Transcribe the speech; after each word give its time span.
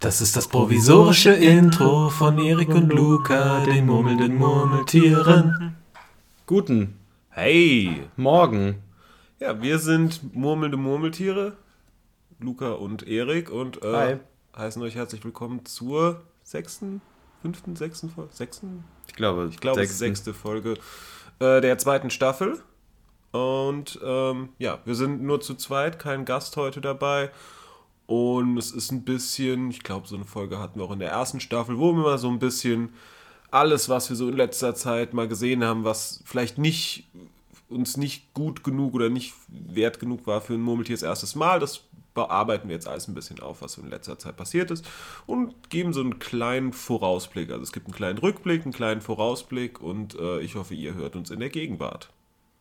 Das 0.00 0.20
ist 0.20 0.36
das 0.36 0.46
provisorische 0.48 1.32
Intro 1.32 2.10
von 2.10 2.38
Erik 2.38 2.68
und 2.68 2.88
Luca, 2.92 3.64
den 3.64 3.86
murmelnden 3.86 4.36
Murmeltieren. 4.36 5.76
Guten 6.46 6.98
Hey! 7.30 8.02
Morgen. 8.16 8.82
Ja, 9.40 9.60
wir 9.60 9.78
sind 9.78 10.34
murmelnde 10.34 10.76
Murmeltiere, 10.76 11.56
Luca 12.40 12.72
und 12.72 13.06
Erik, 13.06 13.50
und 13.50 13.82
äh, 13.82 13.92
Hi. 13.92 14.16
heißen 14.56 14.80
euch 14.82 14.94
herzlich 14.94 15.22
willkommen 15.24 15.64
zur 15.66 16.22
sechsten, 16.42 17.02
fünften, 17.42 17.76
sechsten 17.76 18.08
Folge? 18.10 18.30
Sechsten? 18.32 18.84
Ich 19.08 19.14
glaube, 19.14 19.48
Ich 19.50 19.60
glaube, 19.60 19.80
sechsten. 19.80 19.98
sechste 19.98 20.34
Folge 20.34 20.74
äh, 21.40 21.60
der 21.60 21.76
zweiten 21.78 22.10
Staffel. 22.10 22.58
Und 23.32 23.98
ähm, 24.02 24.50
ja, 24.58 24.78
wir 24.86 24.94
sind 24.94 25.22
nur 25.22 25.40
zu 25.42 25.54
zweit, 25.56 25.98
kein 25.98 26.24
Gast 26.24 26.56
heute 26.56 26.80
dabei. 26.80 27.30
Und 28.06 28.56
es 28.56 28.70
ist 28.70 28.92
ein 28.92 29.02
bisschen, 29.02 29.70
ich 29.70 29.82
glaube, 29.82 30.06
so 30.06 30.14
eine 30.14 30.24
Folge 30.24 30.58
hatten 30.58 30.78
wir 30.78 30.86
auch 30.86 30.92
in 30.92 31.00
der 31.00 31.10
ersten 31.10 31.40
Staffel, 31.40 31.78
wo 31.78 31.92
wir 31.92 32.02
mal 32.02 32.18
so 32.18 32.28
ein 32.28 32.38
bisschen 32.38 32.90
alles, 33.50 33.88
was 33.88 34.08
wir 34.08 34.16
so 34.16 34.28
in 34.28 34.36
letzter 34.36 34.74
Zeit 34.74 35.12
mal 35.12 35.28
gesehen 35.28 35.64
haben, 35.64 35.84
was 35.84 36.22
vielleicht 36.24 36.58
nicht 36.58 37.08
uns 37.68 37.96
nicht 37.96 38.32
gut 38.32 38.62
genug 38.62 38.94
oder 38.94 39.08
nicht 39.08 39.34
wert 39.48 39.98
genug 39.98 40.26
war 40.26 40.40
für 40.40 40.54
ein 40.54 40.60
Murmeltiers 40.60 41.02
erstes 41.02 41.34
Mal, 41.34 41.58
das 41.58 41.82
bearbeiten 42.14 42.68
wir 42.68 42.74
jetzt 42.74 42.88
alles 42.88 43.08
ein 43.08 43.14
bisschen 43.14 43.40
auf, 43.40 43.60
was 43.60 43.72
so 43.72 43.82
in 43.82 43.90
letzter 43.90 44.18
Zeit 44.18 44.36
passiert 44.36 44.70
ist 44.70 44.84
und 45.26 45.68
geben 45.68 45.92
so 45.92 46.00
einen 46.00 46.18
kleinen 46.18 46.72
Vorausblick. 46.72 47.50
Also 47.50 47.62
es 47.62 47.72
gibt 47.72 47.86
einen 47.86 47.94
kleinen 47.94 48.18
Rückblick, 48.18 48.62
einen 48.62 48.72
kleinen 48.72 49.00
Vorausblick 49.00 49.80
und 49.80 50.18
äh, 50.18 50.40
ich 50.40 50.54
hoffe, 50.54 50.74
ihr 50.74 50.94
hört 50.94 51.14
uns 51.14 51.30
in 51.30 51.40
der 51.40 51.50
Gegenwart. 51.50 52.08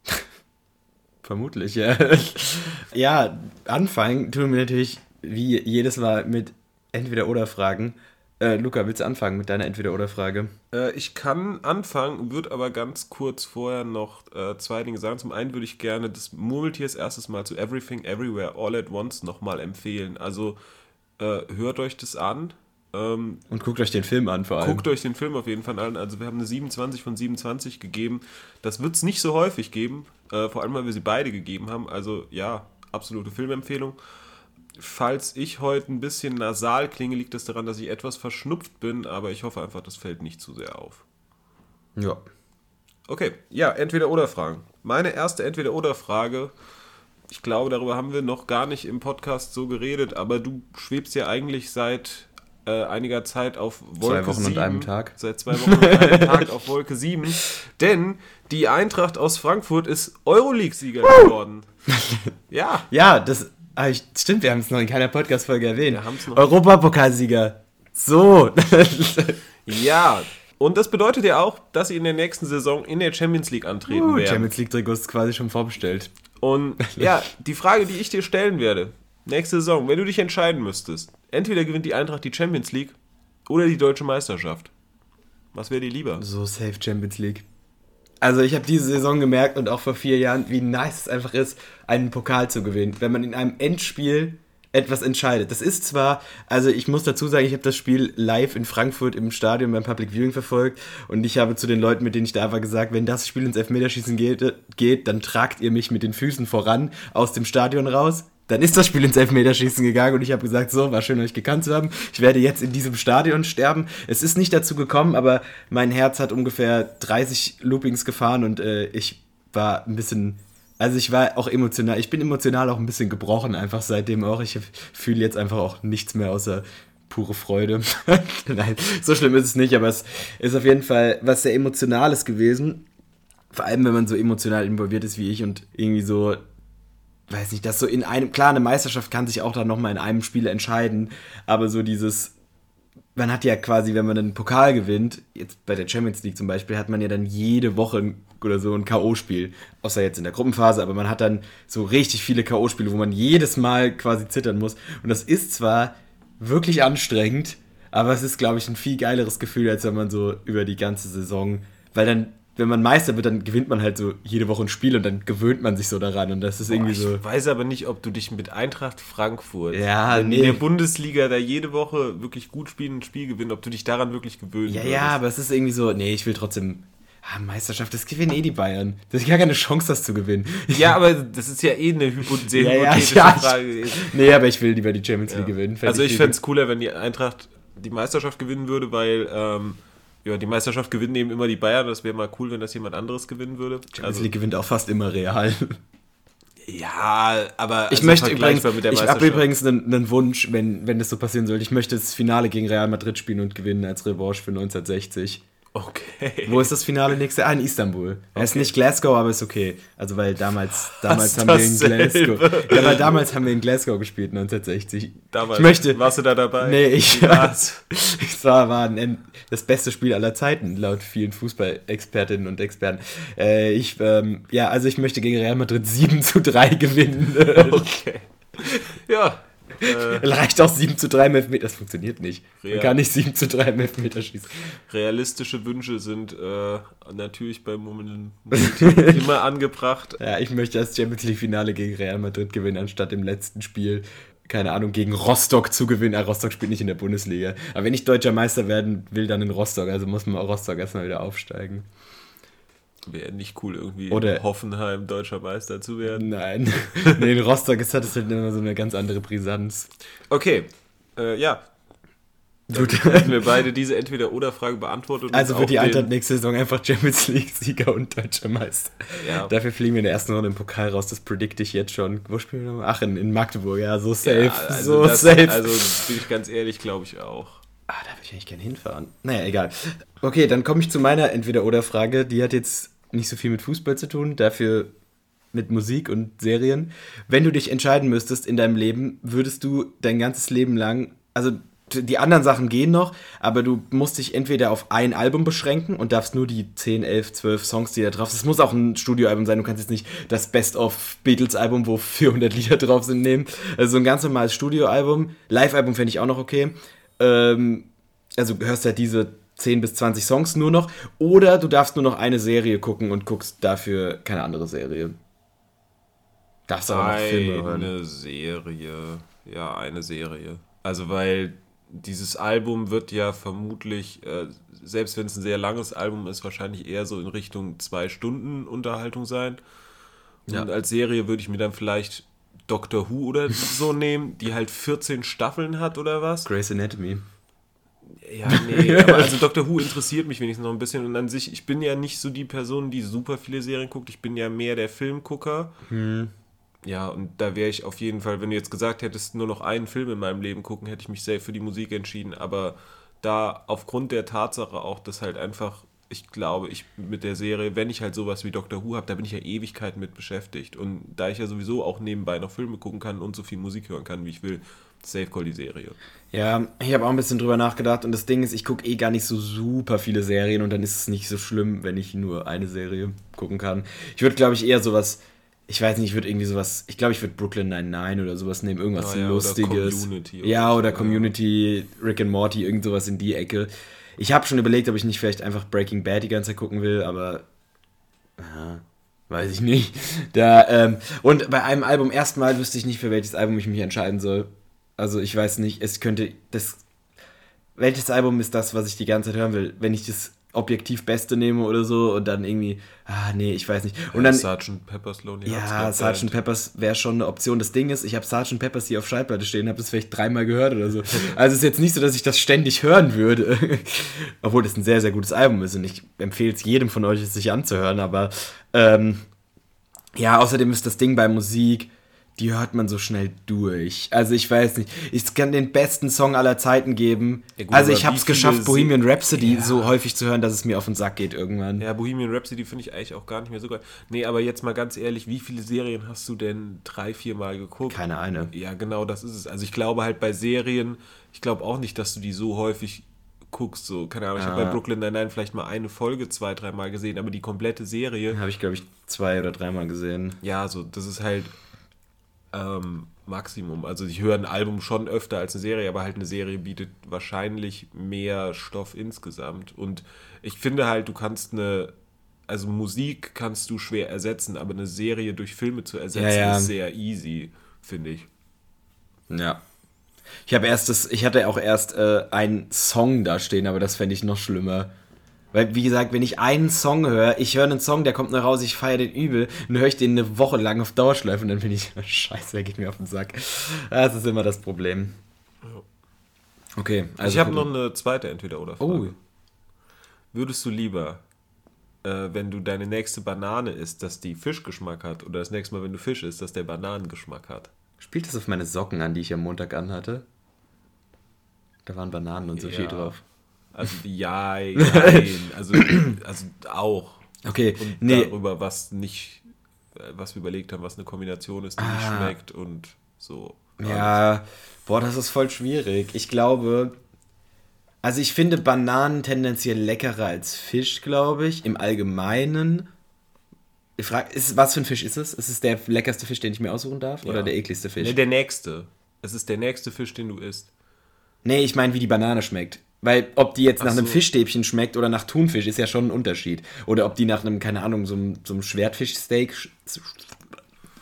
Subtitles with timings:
[1.23, 1.97] Vermutlich, ja.
[2.93, 4.99] ja, anfangen tun wir natürlich
[5.33, 6.53] wie jedes Mal mit
[6.91, 7.93] Entweder-Oder-Fragen.
[8.39, 10.49] Äh, Luca, willst du anfangen mit deiner Entweder-Oder-Frage?
[10.73, 15.17] Äh, ich kann anfangen, würde aber ganz kurz vorher noch äh, zwei Dinge sagen.
[15.19, 19.23] Zum einen würde ich gerne das Murmeltiers erstes Mal zu Everything Everywhere All at Once
[19.23, 20.17] nochmal empfehlen.
[20.17, 20.57] Also
[21.19, 22.51] äh, hört euch das an.
[22.93, 24.67] Ähm, Und guckt euch den Film an vor allem.
[24.67, 25.95] Guckt euch den Film auf jeden Fall an.
[25.95, 28.19] Also wir haben eine 27 von 27 gegeben.
[28.61, 31.69] Das wird es nicht so häufig geben, äh, vor allem weil wir sie beide gegeben
[31.69, 31.87] haben.
[31.87, 33.93] Also ja, absolute Filmempfehlung.
[34.79, 39.05] Falls ich heute ein bisschen nasal klinge, liegt das daran, dass ich etwas verschnupft bin,
[39.05, 41.05] aber ich hoffe einfach, das fällt nicht zu sehr auf.
[41.95, 42.17] Ja.
[43.07, 44.63] Okay, ja, entweder oder Fragen.
[44.83, 46.51] Meine erste entweder oder Frage,
[47.31, 51.15] ich glaube, darüber haben wir noch gar nicht im Podcast so geredet, aber du schwebst
[51.15, 52.27] ja eigentlich seit
[52.65, 54.57] äh, einiger Zeit auf Wolke Zwei Wochen und 7.
[54.59, 55.13] einem Tag.
[55.15, 57.33] Seit zwei Wochen und einem Tag auf Wolke 7.
[57.79, 58.17] Denn
[58.51, 61.61] die Eintracht aus Frankfurt ist Euroleague-Sieger geworden.
[62.49, 65.99] Ja, Ja, das ah, ich, stimmt, wir haben es noch in keiner Podcast-Folge erwähnt.
[66.35, 67.61] Europapokalsieger.
[67.93, 68.51] So.
[69.65, 70.21] ja.
[70.57, 73.65] Und das bedeutet ja auch, dass sie in der nächsten Saison in der Champions League
[73.65, 74.27] antreten uh, werden.
[74.27, 76.09] Champions League-Trikots ist quasi schon vorbestellt.
[76.39, 78.91] Und ja, die Frage, die ich dir stellen werde,
[79.25, 82.93] nächste Saison, wenn du dich entscheiden müsstest, entweder gewinnt die Eintracht die Champions League
[83.49, 84.71] oder die deutsche Meisterschaft.
[85.53, 86.19] Was wäre dir lieber?
[86.21, 87.43] So safe Champions League.
[88.19, 91.33] Also ich habe diese Saison gemerkt und auch vor vier Jahren, wie nice es einfach
[91.33, 94.37] ist, einen Pokal zu gewinnen, wenn man in einem Endspiel
[94.75, 95.51] etwas entscheidet.
[95.51, 99.15] Das ist zwar, also ich muss dazu sagen, ich habe das Spiel live in Frankfurt
[99.15, 102.33] im Stadion beim Public Viewing verfolgt und ich habe zu den Leuten, mit denen ich
[102.33, 106.03] da war, gesagt, wenn das Spiel ins Elfmeterschießen geht, geht dann tragt ihr mich mit
[106.03, 108.25] den Füßen voran aus dem Stadion raus.
[108.47, 111.33] Dann ist das Spiel ins Elfmeterschießen gegangen und ich habe gesagt, so, war schön, euch
[111.33, 111.89] gekannt zu haben.
[112.13, 113.87] Ich werde jetzt in diesem Stadion sterben.
[114.07, 118.85] Es ist nicht dazu gekommen, aber mein Herz hat ungefähr 30 Loopings gefahren und äh,
[118.87, 120.35] ich war ein bisschen,
[120.77, 124.41] also ich war auch emotional, ich bin emotional auch ein bisschen gebrochen einfach seitdem auch.
[124.41, 124.59] Ich
[124.93, 126.63] fühle jetzt einfach auch nichts mehr außer
[127.09, 127.81] pure Freude.
[128.47, 130.03] Nein, so schlimm ist es nicht, aber es
[130.37, 132.85] ist auf jeden Fall was sehr Emotionales gewesen.
[133.49, 136.35] Vor allem, wenn man so emotional involviert ist wie ich und irgendwie so
[137.29, 139.97] weiß nicht, das so in einem, klar, eine Meisterschaft kann sich auch dann nochmal in
[139.97, 141.09] einem Spiel entscheiden,
[141.45, 142.33] aber so dieses,
[143.15, 146.47] man hat ja quasi, wenn man einen Pokal gewinnt, jetzt bei der Champions League zum
[146.47, 150.33] Beispiel, hat man ja dann jede Woche oder so ein K.O.-Spiel, außer jetzt in der
[150.33, 154.59] Gruppenphase, aber man hat dann so richtig viele K.O.-Spiele, wo man jedes Mal quasi zittern
[154.59, 155.95] muss und das ist zwar
[156.39, 157.57] wirklich anstrengend,
[157.89, 160.75] aber es ist, glaube ich, ein viel geileres Gefühl, als wenn man so über die
[160.75, 161.59] ganze Saison,
[161.93, 162.27] weil dann
[162.57, 165.25] wenn man Meister wird, dann gewinnt man halt so jede Woche ein Spiel und dann
[165.25, 167.21] gewöhnt man sich so daran und das ist irgendwie ich so.
[167.23, 170.37] weiß aber nicht, ob du dich mit Eintracht Frankfurt, Ja, nee.
[170.37, 173.83] in der Bundesliga da jede Woche wirklich gut spielen, ein Spiel gewinnen, ob du dich
[173.83, 174.93] daran wirklich gewöhnen Ja, würdest.
[174.93, 176.83] ja, aber es ist irgendwie so, nee, ich will trotzdem.
[177.27, 178.99] Ah, Meisterschaft, das gewinnen eh die Bayern.
[179.11, 180.45] Das ist gar keine Chance, das zu gewinnen.
[180.77, 183.83] Ja, aber das ist ja eh eine hypo sehr Ja, ja, hypothetische ja, ich- Frage.
[184.13, 185.75] Nee, aber ich will lieber die Champions League gewinnen.
[185.81, 187.49] Also ich viel- fände es cooler, wenn die Eintracht
[187.83, 189.73] die Meisterschaft gewinnen würde, weil ähm,
[190.25, 191.85] ja, die Meisterschaft gewinnen eben immer die Bayern.
[191.87, 193.75] Das wäre mal cool, wenn das jemand anderes gewinnen würde.
[193.75, 195.53] Champions Also, League gewinnt auch fast immer Real.
[196.65, 200.51] ja, aber Ich also möchte übrigens, vergleichbar mit der ich habe übrigens einen, einen Wunsch,
[200.51, 201.61] wenn, wenn das so passieren sollte.
[201.61, 205.43] Ich möchte das Finale gegen Real Madrid spielen und gewinnen als Revanche für 1960.
[205.77, 206.47] Okay.
[206.47, 207.45] Wo ist das Finale nächste?
[207.45, 208.17] Ah, in Istanbul.
[208.33, 208.59] Er ist Okay.
[208.59, 209.75] nicht Glasgow, aber ist okay.
[209.97, 211.77] Also, weil damals, damals haben wir in.
[211.77, 212.39] Glasgow.
[212.71, 215.11] Ja, weil damals haben wir in Glasgow gespielt, 1960.
[215.31, 215.59] Damals.
[215.59, 215.99] Ich möchte.
[215.99, 216.69] Warst du da dabei?
[216.69, 217.83] Nee, ich war's?
[217.89, 219.17] Es war, war ein,
[219.49, 222.99] das beste Spiel aller Zeiten, laut vielen Fußballexpertinnen und Experten.
[223.37, 227.35] Äh, ich, ähm, ja, also ich möchte gegen Real Madrid 7 zu 3 gewinnen.
[227.71, 228.21] Okay.
[229.09, 229.41] Ja.
[229.81, 231.63] Äh, Reicht auch 7 zu 3 im Elfmeter.
[231.63, 232.43] Das funktioniert nicht.
[232.63, 234.49] Man kann nicht 7 zu 3 im Elfmeter schießen.
[234.91, 236.79] realistische Wünsche sind äh,
[237.13, 240.15] natürlich bei Mummeln immer angebracht.
[240.25, 244.01] Ja, ich möchte das Champions League Finale gegen Real Madrid gewinnen, anstatt im letzten Spiel
[244.47, 246.15] keine Ahnung, gegen Rostock zu gewinnen.
[246.15, 247.55] Ah, Rostock spielt nicht in der Bundesliga.
[247.73, 249.89] Aber wenn ich deutscher Meister werden will, dann in Rostock.
[249.89, 251.83] Also muss man auch Rostock erstmal wieder aufsteigen.
[253.07, 256.29] Wäre nicht cool, irgendwie Oder- in Hoffenheim deutscher Meister zu werden.
[256.29, 256.71] Nein.
[257.19, 259.89] nee, in Rostock ist, es halt immer so eine ganz andere Brisanz.
[260.29, 260.65] Okay,
[261.17, 261.61] äh, ja.
[262.67, 263.03] Dann Gut.
[263.03, 265.35] hätten wir beide diese Entweder-Oder-Frage beantwortet.
[265.35, 268.89] Also wird die Eintracht nächste Saison einfach Champions League-Sieger und deutscher Meister.
[269.27, 269.47] Ja.
[269.49, 272.21] Dafür fliegen wir in der ersten Runde im Pokal raus, das predikte ich jetzt schon.
[272.27, 272.87] Wo spielen wir nochmal?
[272.89, 274.45] Ach, in, in Magdeburg, ja, so safe.
[274.45, 275.51] Ja, also so das, safe.
[275.51, 275.69] Also
[276.07, 277.61] bin ich ganz ehrlich, glaube ich auch.
[277.85, 279.07] Ah, da würde ich eigentlich gerne hinfahren.
[279.21, 279.69] Naja, egal.
[280.23, 282.25] Okay, dann komme ich zu meiner Entweder-Oder-Frage.
[282.25, 284.87] Die hat jetzt nicht so viel mit Fußball zu tun, dafür
[285.51, 286.91] mit Musik und Serien.
[287.27, 291.51] Wenn du dich entscheiden müsstest in deinem Leben, würdest du dein ganzes Leben lang, also
[291.93, 296.11] die anderen Sachen gehen noch, aber du musst dich entweder auf ein Album beschränken und
[296.11, 298.39] darfst nur die 10, 11, 12 Songs, die da drauf sind.
[298.39, 302.53] Es muss auch ein Studioalbum sein, du kannst jetzt nicht das Best-of Beatles-Album, wo 400
[302.53, 303.45] Lieder drauf sind, nehmen.
[303.77, 305.31] Also so ein ganz normales Studioalbum.
[305.49, 306.73] Live-Album fände ich auch noch okay.
[307.19, 307.85] Ähm,
[308.35, 310.89] also hörst halt diese 10 bis 20 Songs nur noch.
[311.17, 315.13] Oder du darfst nur noch eine Serie gucken und guckst dafür keine andere Serie.
[316.67, 317.83] Darfst aber noch Filme hören.
[317.83, 318.93] Eine Serie.
[319.45, 320.57] Ja, eine Serie.
[320.83, 321.53] Also, weil
[321.89, 324.47] dieses Album wird ja vermutlich, äh,
[324.83, 328.67] selbst wenn es ein sehr langes Album ist, wahrscheinlich eher so in Richtung zwei Stunden
[328.67, 329.57] Unterhaltung sein.
[330.47, 330.63] Und Ja.
[330.63, 332.25] als Serie würde ich mir dann vielleicht
[332.67, 336.45] Doctor Who oder so nehmen, die halt 14 Staffeln hat oder was.
[336.45, 337.17] Grey's Anatomy.
[338.31, 341.05] Ja, nee, aber also Doctor Who interessiert mich wenigstens noch ein bisschen.
[341.05, 344.09] Und an sich, ich bin ja nicht so die Person, die super viele Serien guckt,
[344.09, 345.73] ich bin ja mehr der Filmgucker.
[346.85, 349.61] Ja, und da wäre ich auf jeden Fall, wenn du jetzt gesagt hättest, nur noch
[349.61, 352.75] einen Film in meinem Leben gucken, hätte ich mich safe für die Musik entschieden, aber
[353.21, 357.89] da aufgrund der Tatsache auch, dass halt einfach, ich glaube, ich mit der Serie, wenn
[357.89, 360.75] ich halt sowas wie Doctor Who habe, da bin ich ja Ewigkeiten mit beschäftigt.
[360.75, 363.89] Und da ich ja sowieso auch nebenbei noch Filme gucken kann und so viel Musik
[363.89, 364.61] hören kann, wie ich will,
[365.07, 365.91] safe call die Serie.
[366.31, 368.95] Ja, ich habe auch ein bisschen drüber nachgedacht und das Ding ist, ich gucke eh
[368.95, 372.13] gar nicht so super viele Serien und dann ist es nicht so schlimm, wenn ich
[372.13, 373.83] nur eine Serie gucken kann.
[374.15, 375.21] Ich würde, glaube ich, eher sowas,
[375.67, 378.63] ich weiß nicht, ich würde irgendwie sowas, ich glaube, ich würde Brooklyn 99 oder sowas
[378.63, 380.01] nehmen, irgendwas Ah ja, oder Lustiges.
[380.01, 380.95] Community oder ja, oder ja.
[380.95, 383.67] Community, Rick and Morty, irgend sowas in die Ecke.
[384.17, 386.81] Ich habe schon überlegt, ob ich nicht vielleicht einfach Breaking Bad die ganze Zeit gucken
[386.81, 387.43] will, aber
[388.37, 388.81] aha,
[389.29, 389.93] weiß ich nicht.
[390.33, 393.79] Da, ähm, und bei einem Album erstmal wüsste ich nicht, für welches Album ich mich
[393.79, 394.47] entscheiden soll.
[394.97, 396.77] Also ich weiß nicht, es könnte das.
[397.75, 399.73] Welches Album ist das, was ich die ganze Zeit hören will?
[399.79, 403.83] Wenn ich das objektiv Beste nehme oder so und dann irgendwie, ah nee, ich weiß
[403.83, 403.95] nicht.
[404.13, 404.85] Und dann, Sgt.
[404.87, 405.91] Pepper's Lonely ja.
[405.91, 406.31] Band.
[406.31, 407.59] Peppers wäre schon eine Option.
[407.59, 408.57] Das Ding ist, ich habe Sgt.
[408.57, 411.01] Peppers hier auf Schallplatte stehen, habe das vielleicht dreimal gehört oder so.
[411.35, 413.57] Also es ist jetzt nicht so, dass ich das ständig hören würde.
[414.41, 417.21] Obwohl das ein sehr, sehr gutes Album ist und ich empfehle es jedem von euch,
[417.21, 417.99] es sich anzuhören.
[417.99, 418.29] Aber
[418.73, 419.19] ähm,
[420.15, 421.89] ja, außerdem ist das Ding bei Musik,
[422.39, 424.09] die hört man so schnell durch.
[424.11, 427.43] Also ich weiß nicht, ich kann den besten Song aller Zeiten geben.
[427.57, 429.61] Ja gut, also ich habe es geschafft, Bohemian Rhapsody Ja.
[429.61, 431.79] so häufig zu hören, dass es mir auf den Sack geht irgendwann.
[431.79, 433.79] Ja, Bohemian Rhapsody finde ich eigentlich auch gar nicht mehr so geil.
[434.09, 437.57] Nee, aber jetzt mal ganz ehrlich, wie viele Serien hast du denn drei, vier Mal
[437.57, 437.95] geguckt?
[437.95, 438.49] Keine eine.
[438.51, 439.47] Ja, genau, das ist es.
[439.47, 440.97] Also ich glaube halt bei Serien,
[441.31, 443.03] ich glaube auch nicht, dass du die so häufig
[443.51, 443.85] guckst.
[443.85, 444.65] So, keine Ahnung, ich habe Ah.
[444.65, 448.49] bei Brooklyn Nine-Nine vielleicht mal eine Folge zwei, dreimal gesehen, aber die komplette Serie, Habe
[448.49, 450.35] ich, glaube ich, zwei oder dreimal gesehen.
[450.41, 451.45] ja, so, das ist halt
[452.55, 453.85] ähm, Maximum.
[453.85, 456.89] Also ich höre ein Album schon öfter als eine Serie, aber halt eine Serie bietet
[457.07, 459.77] wahrscheinlich mehr Stoff insgesamt.
[459.77, 460.03] Und
[460.41, 461.93] ich finde halt, du kannst eine,
[462.47, 466.57] also Musik kannst du schwer ersetzen, aber eine Serie durch Filme zu ersetzen Ja, ja.
[466.57, 468.27] ist sehr easy, finde ich.
[469.29, 469.61] Ja.
[470.45, 473.95] Ich habe erst das, ich hatte auch erst äh, einen Song da stehen, aber das
[473.95, 474.91] fände ich noch schlimmer.
[475.55, 478.43] Weil, wie gesagt, wenn ich einen Song höre, ich höre einen Song, der kommt noch
[478.43, 481.47] raus, ich feiere den übel, dann höre ich den eine Woche lang auf Dauerschleife und
[481.47, 483.39] dann bin ich, scheiße, der geht mir auf den Sack.
[483.89, 485.13] Das ist immer das Problem.
[486.75, 487.31] Okay, also.
[487.31, 488.91] ich habe noch eine zweite Entweder-Oder-Frage.
[488.91, 489.07] Oh.
[490.33, 491.19] Würdest du lieber,
[492.03, 495.85] äh, wenn du deine nächste Banane isst, dass die Fischgeschmack hat, oder das nächste Mal,
[495.85, 497.69] wenn du Fisch isst, dass der Bananengeschmack hat?
[497.97, 500.23] Spielt das auf meine Socken an, die ich am Montag anhatte?
[501.85, 502.89] Da waren Bananen und so viel Ja.
[502.89, 503.23] drauf.
[503.75, 505.73] Also ja, nein, also,
[506.23, 507.11] also auch.
[507.45, 508.23] Okay, Und nee.
[508.25, 509.41] darüber, was nicht,
[510.15, 512.17] was wir überlegt haben, was eine Kombination ist, die nicht Ah.
[512.17, 512.87] schmeckt und
[513.19, 513.53] so.
[513.81, 514.45] Ja,
[514.85, 516.09] boah, das ist voll schwierig.
[516.13, 516.93] Ich glaube,
[518.01, 522.87] also ich finde Bananen tendenziell leckerer als Fisch, glaube ich, im Allgemeinen.
[523.97, 525.33] Ich frage, ist, was für ein Fisch ist es?
[525.33, 527.25] Ist es der leckerste Fisch, den ich mir aussuchen darf?
[527.25, 527.43] Oder Ja.
[527.43, 528.07] der ekligste Fisch?
[528.07, 528.85] Nee, der nächste.
[529.21, 530.71] Es ist der nächste Fisch, den du isst.
[531.43, 532.79] nee, ich meine, wie die Banane schmeckt.
[533.05, 534.13] Weil ob die jetzt Ach nach einem so.
[534.13, 536.63] Fischstäbchen schmeckt oder nach Thunfisch, ist ja schon ein Unterschied.
[536.87, 539.69] Oder ob die nach einem, keine Ahnung, so einem, so einem Schwertfischsteak sch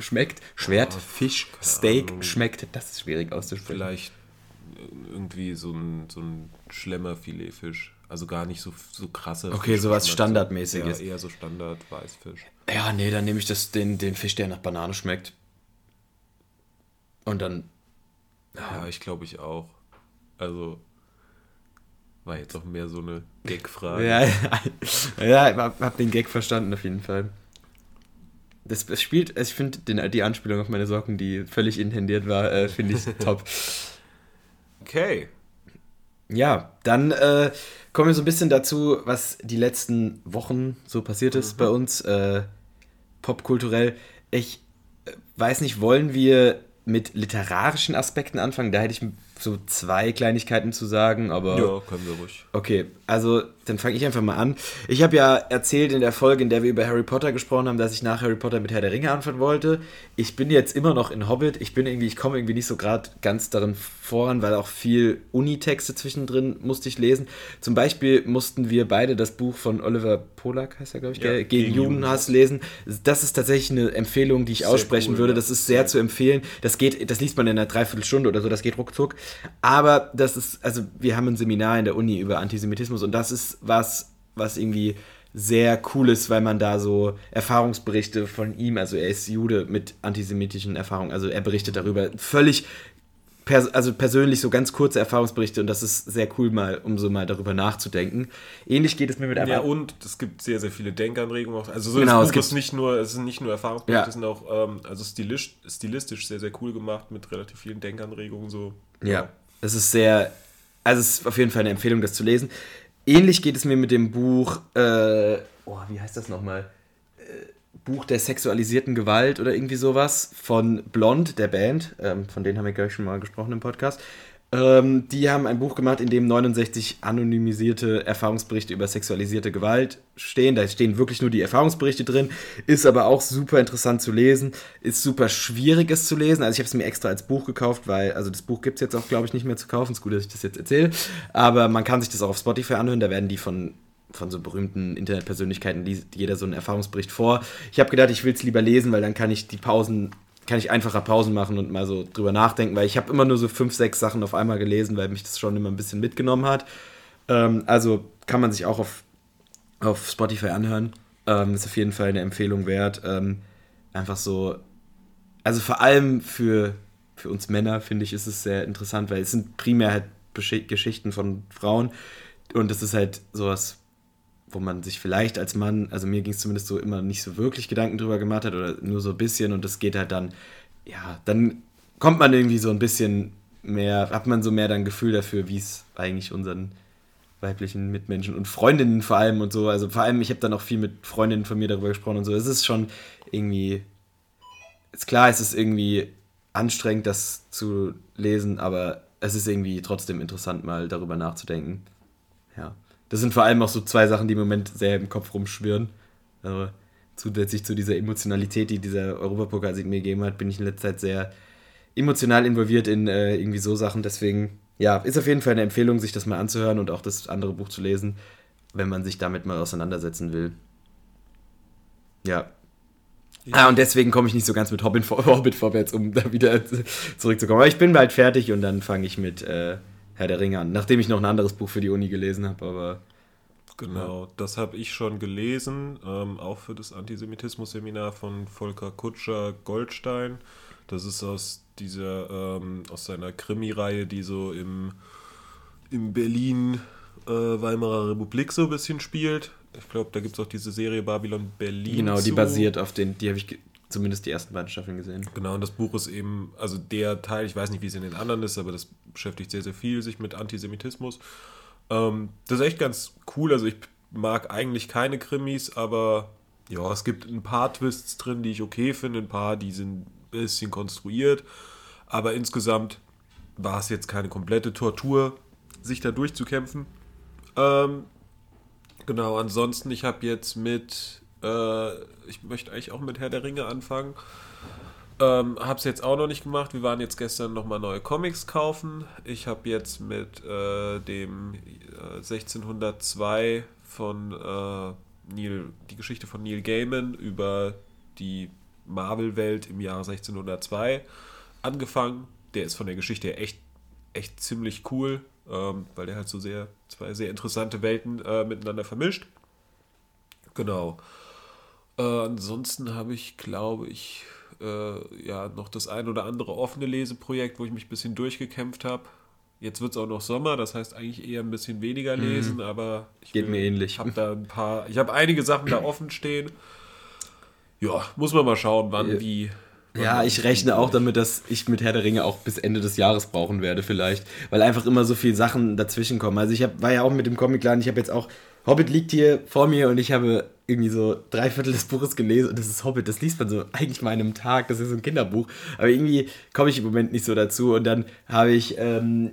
[0.01, 0.41] schmeckt.
[0.55, 2.21] Schwert, Oh, Fisch, keine Steak Ahnung.
[2.23, 2.67] schmeckt.
[2.73, 3.77] Das ist schwierig auszusprechen.
[3.79, 4.11] Vielleicht
[4.75, 7.95] äh, irgendwie so ein, so ein Schlemmerfiletfisch.
[8.09, 9.53] Also gar nicht so, so krasse.
[9.53, 10.99] Okay, sowas Standardmäßiges.
[10.99, 12.41] Ja, eher so Standard Weißfisch.
[12.69, 15.31] Ja, nee, dann nehme ich das, den, den Fisch, der nach Banane schmeckt.
[17.23, 17.69] Und dann.
[18.55, 19.69] Ja, ich glaube ich auch.
[20.37, 20.81] Also
[22.25, 24.07] war jetzt auch mehr so eine Gag-Frage.
[24.07, 24.21] Ja,
[25.21, 27.29] ja, ich hab, den Gag verstanden auf jeden Fall.
[28.65, 32.69] Das, das spielt, ich finde die Anspielung auf meine Socken, die völlig intendiert war, äh,
[32.69, 33.43] finde ich top.
[34.81, 35.27] Okay.
[36.29, 37.51] Ja, dann äh,
[37.91, 42.01] kommen wir so ein bisschen dazu, was die letzten Wochen so passiert ist bei uns,
[42.01, 42.43] äh,
[43.21, 43.97] popkulturell.
[44.31, 44.61] Ich
[45.05, 48.71] äh, weiß nicht, wollen wir mit literarischen Aspekten anfangen?
[48.71, 49.01] Da hätte ich
[49.43, 51.57] so zwei Kleinigkeiten zu sagen, aber.
[51.57, 52.45] Ja, können wir ruhig.
[52.53, 54.55] Okay, also dann fange ich einfach mal an.
[54.89, 57.77] Ich habe ja erzählt in der Folge, in der wir über Harry Potter gesprochen haben,
[57.77, 59.79] dass ich nach Harry Potter mit Herr der Ringe anfangen wollte.
[60.17, 61.61] Ich bin jetzt immer noch in Hobbit.
[61.61, 65.21] Ich bin irgendwie, ich komme irgendwie nicht so gerade ganz darin voran, weil auch viel
[65.31, 67.27] Unitexte zwischendrin musste ich lesen.
[67.61, 71.31] Zum Beispiel mussten wir beide das Buch von Oliver Polak, heißt er, glaube ich, Ja,
[71.37, 72.59] gegen, gegen Judenhass lesen.
[73.05, 75.33] Das ist tatsächlich eine Empfehlung, die ich Sehr aussprechen cool, würde.
[75.33, 75.35] ja.
[75.35, 76.41] Das ist sehr zu empfehlen.
[76.61, 79.15] Das geht, das liest man in einer Dreiviertelstunde oder so, das geht ruckzuck.
[79.61, 83.31] Aber das ist, also wir haben ein Seminar in der Uni über Antisemitismus und das
[83.31, 84.95] ist was, was irgendwie
[85.33, 89.95] sehr cool ist, weil man da so Erfahrungsberichte von ihm, also er ist Jude mit
[90.01, 92.65] antisemitischen Erfahrungen, also er berichtet darüber völlig
[93.45, 97.09] pers also persönlich so ganz kurze Erfahrungsberichte und das ist sehr cool mal, um so
[97.09, 98.29] mal darüber nachzudenken.
[98.65, 101.59] Ähnlich geht es mir mit Ja, und es gibt sehr, sehr viele Denkanregungen.
[101.59, 101.67] Auch.
[101.67, 104.07] Also so Genau, es gibt- ist nicht nur, es sind nicht nur Erfahrungsberichte, Ja.
[104.07, 108.49] es sind auch ähm, also stilistisch, stilistisch sehr, sehr cool gemacht mit relativ vielen Denkanregungen.
[108.49, 108.73] So.
[109.07, 109.29] Ja,
[109.61, 110.31] es ist sehr,
[110.83, 112.49] also es ist auf jeden Fall eine Empfehlung, das zu lesen.
[113.05, 116.69] Ähnlich geht es mir mit dem Buch, äh, oh, wie heißt das nochmal?
[117.17, 117.23] Äh,
[117.85, 122.65] Buch der sexualisierten Gewalt oder irgendwie sowas von Blond, der Band, ähm, von denen haben
[122.65, 123.99] wir gleich schon mal gesprochen im Podcast.
[124.53, 130.53] Ähm, die haben ein Buch gemacht, in dem 69 anonymisierte Erfahrungsberichte über sexualisierte Gewalt stehen.
[130.53, 132.29] Da stehen wirklich nur die Erfahrungsberichte drin,
[132.67, 136.43] ist aber auch super interessant zu lesen, ist super schwierig es zu lesen.
[136.43, 138.81] Also ich habe es mir extra als Buch gekauft, weil, also das Buch gibt es
[138.81, 139.93] jetzt auch, glaube ich, nicht mehr zu kaufen.
[139.93, 140.91] Ist gut, dass ich das jetzt erzähle.
[141.33, 143.73] Aber man kann sich das auch auf Spotify anhören, da werden die von
[144.11, 147.41] von so berühmten Internetpersönlichkeiten liest jeder so einen Erfahrungsbericht vor.
[147.71, 150.11] Ich habe gedacht, ich will es lieber lesen, weil dann kann ich die Pausen,
[150.45, 153.37] kann ich einfacher Pausen machen und mal so drüber nachdenken, weil ich habe immer nur
[153.37, 156.45] so fünf, sechs Sachen auf einmal gelesen, weil mich das schon immer ein bisschen mitgenommen
[156.45, 156.65] hat.
[157.27, 159.03] Ähm, also kann man sich auch auf,
[159.79, 160.93] auf Spotify anhören.
[161.25, 163.01] Ähm, ist auf jeden Fall eine Empfehlung wert.
[163.05, 163.39] Ähm,
[163.93, 164.57] einfach so,
[165.43, 166.75] also vor allem für,
[167.15, 171.11] für uns Männer, finde ich, ist es sehr interessant, weil es sind primär halt Geschichten
[171.11, 171.91] von Frauen
[172.53, 173.77] und es ist halt sowas,
[174.53, 177.37] wo man sich vielleicht als Mann, also mir ging es zumindest so immer nicht so
[177.37, 180.33] wirklich Gedanken drüber gemacht hat oder nur so ein bisschen und das geht halt dann,
[180.85, 181.63] ja, dann
[181.99, 183.31] kommt man irgendwie so ein bisschen
[183.61, 186.71] mehr, hat man so mehr dann Gefühl dafür, wie es eigentlich unseren
[187.41, 190.61] weiblichen Mitmenschen und Freundinnen vor allem und so, also vor allem, ich habe dann auch
[190.61, 192.87] viel mit Freundinnen von mir darüber gesprochen und so, es ist schon
[193.31, 193.83] irgendwie,
[194.91, 196.09] ist klar, es ist irgendwie
[196.53, 201.83] anstrengend, das zu lesen, aber es ist irgendwie trotzdem interessant, mal darüber nachzudenken.
[202.57, 202.75] Ja.
[203.13, 205.89] Das sind vor allem auch so zwei Sachen, die im Moment sehr im Kopf rumschwirren.
[206.41, 206.69] Also,
[207.15, 210.99] zusätzlich zu dieser Emotionalität, die dieser Europapokalsieg mir gegeben hat, bin ich in letzter Zeit
[210.99, 211.31] sehr
[211.95, 214.01] emotional involviert in äh, irgendwie so Sachen.
[214.01, 217.29] Deswegen, ja, ist auf jeden Fall eine Empfehlung, sich das mal anzuhören und auch das
[217.29, 218.15] andere Buch zu lesen,
[218.73, 220.53] wenn man sich damit mal auseinandersetzen will.
[222.25, 222.49] Ja.
[223.51, 226.33] Ah, und deswegen komme ich nicht so ganz mit Hobbit, vor, Hobbit vorwärts, um da
[226.33, 226.61] wieder
[227.19, 227.59] zurückzukommen.
[227.59, 229.77] Aber ich bin bald fertig und dann fange ich mit äh,
[230.15, 230.71] Herr der Ringe an.
[230.71, 233.01] Nachdem ich noch ein anderes Buch für die Uni gelesen habe, aber.
[233.77, 240.37] Genau, das habe ich schon gelesen, ähm, auch für das Antisemitismus-Seminar von Volker Kutscher Goldstein.
[240.85, 244.91] Das ist aus dieser, ähm, aus seiner Krimi-Reihe, die so im,
[245.89, 246.81] im Berlin
[247.25, 249.49] äh, Weimarer Republik so ein bisschen spielt.
[249.75, 251.97] Ich glaube, da gibt es auch diese Serie Babylon Berlin.
[251.97, 252.35] Genau, die zu.
[252.35, 253.59] basiert auf den, die habe ich
[253.93, 255.25] zumindest die ersten beiden Staffeln gesehen.
[255.33, 258.01] Genau, und das Buch ist eben, also der Teil, ich weiß nicht, wie es in
[258.01, 261.19] den anderen ist, aber das beschäftigt sehr, sehr viel sich mit Antisemitismus.
[261.89, 263.53] Ähm, das ist echt ganz cool.
[263.53, 263.75] Also ich
[264.11, 266.29] mag eigentlich keine Krimis, aber
[266.69, 270.01] ja, es gibt ein paar Twists drin, die ich okay finde, ein paar, die sind
[270.01, 271.43] ein bisschen konstruiert.
[272.07, 272.99] Aber insgesamt
[273.57, 275.37] war es jetzt keine komplette Tortur,
[275.81, 276.85] sich da durchzukämpfen.
[277.55, 278.05] Ähm,
[279.05, 281.93] genau, ansonsten, ich habe jetzt mit, äh,
[282.27, 284.13] ich möchte eigentlich auch mit Herr der Ringe anfangen.
[285.19, 286.73] Ähm, hab's jetzt auch noch nicht gemacht.
[286.73, 289.05] Wir waren jetzt gestern nochmal neue Comics kaufen.
[289.23, 296.61] Ich habe jetzt mit äh, dem äh, 1602 von äh, Neil, die Geschichte von Neil
[296.61, 297.75] Gaiman über
[298.17, 298.49] die
[298.85, 301.05] Marvel-Welt im Jahr 1602
[301.61, 302.27] angefangen.
[302.53, 303.59] Der ist von der Geschichte her echt,
[304.13, 308.83] echt ziemlich cool, ähm, weil der halt so sehr, zwei sehr interessante Welten äh, miteinander
[308.83, 309.27] vermischt.
[310.53, 310.97] Genau.
[311.97, 314.23] Äh, ansonsten habe ich, glaube ich,
[314.61, 318.85] äh, ja, noch das ein oder andere offene Leseprojekt, wo ich mich ein bisschen durchgekämpft
[318.85, 319.03] habe.
[319.59, 323.07] Jetzt wird es auch noch Sommer, das heißt eigentlich eher ein bisschen weniger lesen, aber
[323.21, 323.97] ich Geht mir ähnlich.
[323.97, 326.51] habe da ein paar, ich habe einige Sachen da offen stehen.
[327.79, 329.19] Ja, muss man mal schauen, wann, Ja.
[329.21, 329.49] wie.
[329.93, 332.81] wann Ja, ich rechne auch damit, dass ich mit Herr der Ringe auch bis Ende
[332.81, 334.25] des Jahres brauchen werde, vielleicht.
[334.49, 336.37] Weil einfach immer so viele Sachen dazwischen kommen.
[336.37, 338.27] Also ich hab, war ja auch mit dem Comicladen, ich habe jetzt auch,
[338.65, 342.49] Hobbit liegt hier vor mir und ich habe irgendwie so drei Viertel des Buches gelesen
[342.49, 344.89] und das ist Hobbit, das liest man so eigentlich mal in einem Tag, das ist
[344.89, 345.47] so ein Kinderbuch.
[345.77, 349.31] Aber irgendwie komme ich im Moment nicht so dazu und dann habe ich ähm,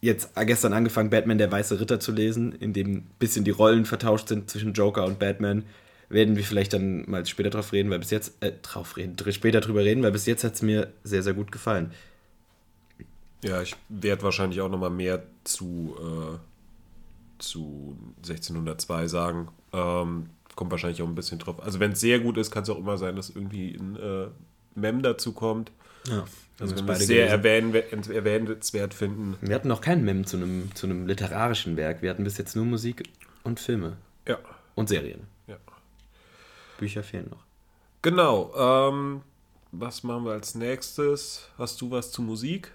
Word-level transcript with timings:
jetzt 0.00 0.30
gestern 0.34 0.72
angefangen, 0.72 1.10
Batman 1.10 1.38
der 1.38 1.50
Weiße 1.50 1.80
Ritter 1.80 2.00
zu 2.00 2.12
lesen, 2.12 2.52
in 2.52 2.72
dem 2.72 2.92
ein 2.92 3.10
bisschen 3.18 3.44
die 3.44 3.52
Rollen 3.52 3.86
vertauscht 3.86 4.28
sind 4.28 4.50
zwischen 4.50 4.72
Joker 4.72 5.04
und 5.06 5.18
Batman. 5.18 5.64
Werden 6.08 6.36
wir 6.36 6.44
vielleicht 6.44 6.74
dann 6.74 7.08
mal 7.08 7.24
später 7.24 7.48
drauf 7.48 7.72
reden, 7.72 7.88
weil 7.88 8.00
bis 8.00 8.10
jetzt, 8.10 8.34
äh, 8.40 8.52
drauf 8.60 8.96
reden, 8.96 9.16
später 9.32 9.60
drüber 9.60 9.82
reden, 9.82 10.02
weil 10.02 10.12
bis 10.12 10.26
jetzt 10.26 10.44
hat 10.44 10.54
es 10.54 10.62
mir 10.62 10.92
sehr, 11.04 11.22
sehr 11.22 11.32
gut 11.32 11.52
gefallen. 11.52 11.92
Ja, 13.44 13.62
ich 13.62 13.74
werde 13.88 14.22
wahrscheinlich 14.22 14.60
auch 14.60 14.68
noch 14.68 14.78
mal 14.78 14.90
mehr 14.90 15.22
zu, 15.44 15.96
äh, 15.98 16.38
zu 17.38 17.96
1602 18.22 19.08
sagen. 19.08 19.48
Ähm, 19.72 20.26
kommt 20.56 20.70
wahrscheinlich 20.70 21.02
auch 21.02 21.06
ein 21.08 21.14
bisschen 21.14 21.38
drauf. 21.38 21.62
Also 21.62 21.80
wenn 21.80 21.92
es 21.92 22.00
sehr 22.00 22.20
gut 22.20 22.36
ist, 22.36 22.50
kann 22.50 22.62
es 22.62 22.70
auch 22.70 22.78
immer 22.78 22.98
sein, 22.98 23.16
dass 23.16 23.30
irgendwie 23.30 23.74
ein 23.74 23.96
äh, 23.96 24.26
Mem 24.74 25.02
dazu 25.02 25.32
kommt. 25.32 25.70
Ja, 26.08 26.24
Also 26.58 26.76
wenn 26.76 26.86
wir 26.86 26.94
es 26.94 27.06
sehr 27.06 27.28
erwähnen, 27.28 27.74
erwähnenswert 27.74 28.92
finden. 28.94 29.36
Wir 29.40 29.54
hatten 29.54 29.68
noch 29.68 29.80
keinen 29.80 30.04
Mem 30.04 30.26
zu 30.26 30.36
einem, 30.36 30.74
zu 30.74 30.86
einem 30.86 31.06
literarischen 31.06 31.76
Werk. 31.76 32.02
Wir 32.02 32.10
hatten 32.10 32.24
bis 32.24 32.38
jetzt 32.38 32.56
nur 32.56 32.64
Musik 32.64 33.04
und 33.44 33.60
Filme 33.60 33.96
Ja. 34.26 34.38
und 34.74 34.88
Serien. 34.88 35.20
ja. 35.46 35.56
Bücher 36.78 37.02
fehlen 37.02 37.28
noch. 37.30 37.44
Genau. 38.02 38.52
Ähm, 38.56 39.22
was 39.70 40.02
machen 40.02 40.24
wir 40.24 40.32
als 40.32 40.54
nächstes? 40.56 41.48
Hast 41.56 41.80
du 41.80 41.90
was 41.90 42.10
zu 42.10 42.20
Musik? 42.22 42.72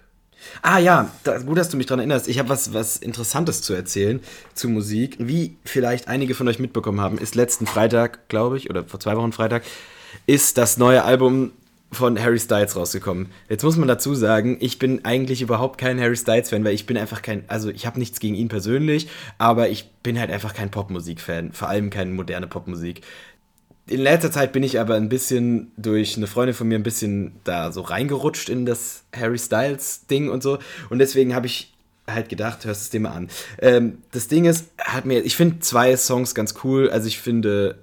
Ah 0.62 0.78
ja, 0.78 1.10
da, 1.24 1.38
gut, 1.38 1.58
dass 1.58 1.68
du 1.68 1.76
mich 1.76 1.86
daran 1.86 2.00
erinnerst. 2.00 2.28
Ich 2.28 2.38
habe 2.38 2.48
was, 2.48 2.72
was 2.72 2.96
Interessantes 2.96 3.62
zu 3.62 3.74
erzählen 3.74 4.20
zu 4.54 4.68
Musik. 4.68 5.16
Wie 5.18 5.56
vielleicht 5.64 6.08
einige 6.08 6.34
von 6.34 6.48
euch 6.48 6.58
mitbekommen 6.58 7.00
haben, 7.00 7.18
ist 7.18 7.34
letzten 7.34 7.66
Freitag, 7.66 8.28
glaube 8.28 8.56
ich, 8.56 8.70
oder 8.70 8.84
vor 8.84 9.00
zwei 9.00 9.16
Wochen 9.16 9.32
Freitag, 9.32 9.62
ist 10.26 10.58
das 10.58 10.76
neue 10.76 11.04
Album 11.04 11.52
von 11.90 12.20
Harry 12.20 12.38
Styles 12.38 12.76
rausgekommen. 12.76 13.28
Jetzt 13.48 13.62
muss 13.62 13.76
man 13.76 13.88
dazu 13.88 14.14
sagen, 14.14 14.58
ich 14.60 14.78
bin 14.78 15.04
eigentlich 15.04 15.40
überhaupt 15.40 15.78
kein 15.78 15.98
Harry 15.98 16.16
Styles-Fan, 16.16 16.62
weil 16.64 16.74
ich 16.74 16.86
bin 16.86 16.98
einfach 16.98 17.22
kein, 17.22 17.44
also 17.48 17.70
ich 17.70 17.86
habe 17.86 17.98
nichts 17.98 18.20
gegen 18.20 18.34
ihn 18.34 18.48
persönlich, 18.48 19.08
aber 19.38 19.70
ich 19.70 19.90
bin 20.02 20.18
halt 20.18 20.30
einfach 20.30 20.52
kein 20.52 20.70
Popmusik-Fan, 20.70 21.52
vor 21.52 21.68
allem 21.68 21.88
keine 21.88 22.10
moderne 22.10 22.46
Popmusik. 22.46 23.02
In 23.88 24.00
letzter 24.00 24.30
Zeit 24.30 24.52
bin 24.52 24.62
ich 24.62 24.78
aber 24.78 24.94
ein 24.96 25.08
bisschen 25.08 25.72
durch 25.76 26.16
eine 26.16 26.26
Freundin 26.26 26.54
von 26.54 26.68
mir 26.68 26.78
ein 26.78 26.82
bisschen 26.82 27.32
da 27.44 27.72
so 27.72 27.80
reingerutscht 27.80 28.48
in 28.48 28.66
das 28.66 29.04
Harry 29.16 29.38
Styles 29.38 30.06
Ding 30.06 30.28
und 30.28 30.42
so. 30.42 30.58
Und 30.90 30.98
deswegen 30.98 31.34
habe 31.34 31.46
ich 31.46 31.74
halt 32.06 32.28
gedacht, 32.28 32.64
hörst 32.64 32.82
es 32.82 32.90
dir 32.90 33.00
mal 33.00 33.12
an. 33.12 33.28
Ähm, 33.60 33.98
das 34.10 34.28
Ding 34.28 34.44
ist, 34.44 34.70
hat 34.78 35.04
mir, 35.04 35.24
ich 35.24 35.36
finde 35.36 35.60
zwei 35.60 35.96
Songs 35.96 36.34
ganz 36.34 36.54
cool. 36.64 36.90
Also 36.90 37.08
ich 37.08 37.18
finde 37.18 37.78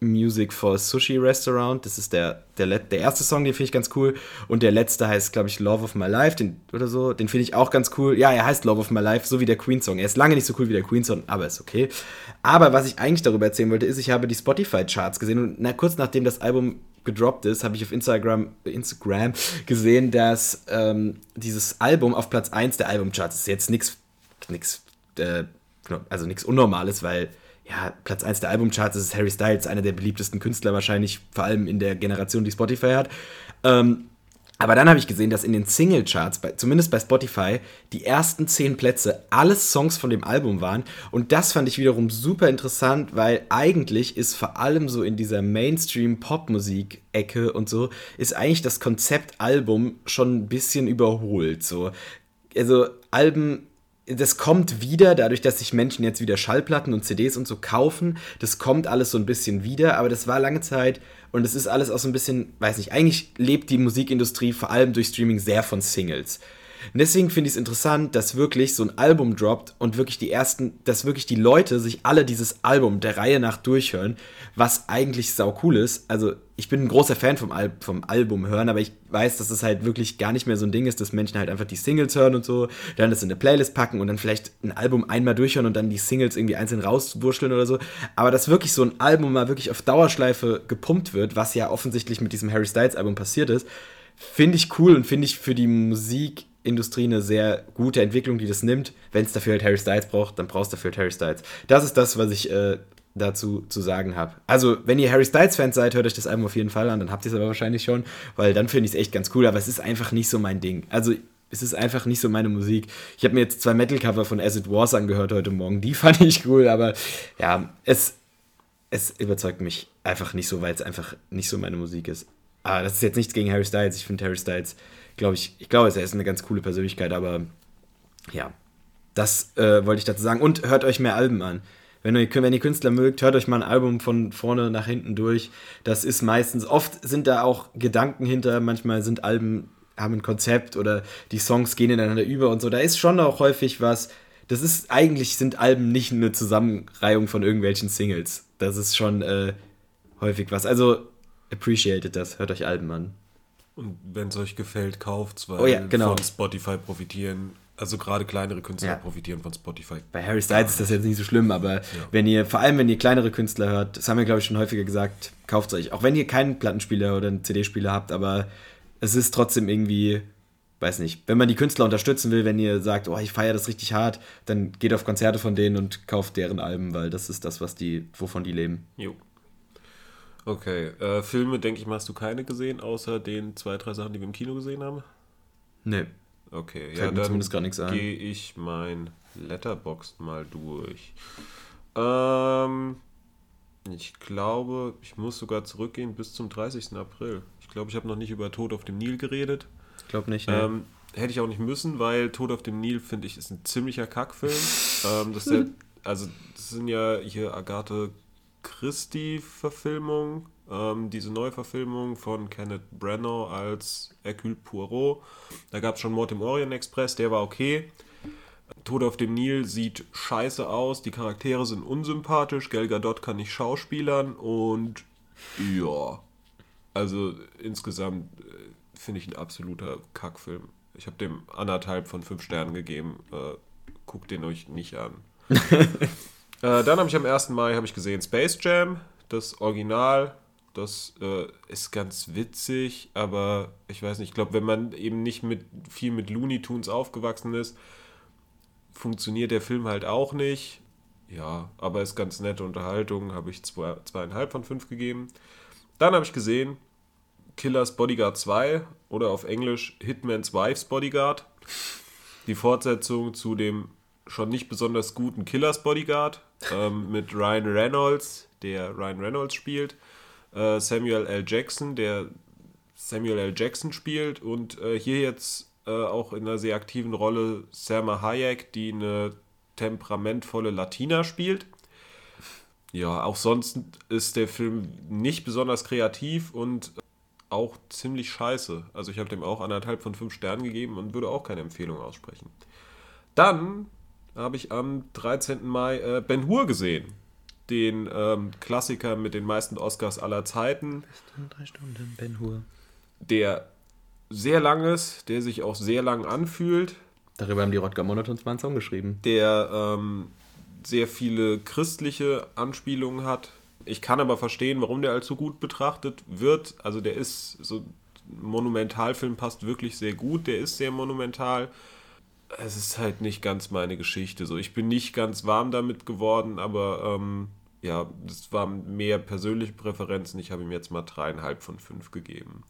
Music 0.00 0.52
for 0.52 0.78
Sushi 0.78 1.18
Restaurant, 1.18 1.84
das 1.84 1.98
ist 1.98 2.14
der, 2.14 2.42
der, 2.56 2.78
der 2.78 2.98
erste 2.98 3.22
Song, 3.22 3.44
den 3.44 3.52
finde 3.52 3.64
ich 3.64 3.72
ganz 3.72 3.90
cool. 3.94 4.14
Und 4.48 4.62
der 4.62 4.72
letzte 4.72 5.06
heißt, 5.06 5.32
glaube 5.32 5.48
ich, 5.48 5.60
Love 5.60 5.84
of 5.84 5.94
My 5.94 6.06
Life 6.06 6.36
den, 6.36 6.60
oder 6.72 6.88
so. 6.88 7.12
Den 7.12 7.28
finde 7.28 7.42
ich 7.42 7.54
auch 7.54 7.70
ganz 7.70 7.90
cool. 7.98 8.18
Ja, 8.18 8.32
er 8.32 8.46
heißt 8.46 8.64
Love 8.64 8.80
of 8.80 8.90
My 8.90 9.00
Life, 9.00 9.26
so 9.26 9.40
wie 9.40 9.44
der 9.44 9.56
Queen-Song. 9.56 9.98
Er 9.98 10.06
ist 10.06 10.16
lange 10.16 10.34
nicht 10.34 10.46
so 10.46 10.54
cool 10.58 10.68
wie 10.68 10.72
der 10.72 10.82
Queen-Song, 10.82 11.24
aber 11.26 11.46
ist 11.46 11.60
okay. 11.60 11.90
Aber 12.42 12.72
was 12.72 12.86
ich 12.86 12.98
eigentlich 12.98 13.22
darüber 13.22 13.46
erzählen 13.46 13.70
wollte, 13.70 13.86
ist, 13.86 13.98
ich 13.98 14.10
habe 14.10 14.26
die 14.26 14.34
Spotify-Charts 14.34 15.20
gesehen 15.20 15.38
und 15.38 15.60
na, 15.60 15.72
kurz 15.74 15.98
nachdem 15.98 16.24
das 16.24 16.40
Album 16.40 16.80
gedroppt 17.04 17.44
ist, 17.46 17.64
habe 17.64 17.76
ich 17.76 17.82
auf 17.82 17.92
Instagram, 17.92 18.48
Instagram 18.64 19.32
gesehen, 19.66 20.10
dass 20.10 20.64
ähm, 20.68 21.16
dieses 21.34 21.80
Album 21.80 22.14
auf 22.14 22.30
Platz 22.30 22.50
1 22.50 22.76
der 22.76 22.88
Albumcharts 22.88 23.36
ist 23.36 23.46
jetzt 23.48 23.70
nichts 23.70 23.98
nix, 24.48 24.82
äh, 25.18 25.44
also 26.08 26.26
nichts 26.26 26.44
Unnormales, 26.44 27.02
weil 27.02 27.28
ja, 27.70 27.94
Platz 28.04 28.22
1 28.24 28.40
der 28.40 28.50
Albumcharts 28.50 28.96
ist 28.96 29.14
Harry 29.14 29.30
Styles, 29.30 29.68
einer 29.68 29.82
der 29.82 29.92
beliebtesten 29.92 30.40
Künstler 30.40 30.72
wahrscheinlich, 30.72 31.20
vor 31.32 31.44
allem 31.44 31.68
in 31.68 31.78
der 31.78 31.94
Generation, 31.94 32.42
die 32.44 32.50
Spotify 32.50 32.94
hat. 32.94 33.08
Ähm, 33.62 34.06
aber 34.58 34.74
dann 34.74 34.88
habe 34.90 34.98
ich 34.98 35.06
gesehen, 35.06 35.30
dass 35.30 35.44
in 35.44 35.54
den 35.54 35.64
Singlecharts, 35.64 36.38
zumindest 36.56 36.90
bei 36.90 37.00
Spotify, 37.00 37.60
die 37.94 38.04
ersten 38.04 38.46
zehn 38.46 38.76
Plätze 38.76 39.24
alles 39.30 39.72
Songs 39.72 39.96
von 39.96 40.10
dem 40.10 40.22
Album 40.22 40.60
waren. 40.60 40.84
Und 41.10 41.32
das 41.32 41.54
fand 41.54 41.66
ich 41.66 41.78
wiederum 41.78 42.10
super 42.10 42.46
interessant, 42.46 43.16
weil 43.16 43.46
eigentlich 43.48 44.18
ist 44.18 44.34
vor 44.34 44.58
allem 44.58 44.90
so 44.90 45.02
in 45.02 45.16
dieser 45.16 45.40
Mainstream-Popmusik-Ecke 45.40 47.54
und 47.54 47.70
so, 47.70 47.88
ist 48.18 48.36
eigentlich 48.36 48.60
das 48.60 48.80
Konzept 48.80 49.40
Album 49.40 49.94
schon 50.04 50.36
ein 50.36 50.48
bisschen 50.48 50.88
überholt. 50.88 51.62
So. 51.62 51.92
Also 52.54 52.88
Alben 53.10 53.69
das 54.16 54.36
kommt 54.36 54.80
wieder, 54.80 55.14
dadurch, 55.14 55.40
dass 55.40 55.58
sich 55.58 55.72
Menschen 55.72 56.04
jetzt 56.04 56.20
wieder 56.20 56.36
Schallplatten 56.36 56.92
und 56.92 57.04
CDs 57.04 57.36
und 57.36 57.46
so 57.46 57.56
kaufen. 57.56 58.18
Das 58.38 58.58
kommt 58.58 58.86
alles 58.86 59.10
so 59.10 59.18
ein 59.18 59.26
bisschen 59.26 59.62
wieder, 59.62 59.96
aber 59.96 60.08
das 60.08 60.26
war 60.26 60.40
lange 60.40 60.60
Zeit 60.60 61.00
und 61.32 61.44
es 61.44 61.54
ist 61.54 61.66
alles 61.66 61.90
auch 61.90 61.98
so 61.98 62.08
ein 62.08 62.12
bisschen, 62.12 62.52
weiß 62.58 62.78
nicht, 62.78 62.92
eigentlich 62.92 63.32
lebt 63.36 63.70
die 63.70 63.78
Musikindustrie 63.78 64.52
vor 64.52 64.70
allem 64.70 64.92
durch 64.92 65.08
Streaming 65.08 65.38
sehr 65.38 65.62
von 65.62 65.80
Singles. 65.80 66.40
Und 66.92 66.98
deswegen 66.98 67.30
finde 67.30 67.48
ich 67.48 67.54
es 67.54 67.58
interessant, 67.58 68.14
dass 68.14 68.34
wirklich 68.36 68.74
so 68.74 68.84
ein 68.84 68.98
Album 68.98 69.36
droppt 69.36 69.74
und 69.78 69.96
wirklich 69.96 70.18
die 70.18 70.30
ersten, 70.30 70.78
dass 70.84 71.04
wirklich 71.04 71.26
die 71.26 71.36
Leute 71.36 71.80
sich 71.80 72.00
alle 72.02 72.24
dieses 72.24 72.64
Album 72.64 73.00
der 73.00 73.16
Reihe 73.16 73.40
nach 73.40 73.56
durchhören, 73.56 74.16
was 74.56 74.88
eigentlich 74.88 75.34
sau 75.34 75.58
cool 75.62 75.76
ist. 75.76 76.10
Also 76.10 76.34
ich 76.56 76.68
bin 76.68 76.82
ein 76.82 76.88
großer 76.88 77.16
Fan 77.16 77.36
vom, 77.36 77.52
Al 77.52 77.72
vom 77.80 78.04
Album 78.06 78.46
hören, 78.46 78.68
aber 78.68 78.80
ich 78.80 78.92
weiß, 79.08 79.38
dass 79.38 79.50
es 79.50 79.62
halt 79.62 79.84
wirklich 79.84 80.18
gar 80.18 80.32
nicht 80.32 80.46
mehr 80.46 80.56
so 80.56 80.66
ein 80.66 80.72
Ding 80.72 80.86
ist, 80.86 81.00
dass 81.00 81.12
Menschen 81.12 81.38
halt 81.38 81.48
einfach 81.48 81.64
die 81.64 81.76
Singles 81.76 82.14
hören 82.16 82.34
und 82.34 82.44
so, 82.44 82.68
dann 82.96 83.10
das 83.10 83.22
in 83.22 83.28
eine 83.28 83.36
Playlist 83.36 83.74
packen 83.74 84.00
und 84.00 84.08
dann 84.08 84.18
vielleicht 84.18 84.52
ein 84.62 84.72
Album 84.72 85.08
einmal 85.08 85.34
durchhören 85.34 85.66
und 85.66 85.74
dann 85.74 85.88
die 85.88 85.98
Singles 85.98 86.36
irgendwie 86.36 86.56
einzeln 86.56 86.82
rauswurschteln 86.82 87.52
oder 87.52 87.66
so. 87.66 87.78
Aber 88.14 88.30
dass 88.30 88.48
wirklich 88.48 88.72
so 88.72 88.82
ein 88.82 88.92
Album 88.98 89.32
mal 89.32 89.48
wirklich 89.48 89.70
auf 89.70 89.82
Dauerschleife 89.82 90.62
gepumpt 90.68 91.14
wird, 91.14 91.34
was 91.34 91.54
ja 91.54 91.70
offensichtlich 91.70 92.20
mit 92.20 92.32
diesem 92.32 92.52
Harry 92.52 92.66
Styles 92.66 92.96
Album 92.96 93.14
passiert 93.14 93.48
ist, 93.48 93.66
finde 94.16 94.56
ich 94.56 94.78
cool 94.78 94.94
und 94.94 95.06
finde 95.06 95.24
ich 95.24 95.38
für 95.38 95.54
die 95.54 95.66
Musikindustrie 96.60 97.04
eine 97.04 97.22
sehr 97.22 97.64
gute 97.74 98.02
Entwicklung, 98.02 98.38
die 98.38 98.46
das 98.46 98.62
nimmt. 98.62 98.92
Wenn 99.12 99.24
es 99.24 99.32
dafür 99.32 99.52
halt 99.52 99.64
Harry 99.64 99.78
Styles 99.78 100.06
braucht, 100.06 100.38
dann 100.38 100.46
brauchst 100.46 100.72
du 100.72 100.76
dafür 100.76 100.90
halt 100.90 100.98
Harry 100.98 101.12
Styles. 101.12 101.42
Das 101.66 101.84
ist 101.84 101.96
das, 101.96 102.18
was 102.18 102.30
ich 102.30 102.50
äh, 102.50 102.78
dazu 103.14 103.64
zu 103.68 103.80
sagen 103.80 104.14
habe. 104.14 104.34
Also, 104.46 104.76
wenn 104.84 104.98
ihr 104.98 105.10
Harry 105.10 105.24
Styles-Fans 105.24 105.74
seid, 105.74 105.94
hört 105.94 106.06
euch 106.06 106.14
das 106.14 106.26
Album 106.26 106.44
auf 106.46 106.56
jeden 106.56 106.70
Fall 106.70 106.90
an, 106.90 107.00
dann 107.00 107.10
habt 107.10 107.24
ihr 107.24 107.30
es 107.30 107.36
aber 107.36 107.46
wahrscheinlich 107.46 107.84
schon, 107.84 108.04
weil 108.36 108.52
dann 108.54 108.68
finde 108.68 108.86
ich 108.86 108.92
es 108.92 109.00
echt 109.00 109.12
ganz 109.12 109.30
cool, 109.34 109.46
aber 109.46 109.58
es 109.58 109.68
ist 109.68 109.80
einfach 109.80 110.12
nicht 110.12 110.28
so 110.28 110.38
mein 110.38 110.60
Ding. 110.60 110.86
Also, 110.90 111.14
es 111.52 111.62
ist 111.62 111.74
einfach 111.74 112.06
nicht 112.06 112.20
so 112.20 112.28
meine 112.28 112.48
Musik. 112.48 112.86
Ich 113.18 113.24
habe 113.24 113.34
mir 113.34 113.40
jetzt 113.40 113.62
zwei 113.62 113.74
Metal-Cover 113.74 114.24
von 114.24 114.38
As 114.38 114.54
It 114.54 114.70
Was 114.70 114.94
angehört 114.94 115.32
heute 115.32 115.50
Morgen, 115.50 115.80
die 115.80 115.94
fand 115.94 116.20
ich 116.20 116.46
cool, 116.46 116.68
aber 116.68 116.94
ja, 117.38 117.72
es, 117.84 118.14
es 118.90 119.14
überzeugt 119.18 119.60
mich 119.60 119.88
einfach 120.04 120.34
nicht 120.34 120.46
so, 120.46 120.60
weil 120.60 120.74
es 120.74 120.82
einfach 120.82 121.16
nicht 121.30 121.48
so 121.48 121.58
meine 121.58 121.76
Musik 121.76 122.06
ist. 122.06 122.26
Aber 122.62 122.82
das 122.82 122.94
ist 122.94 123.02
jetzt 123.02 123.16
nichts 123.16 123.32
gegen 123.32 123.50
Harry 123.50 123.64
Styles. 123.64 123.96
Ich 123.96 124.04
finde 124.04 124.24
Harry 124.24 124.36
Styles, 124.36 124.76
glaube 125.20 125.34
ich, 125.34 125.54
ich 125.58 125.68
glaube, 125.68 125.92
er 125.94 126.02
ist 126.02 126.14
eine 126.14 126.24
ganz 126.24 126.42
coole 126.42 126.62
Persönlichkeit, 126.62 127.12
aber 127.12 127.42
ja, 128.32 128.52
das 129.14 129.52
äh, 129.56 129.84
wollte 129.84 129.98
ich 129.98 130.04
dazu 130.06 130.22
sagen. 130.22 130.40
Und 130.40 130.66
hört 130.66 130.82
euch 130.82 130.98
mehr 130.98 131.14
Alben 131.14 131.42
an. 131.42 131.60
Wenn 132.02 132.16
ihr, 132.16 132.26
wenn 132.34 132.52
ihr 132.54 132.58
Künstler 132.58 132.90
mögt, 132.90 133.20
hört 133.20 133.36
euch 133.36 133.46
mal 133.46 133.62
ein 133.62 133.68
Album 133.68 134.00
von 134.00 134.32
vorne 134.32 134.70
nach 134.70 134.86
hinten 134.86 135.14
durch. 135.14 135.50
Das 135.84 136.04
ist 136.04 136.22
meistens, 136.22 136.64
oft 136.64 137.06
sind 137.06 137.26
da 137.26 137.42
auch 137.42 137.68
Gedanken 137.74 138.24
hinter, 138.24 138.60
manchmal 138.60 139.02
sind 139.02 139.22
Alben, 139.22 139.68
haben 139.98 140.14
ein 140.14 140.22
Konzept 140.22 140.76
oder 140.76 141.02
die 141.32 141.38
Songs 141.38 141.76
gehen 141.76 141.90
ineinander 141.90 142.24
über 142.24 142.48
und 142.48 142.62
so. 142.62 142.70
Da 142.70 142.78
ist 142.78 142.98
schon 142.98 143.20
auch 143.20 143.40
häufig 143.40 143.82
was. 143.82 144.08
Das 144.48 144.62
ist, 144.62 144.90
eigentlich 144.90 145.36
sind 145.36 145.60
Alben 145.60 145.92
nicht 145.92 146.12
eine 146.12 146.32
Zusammenreihung 146.32 147.28
von 147.28 147.42
irgendwelchen 147.42 147.90
Singles. 147.90 148.46
Das 148.56 148.78
ist 148.78 148.96
schon 148.96 149.20
äh, 149.20 149.52
häufig 150.22 150.50
was. 150.50 150.64
Also, 150.64 151.08
appreciated 151.52 152.16
das. 152.16 152.38
Hört 152.38 152.50
euch 152.50 152.66
Alben 152.66 152.90
an. 152.90 153.12
Und 153.76 153.98
wenn 154.12 154.28
es 154.28 154.36
euch 154.36 154.56
gefällt, 154.56 155.00
kauft's, 155.00 155.48
weil 155.48 155.60
Oh 155.60 155.66
ja, 155.66 155.80
genau. 155.86 156.08
von 156.16 156.24
Spotify 156.24 156.76
profitieren 156.76 157.52
Also 157.76 157.96
gerade 157.96 158.26
kleinere 158.26 158.60
Künstler 158.60 158.90
Ja. 158.90 158.96
profitieren 158.96 159.40
von 159.40 159.54
Spotify. 159.54 159.96
Bei 160.12 160.22
Harry 160.22 160.42
Styles 160.42 160.72
ist 160.72 160.80
das 160.80 160.90
jetzt 160.90 161.04
nicht 161.04 161.16
so 161.16 161.24
schlimm, 161.24 161.50
aber 161.50 161.80
wenn 162.10 162.26
ihr, 162.26 162.44
vor 162.44 162.60
allem 162.60 162.76
wenn 162.76 162.90
ihr 162.90 162.98
kleinere 162.98 163.30
Künstler 163.30 163.70
hört, 163.70 163.96
das 163.96 164.06
haben 164.06 164.18
wir 164.18 164.26
glaube 164.26 164.40
ich 164.40 164.44
schon 164.44 164.58
häufiger 164.58 164.84
gesagt, 164.84 165.32
kauft 165.46 165.72
euch, 165.72 165.90
auch 165.92 166.02
wenn 166.02 166.14
ihr 166.14 166.26
keinen 166.26 166.58
Plattenspieler 166.58 167.16
oder 167.16 167.28
einen 167.28 167.42
CD-Spieler 167.42 167.90
habt, 167.90 168.12
aber 168.12 168.48
es 169.00 169.14
ist 169.14 169.32
trotzdem 169.32 169.70
irgendwie, 169.70 170.20
weiß 170.80 170.98
nicht, 170.98 171.22
wenn 171.26 171.38
man 171.38 171.48
die 171.48 171.54
Künstler 171.54 171.86
unterstützen 171.86 172.30
will, 172.30 172.44
wenn 172.44 172.58
ihr 172.58 172.80
sagt, 172.82 173.08
oh, 173.08 173.16
ich 173.16 173.32
feiere 173.32 173.54
das 173.54 173.66
richtig 173.66 173.94
hart, 173.94 174.20
dann 174.44 174.72
geht 174.72 174.92
auf 174.92 175.04
Konzerte 175.06 175.38
von 175.38 175.54
denen 175.54 175.78
und 175.78 176.06
kauft 176.06 176.36
deren 176.36 176.58
Alben, 176.60 176.92
weil 176.92 177.08
das 177.08 177.30
ist 177.30 177.46
das, 177.46 177.62
was 177.62 177.76
die, 177.76 178.06
wovon 178.12 178.44
die 178.44 178.52
leben. 178.52 178.86
Jo. 178.98 179.16
Okay, 180.44 180.88
äh, 181.00 181.22
Filme, 181.22 181.58
denke 181.58 181.80
ich 181.80 181.86
mal, 181.86 181.96
hast 181.96 182.08
du 182.08 182.14
keine 182.14 182.44
gesehen, 182.44 182.80
außer 182.80 183.20
den 183.20 183.56
zwei, 183.56 183.76
drei 183.76 183.94
Sachen, 183.94 184.12
die 184.12 184.20
wir 184.20 184.26
im 184.26 184.32
Kino 184.32 184.54
gesehen 184.54 184.82
haben? 184.82 185.02
Nee. 185.84 186.06
Okay, 186.50 186.86
Fällt 186.86 186.98
ja, 186.98 187.10
mir 187.10 187.14
dann 187.14 187.24
zumindest 187.24 187.50
gar 187.52 187.60
nichts 187.60 187.78
ein. 187.78 187.92
gehe 187.92 188.14
ich 188.14 188.56
mein 188.56 189.10
Letterboxd 189.34 190.18
mal 190.20 190.44
durch. 190.50 191.12
Ähm, 191.94 192.96
ich 193.88 194.18
glaube, 194.18 194.94
ich 195.02 195.16
muss 195.16 195.38
sogar 195.38 195.64
zurückgehen 195.64 196.14
bis 196.14 196.32
zum 196.32 196.48
30. 196.48 196.96
April. 196.96 197.42
Ich 197.60 197.68
glaube, 197.68 197.90
ich 197.90 197.96
habe 197.96 198.08
noch 198.08 198.16
nicht 198.16 198.30
über 198.30 198.50
Tod 198.50 198.72
auf 198.72 198.84
dem 198.84 198.98
Nil 198.98 199.16
geredet. 199.16 199.66
Ich 199.98 200.08
glaube 200.08 200.30
nicht. 200.30 200.48
Nee. 200.48 200.54
Ähm, 200.54 200.84
hätte 201.14 201.30
ich 201.30 201.40
auch 201.40 201.46
nicht 201.46 201.60
müssen, 201.60 201.98
weil 201.98 202.30
Tod 202.30 202.50
auf 202.50 202.62
dem 202.62 202.80
Nil, 202.80 202.98
finde 203.00 203.26
ich, 203.26 203.36
ist 203.36 203.50
ein 203.50 203.64
ziemlicher 203.64 204.06
Kackfilm. 204.06 204.52
ähm, 205.04 205.32
das, 205.32 205.46
ja, 205.46 205.64
also, 206.02 206.28
das 206.54 206.70
sind 206.70 206.88
ja 206.88 207.18
hier 207.18 207.54
Agathe 207.54 208.10
Christie-Verfilmung, 208.62 210.46
ähm, 210.70 211.10
diese 211.10 211.32
Neuverfilmung 211.32 212.16
von 212.16 212.50
Kenneth 212.50 212.90
Branagh 212.90 213.50
als 213.50 214.14
Hercule 214.22 214.56
Poirot. 214.56 215.22
Da 215.70 215.80
gab 215.80 215.96
es 215.96 216.00
schon 216.00 216.12
Mord 216.12 216.32
im 216.32 216.42
Orient 216.42 216.72
Express, 216.72 217.16
der 217.16 217.30
war 217.30 217.42
okay. 217.42 217.90
Tod 218.84 219.02
auf 219.02 219.16
dem 219.16 219.34
Nil 219.34 219.64
sieht 219.64 220.04
scheiße 220.12 220.68
aus, 220.68 221.02
die 221.02 221.10
Charaktere 221.10 221.66
sind 221.66 221.82
unsympathisch, 221.82 222.70
Gal 222.70 222.88
Gadot 222.88 223.20
kann 223.20 223.36
nicht 223.36 223.52
schauspielern 223.52 224.34
und 224.34 225.04
ja, 225.58 226.20
also 226.94 227.34
insgesamt 227.58 228.28
äh, 228.40 228.98
finde 228.98 229.20
ich 229.20 229.28
ein 229.28 229.36
absoluter 229.36 229.98
Kackfilm. 230.14 230.68
Ich 230.94 231.06
habe 231.06 231.16
dem 231.16 231.42
anderthalb 231.54 232.08
von 232.08 232.22
fünf 232.22 232.42
Sternen 232.42 232.74
gegeben. 232.74 233.20
Äh, 233.32 233.56
guckt 234.06 234.30
den 234.30 234.44
euch 234.44 234.68
nicht 234.68 234.96
an. 234.96 235.14
äh, 236.62 236.84
dann 236.84 236.98
habe 236.98 237.08
ich 237.08 237.16
am 237.16 237.26
1. 237.26 237.50
Mai 237.50 237.78
ich 237.82 237.94
gesehen 237.94 238.20
Space 238.22 238.58
Jam, 238.60 239.00
das 239.28 239.60
Original. 239.60 240.34
Das 240.72 241.14
äh, 241.20 241.46
ist 241.66 241.90
ganz 241.90 242.30
witzig, 242.34 243.10
aber 243.12 243.72
ich 243.88 244.02
weiß 244.02 244.20
nicht, 244.20 244.28
ich 244.28 244.34
glaube, 244.34 244.52
wenn 244.52 244.62
man 244.62 244.92
eben 244.92 245.22
nicht 245.24 245.42
mit 245.42 245.64
viel 245.88 246.12
mit 246.12 246.30
Looney 246.30 246.62
Tunes 246.62 246.88
aufgewachsen 246.88 247.54
ist, 247.54 247.76
funktioniert 248.92 249.50
der 249.50 249.60
Film 249.60 249.88
halt 249.88 250.04
auch 250.04 250.32
nicht. 250.32 250.80
Ja, 251.28 251.70
aber 251.78 252.02
ist 252.02 252.14
ganz 252.14 252.38
nette 252.40 252.62
Unterhaltung, 252.62 253.32
habe 253.32 253.50
ich 253.50 253.64
zwei, 253.64 253.96
zweieinhalb 254.04 254.52
von 254.52 254.62
fünf 254.62 254.88
gegeben. 254.88 255.28
Dann 255.98 256.14
habe 256.14 256.24
ich 256.24 256.32
gesehen 256.32 256.76
Killers 257.56 257.96
Bodyguard 257.96 258.36
2 258.36 258.82
oder 259.08 259.30
auf 259.30 259.44
Englisch 259.44 259.96
Hitman's 260.00 260.54
Wife's 260.54 260.84
Bodyguard. 260.84 261.44
Die 262.46 262.54
Fortsetzung 262.54 263.34
zu 263.34 263.54
dem 263.54 263.88
schon 264.30 264.48
nicht 264.48 264.68
besonders 264.68 265.14
guten 265.14 265.44
Killers 265.44 265.82
Bodyguard 265.82 266.40
ähm, 266.72 267.10
mit 267.10 267.34
Ryan 267.34 267.66
Reynolds, 267.66 268.48
der 268.62 268.96
Ryan 268.96 269.20
Reynolds 269.20 269.54
spielt, 269.54 269.96
äh, 270.54 270.78
Samuel 270.80 271.26
L. 271.26 271.44
Jackson, 271.46 271.96
der 271.96 272.26
Samuel 272.94 273.38
L. 273.38 273.54
Jackson 273.56 273.92
spielt 273.92 274.40
und 274.40 274.80
äh, 274.80 274.98
hier 274.98 275.20
jetzt 275.20 275.70
äh, 275.86 275.90
auch 275.90 276.32
in 276.32 276.46
einer 276.46 276.58
sehr 276.58 276.76
aktiven 276.76 277.14
Rolle 277.14 277.64
Selma 277.72 278.22
Hayek, 278.22 278.72
die 278.72 278.92
eine 278.92 279.32
temperamentvolle 279.76 280.70
Latina 280.70 281.24
spielt. 281.24 281.66
Ja, 282.92 283.24
auch 283.24 283.36
sonst 283.36 283.78
ist 284.08 284.36
der 284.36 284.48
Film 284.48 284.92
nicht 285.08 285.44
besonders 285.44 285.84
kreativ 285.84 286.52
und 286.52 286.92
auch 287.48 287.76
ziemlich 287.88 288.30
scheiße. 288.30 288.84
Also 288.92 289.10
ich 289.10 289.18
habe 289.18 289.28
dem 289.28 289.42
auch 289.42 289.60
anderthalb 289.60 290.02
von 290.02 290.14
fünf 290.14 290.32
Sternen 290.32 290.62
gegeben 290.62 290.98
und 290.98 291.14
würde 291.14 291.28
auch 291.28 291.42
keine 291.42 291.60
Empfehlung 291.62 291.98
aussprechen. 291.98 292.50
Dann 293.34 293.86
habe 294.40 294.56
ich 294.56 294.72
am 294.72 295.04
13. 295.14 295.66
Mai 295.66 295.98
äh, 295.98 296.22
Ben 296.26 296.46
Hur 296.46 296.66
gesehen. 296.66 297.12
Den 297.68 298.08
ähm, 298.12 298.50
Klassiker 298.60 299.14
mit 299.16 299.34
den 299.34 299.44
meisten 299.44 299.78
Oscars 299.78 300.18
aller 300.18 300.44
Zeiten. 300.44 301.04
Drei 301.50 301.66
Stunden, 301.66 302.14
Ben 302.18 302.40
Hur. 302.40 302.62
Der 303.20 303.68
sehr 304.28 304.60
lang 304.60 304.84
ist, 304.84 305.28
der 305.28 305.42
sich 305.42 305.62
auch 305.62 305.74
sehr 305.74 306.02
lang 306.02 306.24
anfühlt, 306.24 306.96
Darüber 307.40 307.62
haben 307.62 307.70
die 307.70 307.78
Rodger 307.78 308.04
Monotons 308.04 308.44
mal 308.44 308.50
einen 308.52 308.58
Song 308.58 308.74
geschrieben. 308.74 309.18
der 309.24 309.70
ähm, 309.72 310.26
sehr 310.84 311.08
viele 311.08 311.58
christliche 311.58 312.46
Anspielungen 312.54 313.24
hat. 313.24 313.50
Ich 313.86 314.02
kann 314.02 314.20
aber 314.20 314.36
verstehen, 314.36 314.82
warum 314.82 315.00
der 315.00 315.12
als 315.12 315.26
so 315.26 315.36
gut 315.36 315.58
betrachtet 315.58 316.22
wird. 316.26 316.74
Also 316.82 317.00
der 317.00 317.14
ist 317.14 317.56
so 317.64 317.78
ein 317.78 317.94
Monumentalfilm 318.42 319.36
passt 319.36 319.66
wirklich 319.66 319.96
sehr 319.96 320.12
gut. 320.12 320.46
Der 320.46 320.58
ist 320.58 320.76
sehr 320.76 320.90
monumental. 320.90 321.68
Es 322.58 322.76
ist 322.76 322.98
halt 322.98 323.20
nicht 323.20 323.42
ganz 323.42 323.70
meine 323.70 323.96
Geschichte. 323.96 324.46
So, 324.46 324.56
ich 324.56 324.74
bin 324.74 324.88
nicht 324.88 325.12
ganz 325.12 325.44
warm 325.44 325.70
damit 325.70 326.04
geworden, 326.06 326.58
aber 326.58 327.16
ähm, 327.16 327.48
ja, 327.82 328.10
das 328.26 328.52
waren 328.52 328.96
mehr 328.96 329.18
persönliche 329.18 329.72
Präferenzen. 329.72 330.40
Ich 330.40 330.50
habe 330.50 330.62
ihm 330.62 330.72
jetzt 330.72 330.90
mal 330.90 331.02
dreieinhalb 331.02 331.62
von 331.62 331.78
fünf 331.78 332.10
gegeben. 332.10 332.64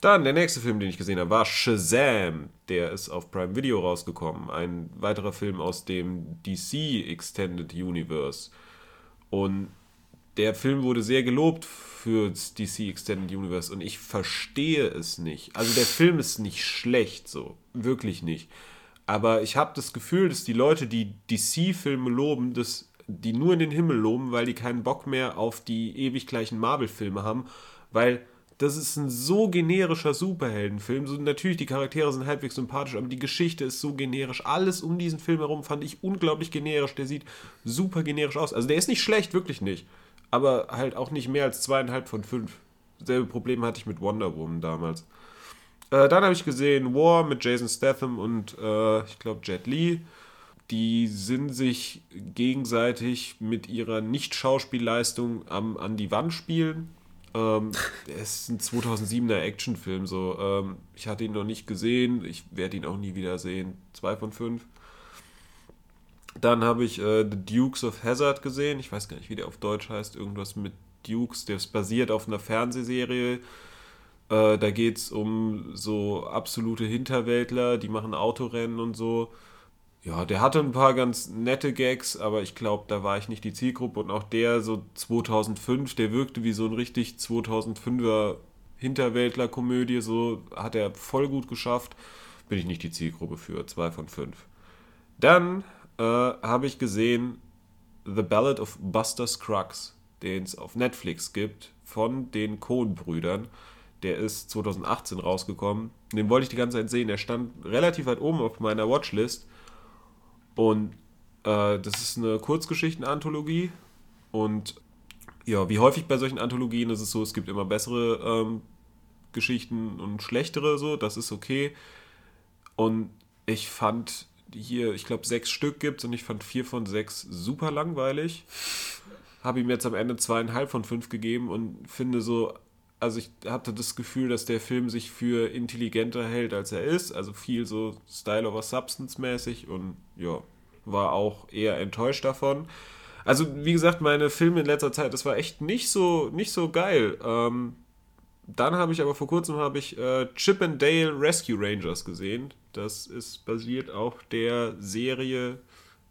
Dann 0.00 0.24
der 0.24 0.34
nächste 0.34 0.60
Film, 0.60 0.80
den 0.80 0.90
ich 0.90 0.98
gesehen 0.98 1.18
habe, 1.18 1.30
war 1.30 1.46
Shazam. 1.46 2.50
Der 2.68 2.92
ist 2.92 3.08
auf 3.08 3.30
Prime 3.30 3.56
Video 3.56 3.80
rausgekommen. 3.80 4.50
Ein 4.50 4.90
weiterer 4.96 5.32
Film 5.32 5.60
aus 5.60 5.86
dem 5.86 6.42
DC 6.42 7.08
Extended 7.08 7.72
Universe. 7.72 8.50
Und 9.30 9.68
der 10.36 10.54
Film 10.54 10.82
wurde 10.82 11.02
sehr 11.02 11.22
gelobt 11.22 11.64
für 11.64 12.28
das 12.28 12.54
DC 12.54 12.80
Extended 12.80 13.34
Universe 13.34 13.72
und 13.72 13.80
ich 13.80 13.98
verstehe 13.98 14.88
es 14.88 15.18
nicht. 15.18 15.56
Also 15.56 15.72
der 15.74 15.86
Film 15.86 16.18
ist 16.18 16.38
nicht 16.38 16.64
schlecht, 16.64 17.28
so. 17.28 17.56
Wirklich 17.72 18.22
nicht. 18.22 18.50
Aber 19.06 19.42
ich 19.42 19.56
habe 19.56 19.72
das 19.74 19.92
Gefühl, 19.92 20.28
dass 20.28 20.44
die 20.44 20.52
Leute, 20.52 20.86
die 20.86 21.14
DC-Filme 21.30 22.08
loben, 22.10 22.54
dass 22.54 22.90
die 23.06 23.34
nur 23.34 23.52
in 23.52 23.58
den 23.58 23.70
Himmel 23.70 23.96
loben, 23.96 24.32
weil 24.32 24.46
die 24.46 24.54
keinen 24.54 24.82
Bock 24.82 25.06
mehr 25.06 25.36
auf 25.36 25.60
die 25.62 25.96
ewig 25.98 26.26
gleichen 26.26 26.58
Marvel-Filme 26.58 27.22
haben, 27.22 27.46
weil 27.92 28.24
das 28.58 28.76
ist 28.76 28.96
ein 28.96 29.10
so 29.10 29.48
generischer 29.48 30.14
Superheldenfilm. 30.14 31.06
So, 31.06 31.16
natürlich, 31.16 31.56
die 31.56 31.66
Charaktere 31.66 32.12
sind 32.12 32.26
halbwegs 32.26 32.54
sympathisch, 32.54 32.94
aber 32.94 33.08
die 33.08 33.18
Geschichte 33.18 33.64
ist 33.64 33.80
so 33.80 33.94
generisch. 33.94 34.46
Alles 34.46 34.80
um 34.80 34.98
diesen 34.98 35.18
Film 35.18 35.38
herum 35.38 35.64
fand 35.64 35.82
ich 35.82 36.02
unglaublich 36.02 36.50
generisch. 36.50 36.94
Der 36.94 37.06
sieht 37.06 37.24
super 37.64 38.02
generisch 38.04 38.36
aus. 38.36 38.54
Also 38.54 38.68
der 38.68 38.76
ist 38.76 38.88
nicht 38.88 39.02
schlecht, 39.02 39.34
wirklich 39.34 39.60
nicht. 39.60 39.86
Aber 40.30 40.68
halt 40.70 40.96
auch 40.96 41.10
nicht 41.10 41.28
mehr 41.28 41.44
als 41.44 41.62
zweieinhalb 41.62 42.08
von 42.08 42.22
fünf. 42.22 42.52
Selbe 43.04 43.26
Problem 43.26 43.64
hatte 43.64 43.80
ich 43.80 43.86
mit 43.86 44.00
Wonder 44.00 44.36
Woman 44.36 44.60
damals. 44.60 45.04
Äh, 45.90 46.08
dann 46.08 46.24
habe 46.24 46.32
ich 46.32 46.44
gesehen 46.44 46.94
War 46.94 47.24
mit 47.24 47.44
Jason 47.44 47.68
Statham 47.68 48.18
und 48.18 48.56
äh, 48.58 49.04
ich 49.04 49.18
glaube 49.18 49.40
Jet 49.44 49.66
Li. 49.66 50.00
Die 50.70 51.08
sind 51.08 51.50
sich 51.50 52.00
gegenseitig 52.10 53.36
mit 53.38 53.68
ihrer 53.68 54.00
Nicht-Schauspielleistung 54.00 55.46
am, 55.48 55.76
an 55.76 55.96
die 55.96 56.10
Wand 56.10 56.32
spielen. 56.32 56.88
Ähm, 57.34 57.72
es 58.06 58.48
ist 58.48 58.48
ein 58.48 58.58
2007er 58.58 59.40
Actionfilm. 59.40 60.06
So. 60.06 60.38
Ähm, 60.38 60.76
ich 60.94 61.06
hatte 61.06 61.24
ihn 61.24 61.32
noch 61.32 61.44
nicht 61.44 61.66
gesehen. 61.66 62.24
Ich 62.24 62.44
werde 62.50 62.76
ihn 62.76 62.86
auch 62.86 62.96
nie 62.96 63.14
wieder 63.14 63.38
sehen. 63.38 63.76
Zwei 63.92 64.16
von 64.16 64.32
fünf. 64.32 64.64
Dann 66.40 66.64
habe 66.64 66.84
ich 66.84 66.98
äh, 66.98 67.24
The 67.24 67.56
Dukes 67.56 67.84
of 67.84 68.02
Hazard 68.02 68.42
gesehen. 68.42 68.80
Ich 68.80 68.90
weiß 68.90 69.08
gar 69.08 69.16
nicht, 69.16 69.30
wie 69.30 69.36
der 69.36 69.46
auf 69.46 69.58
Deutsch 69.58 69.88
heißt. 69.88 70.16
Irgendwas 70.16 70.56
mit 70.56 70.72
Dukes. 71.06 71.44
Der 71.44 71.56
ist 71.56 71.68
basiert 71.68 72.10
auf 72.10 72.26
einer 72.26 72.38
Fernsehserie. 72.38 73.40
Äh, 74.28 74.58
da 74.58 74.70
geht 74.70 74.98
es 74.98 75.12
um 75.12 75.70
so 75.74 76.26
absolute 76.26 76.84
Hinterwäldler, 76.84 77.78
die 77.78 77.88
machen 77.88 78.14
Autorennen 78.14 78.80
und 78.80 78.96
so. 78.96 79.32
Ja, 80.02 80.26
der 80.26 80.42
hatte 80.42 80.60
ein 80.60 80.72
paar 80.72 80.92
ganz 80.92 81.28
nette 81.30 81.72
Gags, 81.72 82.18
aber 82.18 82.42
ich 82.42 82.54
glaube, 82.54 82.84
da 82.88 83.02
war 83.02 83.16
ich 83.16 83.28
nicht 83.28 83.42
die 83.42 83.54
Zielgruppe. 83.54 84.00
Und 84.00 84.10
auch 84.10 84.24
der 84.24 84.60
so 84.60 84.84
2005, 84.94 85.94
der 85.94 86.12
wirkte 86.12 86.42
wie 86.44 86.52
so 86.52 86.66
ein 86.66 86.74
richtig 86.74 87.16
2005er 87.18 88.36
Hinterwäldler-Komödie. 88.76 90.02
So 90.02 90.42
hat 90.54 90.74
er 90.74 90.94
voll 90.94 91.28
gut 91.28 91.48
geschafft. 91.48 91.96
Bin 92.50 92.58
ich 92.58 92.66
nicht 92.66 92.82
die 92.82 92.90
Zielgruppe 92.90 93.38
für. 93.38 93.66
Zwei 93.66 93.90
von 93.90 94.08
fünf. 94.08 94.44
Dann 95.18 95.64
äh, 95.96 96.02
habe 96.02 96.66
ich 96.66 96.78
gesehen 96.78 97.38
The 98.04 98.22
Ballad 98.22 98.60
of 98.60 98.76
Buster 98.80 99.26
Scruggs, 99.26 99.96
den 100.22 100.42
es 100.42 100.58
auf 100.58 100.76
Netflix 100.76 101.32
gibt, 101.32 101.72
von 101.82 102.30
den 102.30 102.60
Coen-Brüdern. 102.60 103.48
Der 104.04 104.18
ist 104.18 104.50
2018 104.50 105.18
rausgekommen. 105.18 105.90
Den 106.12 106.28
wollte 106.28 106.44
ich 106.44 106.50
die 106.50 106.56
ganze 106.56 106.76
Zeit 106.76 106.90
sehen. 106.90 107.08
Der 107.08 107.16
stand 107.16 107.52
relativ 107.64 108.04
weit 108.04 108.20
oben 108.20 108.40
auf 108.40 108.60
meiner 108.60 108.86
Watchlist. 108.88 109.48
Und 110.54 110.92
äh, 111.44 111.78
das 111.78 111.94
ist 112.02 112.18
eine 112.18 112.38
Kurzgeschichten-Anthologie. 112.38 113.70
Und 114.30 114.74
ja, 115.46 115.70
wie 115.70 115.78
häufig 115.78 116.04
bei 116.04 116.18
solchen 116.18 116.38
Anthologien 116.38 116.90
ist 116.90 117.00
es 117.00 117.10
so, 117.10 117.22
es 117.22 117.32
gibt 117.32 117.48
immer 117.48 117.64
bessere 117.64 118.42
ähm, 118.42 118.60
Geschichten 119.32 119.98
und 119.98 120.22
schlechtere, 120.22 120.78
so, 120.78 120.96
das 120.96 121.16
ist 121.16 121.32
okay. 121.32 121.74
Und 122.76 123.08
ich 123.46 123.70
fand 123.70 124.26
hier, 124.52 124.92
ich 124.92 125.06
glaube, 125.06 125.26
sechs 125.26 125.50
Stück 125.50 125.80
gibt 125.80 126.04
und 126.04 126.12
ich 126.12 126.24
fand 126.24 126.44
vier 126.44 126.66
von 126.66 126.84
sechs 126.84 127.22
super 127.22 127.70
langweilig. 127.70 128.44
Habe 129.42 129.60
ihm 129.60 129.70
jetzt 129.70 129.86
am 129.86 129.94
Ende 129.94 130.16
zweieinhalb 130.16 130.70
von 130.70 130.84
fünf 130.84 131.08
gegeben 131.08 131.48
und 131.48 131.78
finde 131.88 132.20
so, 132.20 132.54
also 133.04 133.18
ich 133.18 133.30
hatte 133.44 133.74
das 133.74 133.96
Gefühl, 133.96 134.30
dass 134.30 134.46
der 134.46 134.60
Film 134.60 134.88
sich 134.88 135.10
für 135.10 135.50
intelligenter 135.50 136.26
hält, 136.26 136.54
als 136.54 136.72
er 136.72 136.82
ist. 136.82 137.12
Also 137.12 137.34
viel 137.34 137.66
so 137.66 137.94
Style 138.10 138.48
over 138.48 138.62
Substance 138.62 139.20
mäßig 139.20 139.68
und 139.68 139.98
ja, 140.16 140.42
war 140.86 141.12
auch 141.12 141.46
eher 141.52 141.78
enttäuscht 141.78 142.24
davon. 142.24 142.66
Also 143.26 143.46
wie 143.62 143.74
gesagt, 143.74 144.00
meine 144.00 144.30
Filme 144.30 144.60
in 144.60 144.66
letzter 144.66 144.90
Zeit, 144.90 145.12
das 145.12 145.26
war 145.26 145.36
echt 145.36 145.60
nicht 145.60 145.90
so, 145.90 146.30
nicht 146.30 146.50
so 146.50 146.70
geil. 146.70 147.18
Ähm, 147.22 147.76
dann 148.46 148.74
habe 148.74 148.94
ich 148.94 149.02
aber 149.02 149.14
vor 149.14 149.26
kurzem 149.26 149.56
habe 149.56 149.78
ich 149.78 149.98
äh, 149.98 150.26
Chip 150.34 150.62
and 150.62 150.80
Dale 150.80 151.12
Rescue 151.20 151.58
Rangers 151.58 152.06
gesehen. 152.06 152.54
Das 152.72 153.06
ist 153.06 153.44
basiert 153.44 153.90
auf 153.90 154.14
der 154.30 154.76
Serie, 154.80 155.58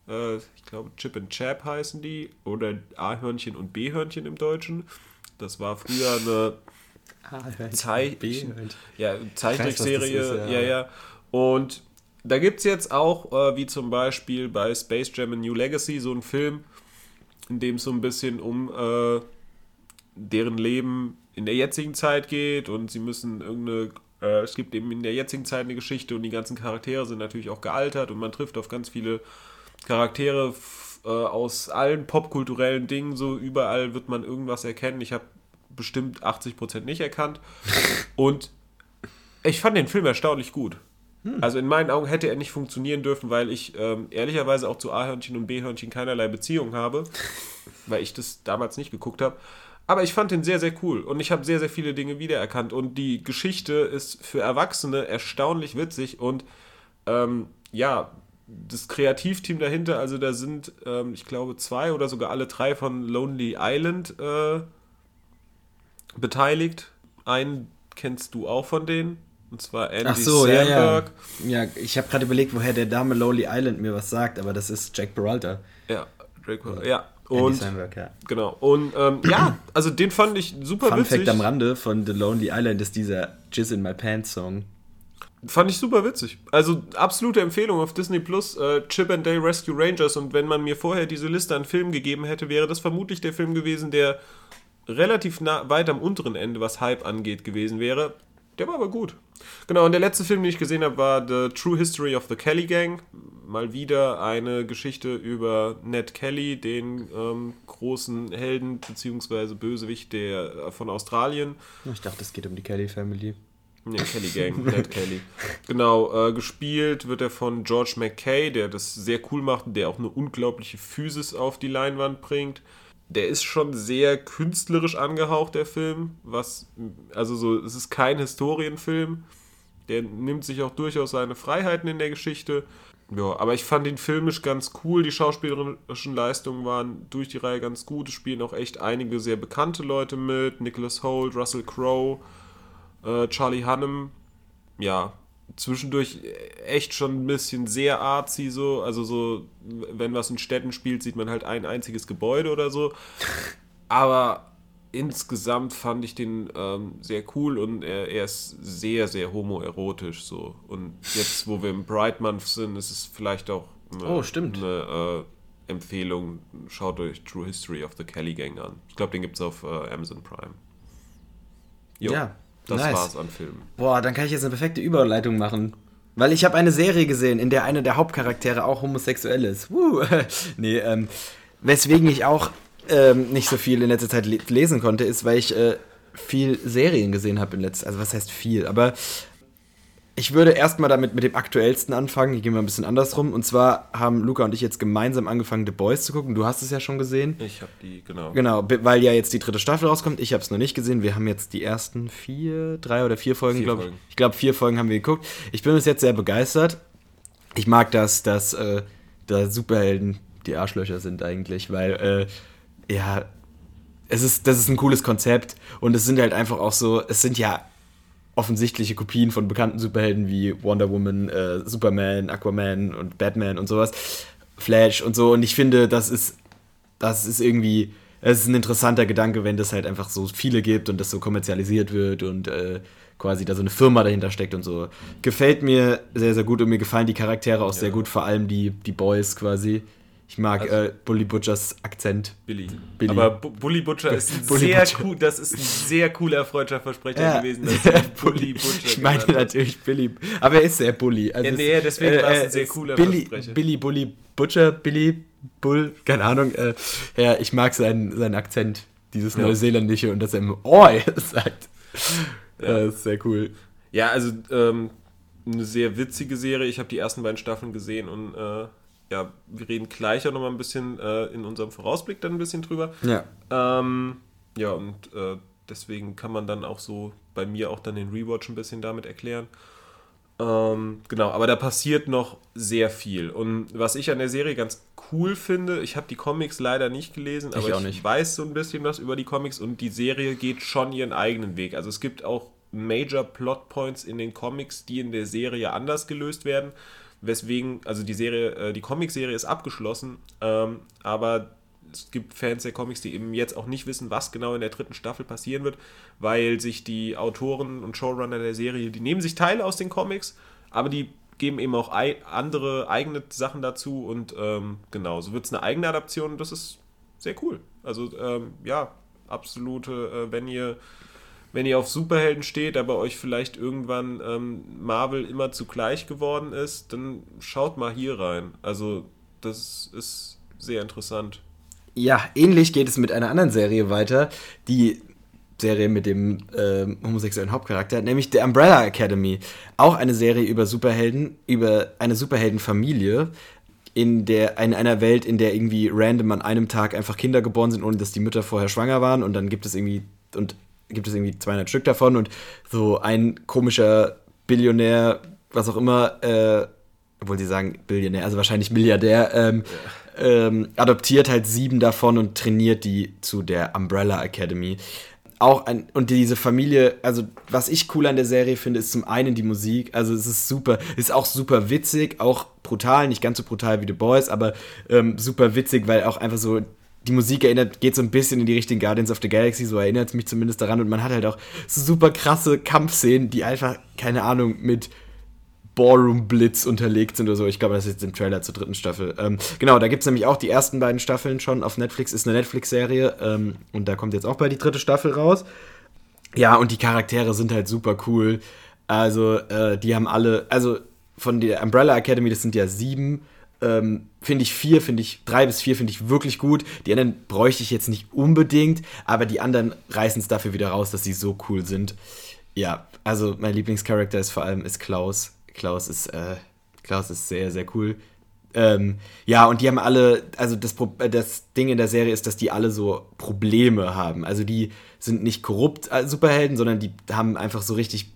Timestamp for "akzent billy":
241.84-242.68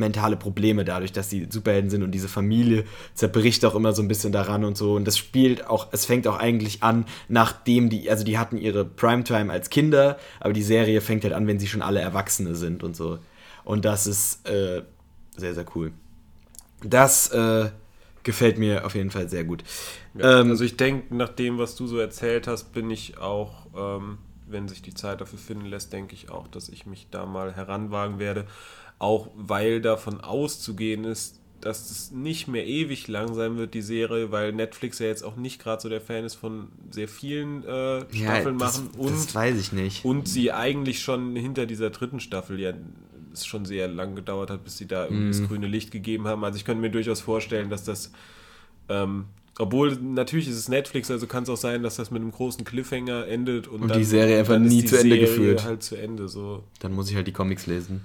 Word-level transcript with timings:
mentale 0.00 0.36
Probleme 0.36 0.84
dadurch, 0.84 1.12
dass 1.12 1.30
sie 1.30 1.46
Superhelden 1.48 1.90
sind 1.90 2.02
und 2.02 2.10
diese 2.10 2.28
Familie 2.28 2.84
zerbricht 3.14 3.64
auch 3.64 3.74
immer 3.74 3.92
so 3.92 4.02
ein 4.02 4.08
bisschen 4.08 4.32
daran 4.32 4.64
und 4.64 4.76
so. 4.76 4.94
Und 4.94 5.06
das 5.06 5.16
spielt 5.16 5.66
auch, 5.66 5.88
es 5.92 6.04
fängt 6.06 6.26
auch 6.26 6.38
eigentlich 6.38 6.82
an, 6.82 7.04
nachdem 7.28 7.88
die, 7.90 8.10
also 8.10 8.24
die 8.24 8.38
hatten 8.38 8.56
ihre 8.56 8.84
Primetime 8.84 9.52
als 9.52 9.70
Kinder, 9.70 10.18
aber 10.40 10.52
die 10.52 10.62
Serie 10.62 11.00
fängt 11.00 11.24
halt 11.24 11.34
an, 11.34 11.46
wenn 11.46 11.58
sie 11.60 11.68
schon 11.68 11.82
alle 11.82 12.00
Erwachsene 12.00 12.54
sind 12.56 12.82
und 12.82 12.96
so. 12.96 13.18
Und 13.64 13.84
das 13.84 14.06
ist 14.06 14.48
äh, 14.48 14.82
sehr, 15.36 15.54
sehr 15.54 15.66
cool. 15.74 15.92
Das 16.82 17.28
äh, 17.30 17.70
gefällt 18.22 18.58
mir 18.58 18.84
auf 18.86 18.94
jeden 18.94 19.10
Fall 19.10 19.28
sehr 19.28 19.44
gut. 19.44 19.62
Ja, 20.14 20.40
Ähm, 20.40 20.50
also 20.50 20.64
ich 20.64 20.76
denke, 20.76 21.14
nach 21.14 21.28
dem, 21.28 21.58
was 21.58 21.76
du 21.76 21.86
so 21.86 21.98
erzählt 21.98 22.46
hast, 22.46 22.72
bin 22.72 22.90
ich 22.90 23.18
auch, 23.18 23.66
ähm, 23.76 24.18
wenn 24.46 24.68
sich 24.68 24.82
die 24.82 24.94
Zeit 24.94 25.20
dafür 25.20 25.38
finden 25.38 25.66
lässt, 25.66 25.92
denke 25.92 26.14
ich 26.14 26.30
auch, 26.30 26.48
dass 26.48 26.68
ich 26.68 26.86
mich 26.86 27.08
da 27.10 27.26
mal 27.26 27.54
heranwagen 27.54 28.18
werde. 28.18 28.46
Auch 29.00 29.28
weil 29.34 29.80
davon 29.80 30.20
auszugehen 30.20 31.02
ist, 31.04 31.40
dass 31.60 31.90
es 31.90 32.10
nicht 32.12 32.46
mehr 32.48 32.66
ewig 32.66 33.08
lang 33.08 33.34
sein 33.34 33.56
wird, 33.56 33.74
die 33.74 33.82
Serie, 33.82 34.30
weil 34.30 34.52
Netflix 34.52 34.98
ja 35.00 35.06
jetzt 35.08 35.22
auch 35.24 35.36
nicht 35.36 35.60
gerade 35.60 35.82
so 35.82 35.88
der 35.88 36.00
Fan 36.00 36.24
ist 36.24 36.36
von 36.36 36.68
sehr 36.90 37.08
vielen 37.08 37.64
äh, 37.64 38.04
Staffeln 38.14 38.58
das, 38.58 38.78
machen 38.78 38.90
und 38.96 39.10
das 39.12 39.34
weiß 39.34 39.58
ich 39.58 39.72
nicht. 39.72 40.04
und 40.04 40.26
sie 40.28 40.52
eigentlich 40.52 41.00
schon 41.02 41.34
hinter 41.36 41.66
dieser 41.66 41.90
dritten 41.90 42.20
Staffel 42.20 42.58
ja 42.60 42.72
es 43.32 43.44
schon 43.46 43.64
sehr 43.66 43.88
lang 43.88 44.14
gedauert 44.16 44.50
hat, 44.50 44.64
bis 44.64 44.78
sie 44.78 44.86
da 44.86 45.04
irgendwie 45.04 45.24
Mhm. 45.24 45.28
das 45.32 45.48
grüne 45.48 45.66
Licht 45.66 45.90
gegeben 45.90 46.26
haben. 46.26 46.42
Also 46.44 46.56
ich 46.56 46.64
könnte 46.64 46.80
mir 46.80 46.90
durchaus 46.90 47.20
vorstellen, 47.20 47.68
dass 47.70 47.84
das, 47.84 48.10
ähm, 48.88 49.26
obwohl 49.58 49.92
natürlich 49.96 50.48
ist 50.48 50.56
es 50.56 50.68
Netflix, 50.68 51.10
also 51.10 51.26
kann 51.26 51.42
es 51.44 51.48
auch 51.50 51.56
sein, 51.58 51.82
dass 51.82 51.96
das 51.96 52.10
mit 52.10 52.22
einem 52.22 52.32
großen 52.32 52.64
Cliffhanger 52.64 53.26
endet 53.28 53.68
und, 53.68 53.82
Und 53.82 53.94
die 53.94 54.04
Serie 54.04 54.38
einfach 54.38 54.58
nie 54.58 54.84
zu 54.84 54.98
Ende 54.98 55.18
geführt. 55.18 55.64
halt 55.64 55.82
zu 55.82 55.94
Ende 55.96 56.28
so, 56.28 56.64
Dann 56.80 56.92
muss 56.92 57.08
ich 57.10 57.16
halt 57.16 57.26
die 57.26 57.32
Comics 57.32 57.66
lesen. 57.66 58.00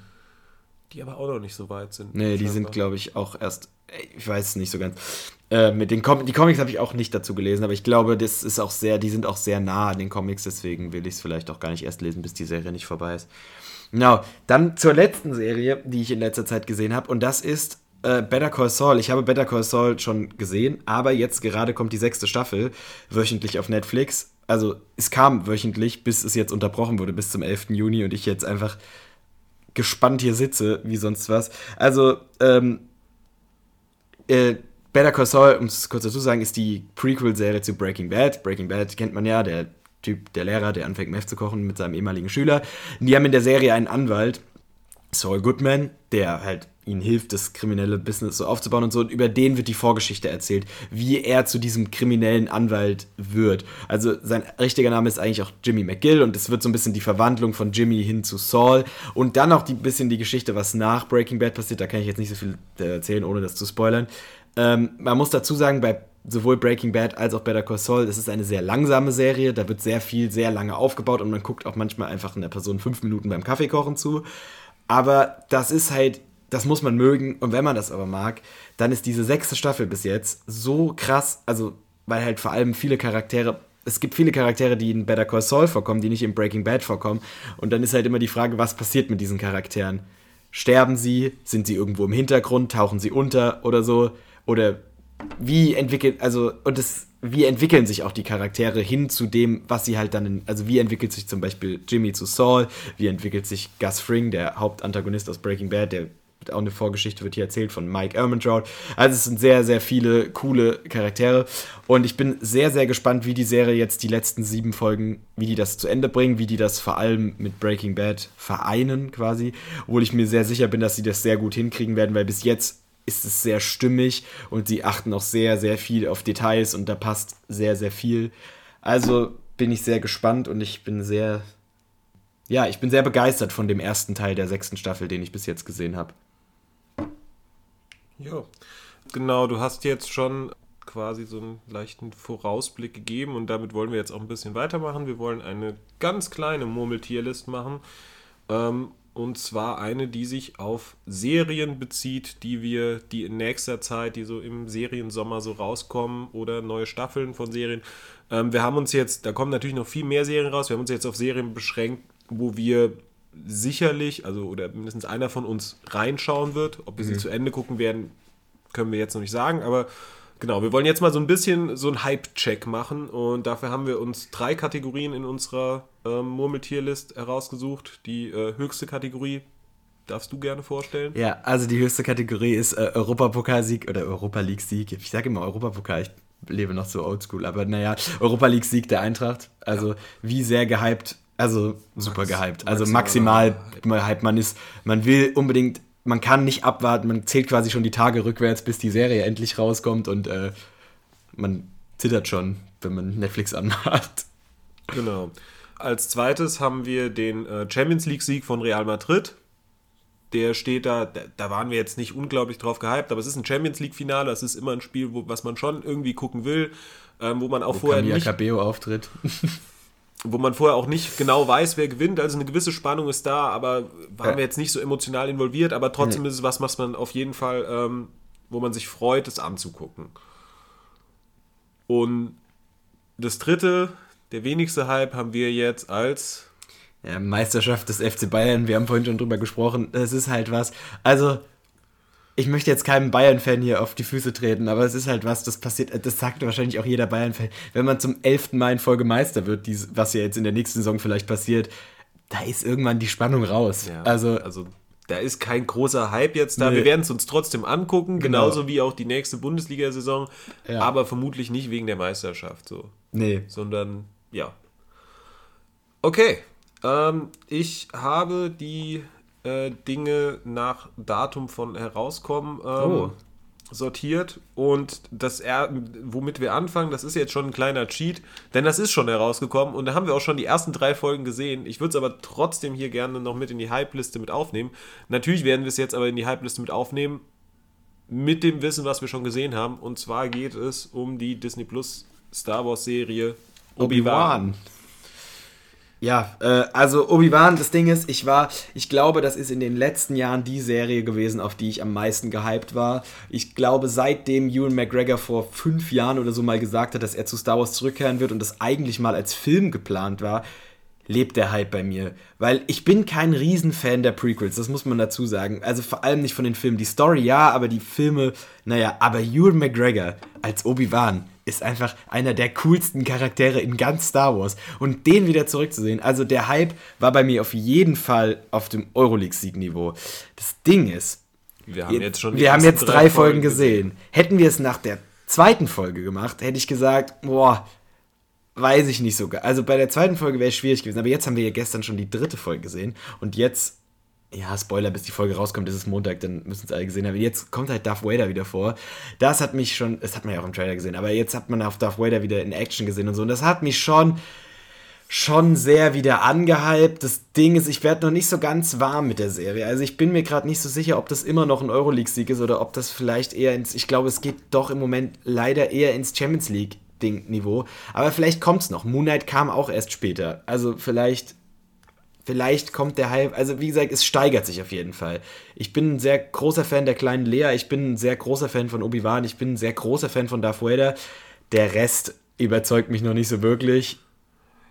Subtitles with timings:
[0.96, 2.16] Die aber auch noch nicht so weit sind.
[2.16, 3.70] Nee, die sind, glaube ich, auch erst.
[4.18, 5.34] Ich weiß es nicht so ganz.
[5.52, 8.18] Äh, mit den Com die Comics habe ich auch nicht dazu gelesen, aber ich glaube,
[8.18, 11.16] das ist auch sehr, die sind auch sehr nah an den Comics, deswegen will ich
[11.16, 13.30] es vielleicht auch gar nicht erst lesen, bis die Serie nicht vorbei ist.
[13.92, 17.80] Genau, dann zur letzten Serie, die ich in letzter Zeit gesehen habe, und das ist
[18.02, 19.00] äh, Better Call Saul.
[19.00, 22.72] Ich habe Better Call Saul schon gesehen, aber jetzt gerade kommt die sechste Staffel
[23.10, 24.32] wöchentlich auf Netflix.
[24.48, 27.72] Also es kam wöchentlich, bis es jetzt unterbrochen wurde, bis zum 11.
[27.72, 28.78] Juni und ich jetzt einfach
[29.76, 31.52] gespannt hier sitze, wie sonst was.
[31.78, 32.80] Also, ähm,
[34.28, 34.56] äh,
[34.92, 38.42] Better Call Saul, um es kurz dazu zu sagen, ist die Prequel-Serie zu Breaking Bad.
[38.44, 39.68] Breaking Bad kennt man ja, der
[40.02, 42.62] Typ, der Lehrer, der anfängt Meth zu kochen mit seinem ehemaligen Schüler.
[43.00, 44.40] Die haben in der Serie einen Anwalt,
[45.20, 49.00] Saul Goodman, der halt ihnen hilft, das kriminelle Business so aufzubauen und so.
[49.00, 53.66] Und über den wird die Vorgeschichte erzählt, wie er zu diesem kriminellen Anwalt wird.
[53.88, 56.94] Also sein richtiger Name ist eigentlich auch Jimmy McGill und es wird so ein bisschen
[56.94, 58.84] die Verwandlung von Jimmy hin zu Saul.
[59.14, 61.82] Und dann auch ein bisschen die Geschichte, was nach Breaking Bad passiert.
[61.82, 64.08] Da kann ich jetzt nicht so viel äh, erzählen, ohne das zu spoilern.
[64.56, 68.18] Ähm, man muss dazu sagen, bei sowohl Breaking Bad als auch Better Call Saul, das
[68.18, 71.66] ist eine sehr langsame Serie, da wird sehr viel, sehr lange aufgebaut und man guckt
[71.66, 74.24] auch manchmal einfach einer Person fünf Minuten beim Kaffeekochen zu.
[74.88, 77.38] Aber das ist halt, das muss man mögen.
[77.40, 78.42] Und wenn man das aber mag,
[78.78, 81.44] dann ist diese sechste Staffel bis jetzt so krass.
[81.46, 81.74] Also,
[82.06, 83.60] weil halt vor allem viele Charaktere.
[83.84, 86.84] Es gibt viele Charaktere, die in Better Call Saul vorkommen, die nicht in Breaking Bad
[86.84, 87.22] vorkommen.
[87.58, 90.02] Und dann ist halt immer die Frage, was passiert mit diesen Charakteren?
[90.52, 91.34] Sterben sie?
[91.44, 92.72] Sind sie irgendwo im Hintergrund?
[92.72, 94.12] Tauchen sie unter oder so?
[94.46, 94.80] Oder
[95.40, 99.86] wie entwickelt, also, und das, wie entwickeln sich auch die Charaktere hin zu dem, was
[99.86, 103.46] sie halt dann, in, also wie entwickelt sich zum Beispiel Jimmy zu Saul, wie entwickelt
[103.46, 106.08] sich Gus Fring, der Hauptantagonist aus Breaking Bad, der
[106.52, 108.68] auch eine Vorgeschichte wird hier erzählt von Mike Ehrmantraut.
[108.96, 111.46] Also es sind sehr, sehr viele coole Charaktere.
[111.88, 115.48] Und ich bin sehr, sehr gespannt, wie die Serie jetzt die letzten sieben Folgen, wie
[115.48, 119.54] die das zu Ende bringen, wie die das vor allem mit Breaking Bad vereinen quasi,
[119.88, 122.44] obwohl ich mir sehr sicher bin, dass sie das sehr gut hinkriegen werden, weil bis
[122.44, 126.88] jetzt ist es sehr stimmig und sie achten auch sehr, sehr viel auf Details und
[126.88, 128.32] da passt sehr, sehr viel.
[128.82, 131.42] Also bin ich sehr gespannt und ich bin sehr,
[132.48, 135.46] ja, ich bin sehr begeistert von dem ersten Teil der sechsten Staffel, den ich bis
[135.46, 136.14] jetzt gesehen habe.
[138.18, 138.44] Ja,
[139.14, 140.52] genau, du hast jetzt schon
[140.86, 145.08] quasi so einen leichten Vorausblick gegeben und damit wollen wir jetzt auch ein bisschen weitermachen.
[145.08, 147.80] Wir wollen eine ganz kleine Murmeltierlist machen.
[148.50, 154.18] Ähm, und zwar eine, die sich auf Serien bezieht, die wir, die in nächster Zeit,
[154.18, 157.82] die so im Seriensommer so rauskommen oder neue Staffeln von Serien.
[158.30, 160.82] Ähm, wir haben uns jetzt, da kommen natürlich noch viel mehr Serien raus, wir haben
[160.82, 162.92] uns jetzt auf Serien beschränkt, wo wir
[163.48, 166.80] sicherlich, also oder mindestens einer von uns reinschauen wird.
[166.86, 167.10] Ob wir mhm.
[167.10, 168.12] sie zu Ende gucken werden,
[168.74, 169.88] können wir jetzt noch nicht sagen, aber
[170.40, 173.88] Genau, wir wollen jetzt mal so ein bisschen so einen Hype-Check machen und dafür haben
[173.88, 178.02] wir uns drei Kategorien in unserer ähm, Murmeltierlist herausgesucht.
[178.06, 179.42] Die äh, höchste Kategorie
[180.08, 181.14] darfst du gerne vorstellen.
[181.16, 184.92] Ja, also die höchste Kategorie ist äh, Europapokalsieg oder Europa League-Sieg.
[184.92, 186.12] Ich sage immer Europapokal, ich
[186.50, 189.50] lebe noch so oldschool, aber naja, Europa League-Sieg der Eintracht.
[189.62, 189.96] Also ja.
[190.22, 192.68] wie sehr gehypt, also super Max, gehypt.
[192.68, 194.24] Also maximal, maximal hype.
[194.24, 198.24] Man ist, man will unbedingt man kann nicht abwarten, man zählt quasi schon die Tage
[198.24, 200.52] rückwärts, bis die Serie endlich rauskommt und äh,
[201.36, 204.26] man zittert schon, wenn man Netflix anmacht.
[204.94, 205.32] Genau.
[205.78, 209.36] Als zweites haben wir den äh, Champions League-Sieg von Real Madrid.
[210.32, 213.46] Der steht da, da, waren wir jetzt nicht unglaublich drauf gehypt, aber es ist ein
[213.46, 216.72] Champions League-Finale, das ist immer ein Spiel, wo, was man schon irgendwie gucken will,
[217.20, 218.26] ähm, wo man auch wo vorher Camilla nicht...
[218.26, 219.10] Cabello auftritt.
[220.26, 222.20] wo man vorher auch nicht genau weiß, wer gewinnt.
[222.20, 225.74] Also eine gewisse Spannung ist da, aber waren wir jetzt nicht so emotional involviert.
[225.74, 226.28] Aber trotzdem mhm.
[226.28, 228.08] ist es was, was man auf jeden Fall, ähm,
[228.50, 230.08] wo man sich freut, es anzugucken.
[231.88, 232.36] Und
[233.18, 233.90] das dritte,
[234.32, 236.48] der wenigste Hype, haben wir jetzt als
[237.04, 238.68] ja, Meisterschaft des FC Bayern.
[238.68, 239.90] Wir haben vorhin schon drüber gesprochen.
[239.92, 240.72] Es ist halt was.
[241.04, 241.40] Also
[242.36, 245.44] ich möchte jetzt keinem Bayern-Fan hier auf die Füße treten, aber es ist halt was,
[245.44, 247.50] das passiert, das sagt wahrscheinlich auch jeder Bayern-Fan.
[247.74, 250.80] Wenn man zum elften Mal in Folge Meister wird, was ja jetzt in der nächsten
[250.80, 251.70] Saison vielleicht passiert,
[252.30, 253.88] da ist irgendwann die Spannung raus.
[253.88, 254.68] Ja, also, also
[255.08, 256.70] da ist kein großer Hype jetzt da.
[256.70, 256.78] Nee.
[256.78, 258.42] Wir werden es uns trotzdem angucken, genau.
[258.42, 260.28] genauso wie auch die nächste Bundesliga-Saison,
[260.68, 260.82] ja.
[260.82, 262.90] aber vermutlich nicht wegen der Meisterschaft so.
[263.12, 263.44] Nee.
[263.48, 264.52] Sondern, ja.
[266.02, 266.40] Okay.
[266.84, 269.04] Ähm, ich habe die
[269.46, 273.12] äh, Dinge nach Datum von Herauskommen ähm, oh.
[273.72, 274.40] sortiert.
[274.56, 275.70] Und das, er,
[276.04, 278.22] womit wir anfangen, das ist jetzt schon ein kleiner Cheat,
[278.54, 281.26] denn das ist schon herausgekommen und da haben wir auch schon die ersten drei Folgen
[281.26, 281.66] gesehen.
[281.66, 284.72] Ich würde es aber trotzdem hier gerne noch mit in die Hype-Liste mit aufnehmen.
[285.10, 287.22] Natürlich werden wir es jetzt aber in die Hype-Liste mit aufnehmen,
[288.08, 289.80] mit dem Wissen, was wir schon gesehen haben.
[289.80, 293.36] Und zwar geht es um die Disney Plus Star Wars Serie
[293.78, 294.50] Obi-Wan.
[294.50, 294.58] Obi
[296.02, 299.76] ja, äh, also Obi-Wan, das Ding ist, ich war, ich glaube, das ist in den
[299.76, 303.04] letzten Jahren die Serie gewesen, auf die ich am meisten gehypt war.
[303.30, 307.26] Ich glaube, seitdem Ewan McGregor vor fünf Jahren oder so mal gesagt hat, dass er
[307.26, 310.44] zu Star Wars zurückkehren wird und das eigentlich mal als Film geplant war,
[311.08, 312.14] lebt der Hype bei mir.
[312.40, 315.62] Weil ich bin kein Riesenfan der Prequels, das muss man dazu sagen.
[315.64, 316.78] Also vor allem nicht von den Filmen.
[316.78, 318.34] Die Story ja, aber die Filme,
[318.66, 324.38] naja, aber Ewan McGregor als Obi-Wan ist einfach einer der coolsten Charaktere in ganz Star
[324.38, 324.58] Wars.
[324.80, 328.88] Und den wieder zurückzusehen, also der Hype war bei mir auf jeden Fall auf dem
[328.96, 329.94] Euroleague-Siegniveau.
[330.36, 331.22] Das Ding ist,
[331.68, 333.90] wir haben jetzt schon wir haben jetzt drei, Folgen gesehen.
[333.90, 333.98] gesehen.
[334.12, 337.68] Hätten wir es nach der zweiten Folge gemacht, hätte ich gesagt, boah,
[338.56, 339.44] weiß ich nicht sogar.
[339.44, 341.84] Also bei der zweiten Folge wäre es schwierig gewesen, aber jetzt haben wir ja gestern
[341.84, 343.78] schon die dritte Folge gesehen und jetzt
[344.36, 347.16] ja, Spoiler, bis die Folge rauskommt, ist es Montag, dann müssen es alle gesehen haben.
[347.16, 348.76] Jetzt kommt halt Darth Vader wieder vor.
[349.20, 351.50] Das hat mich schon, das hat man ja auch im Trailer gesehen, aber jetzt hat
[351.50, 353.22] man auf Darth Vader wieder in Action gesehen und so.
[353.22, 354.18] Und das hat mich schon,
[355.08, 357.04] schon sehr wieder angehypt.
[357.04, 359.66] Das Ding ist, ich werde noch nicht so ganz warm mit der Serie.
[359.66, 362.42] Also ich bin mir gerade nicht so sicher, ob das immer noch ein Euroleague-Sieg ist
[362.42, 365.94] oder ob das vielleicht eher ins, ich glaube, es geht doch im Moment leider eher
[365.96, 367.66] ins Champions League-Ding-Niveau.
[367.94, 368.84] Aber vielleicht kommt es noch.
[368.84, 370.44] Moon Knight kam auch erst später.
[370.46, 371.36] Also vielleicht
[372.26, 375.22] vielleicht kommt der Hype, also wie gesagt, es steigert sich auf jeden Fall.
[375.56, 378.70] Ich bin ein sehr großer Fan der kleinen Lea, ich bin ein sehr großer Fan
[378.70, 380.96] von Obi-Wan, ich bin ein sehr großer Fan von Darth Vader.
[381.52, 384.00] Der Rest überzeugt mich noch nicht so wirklich.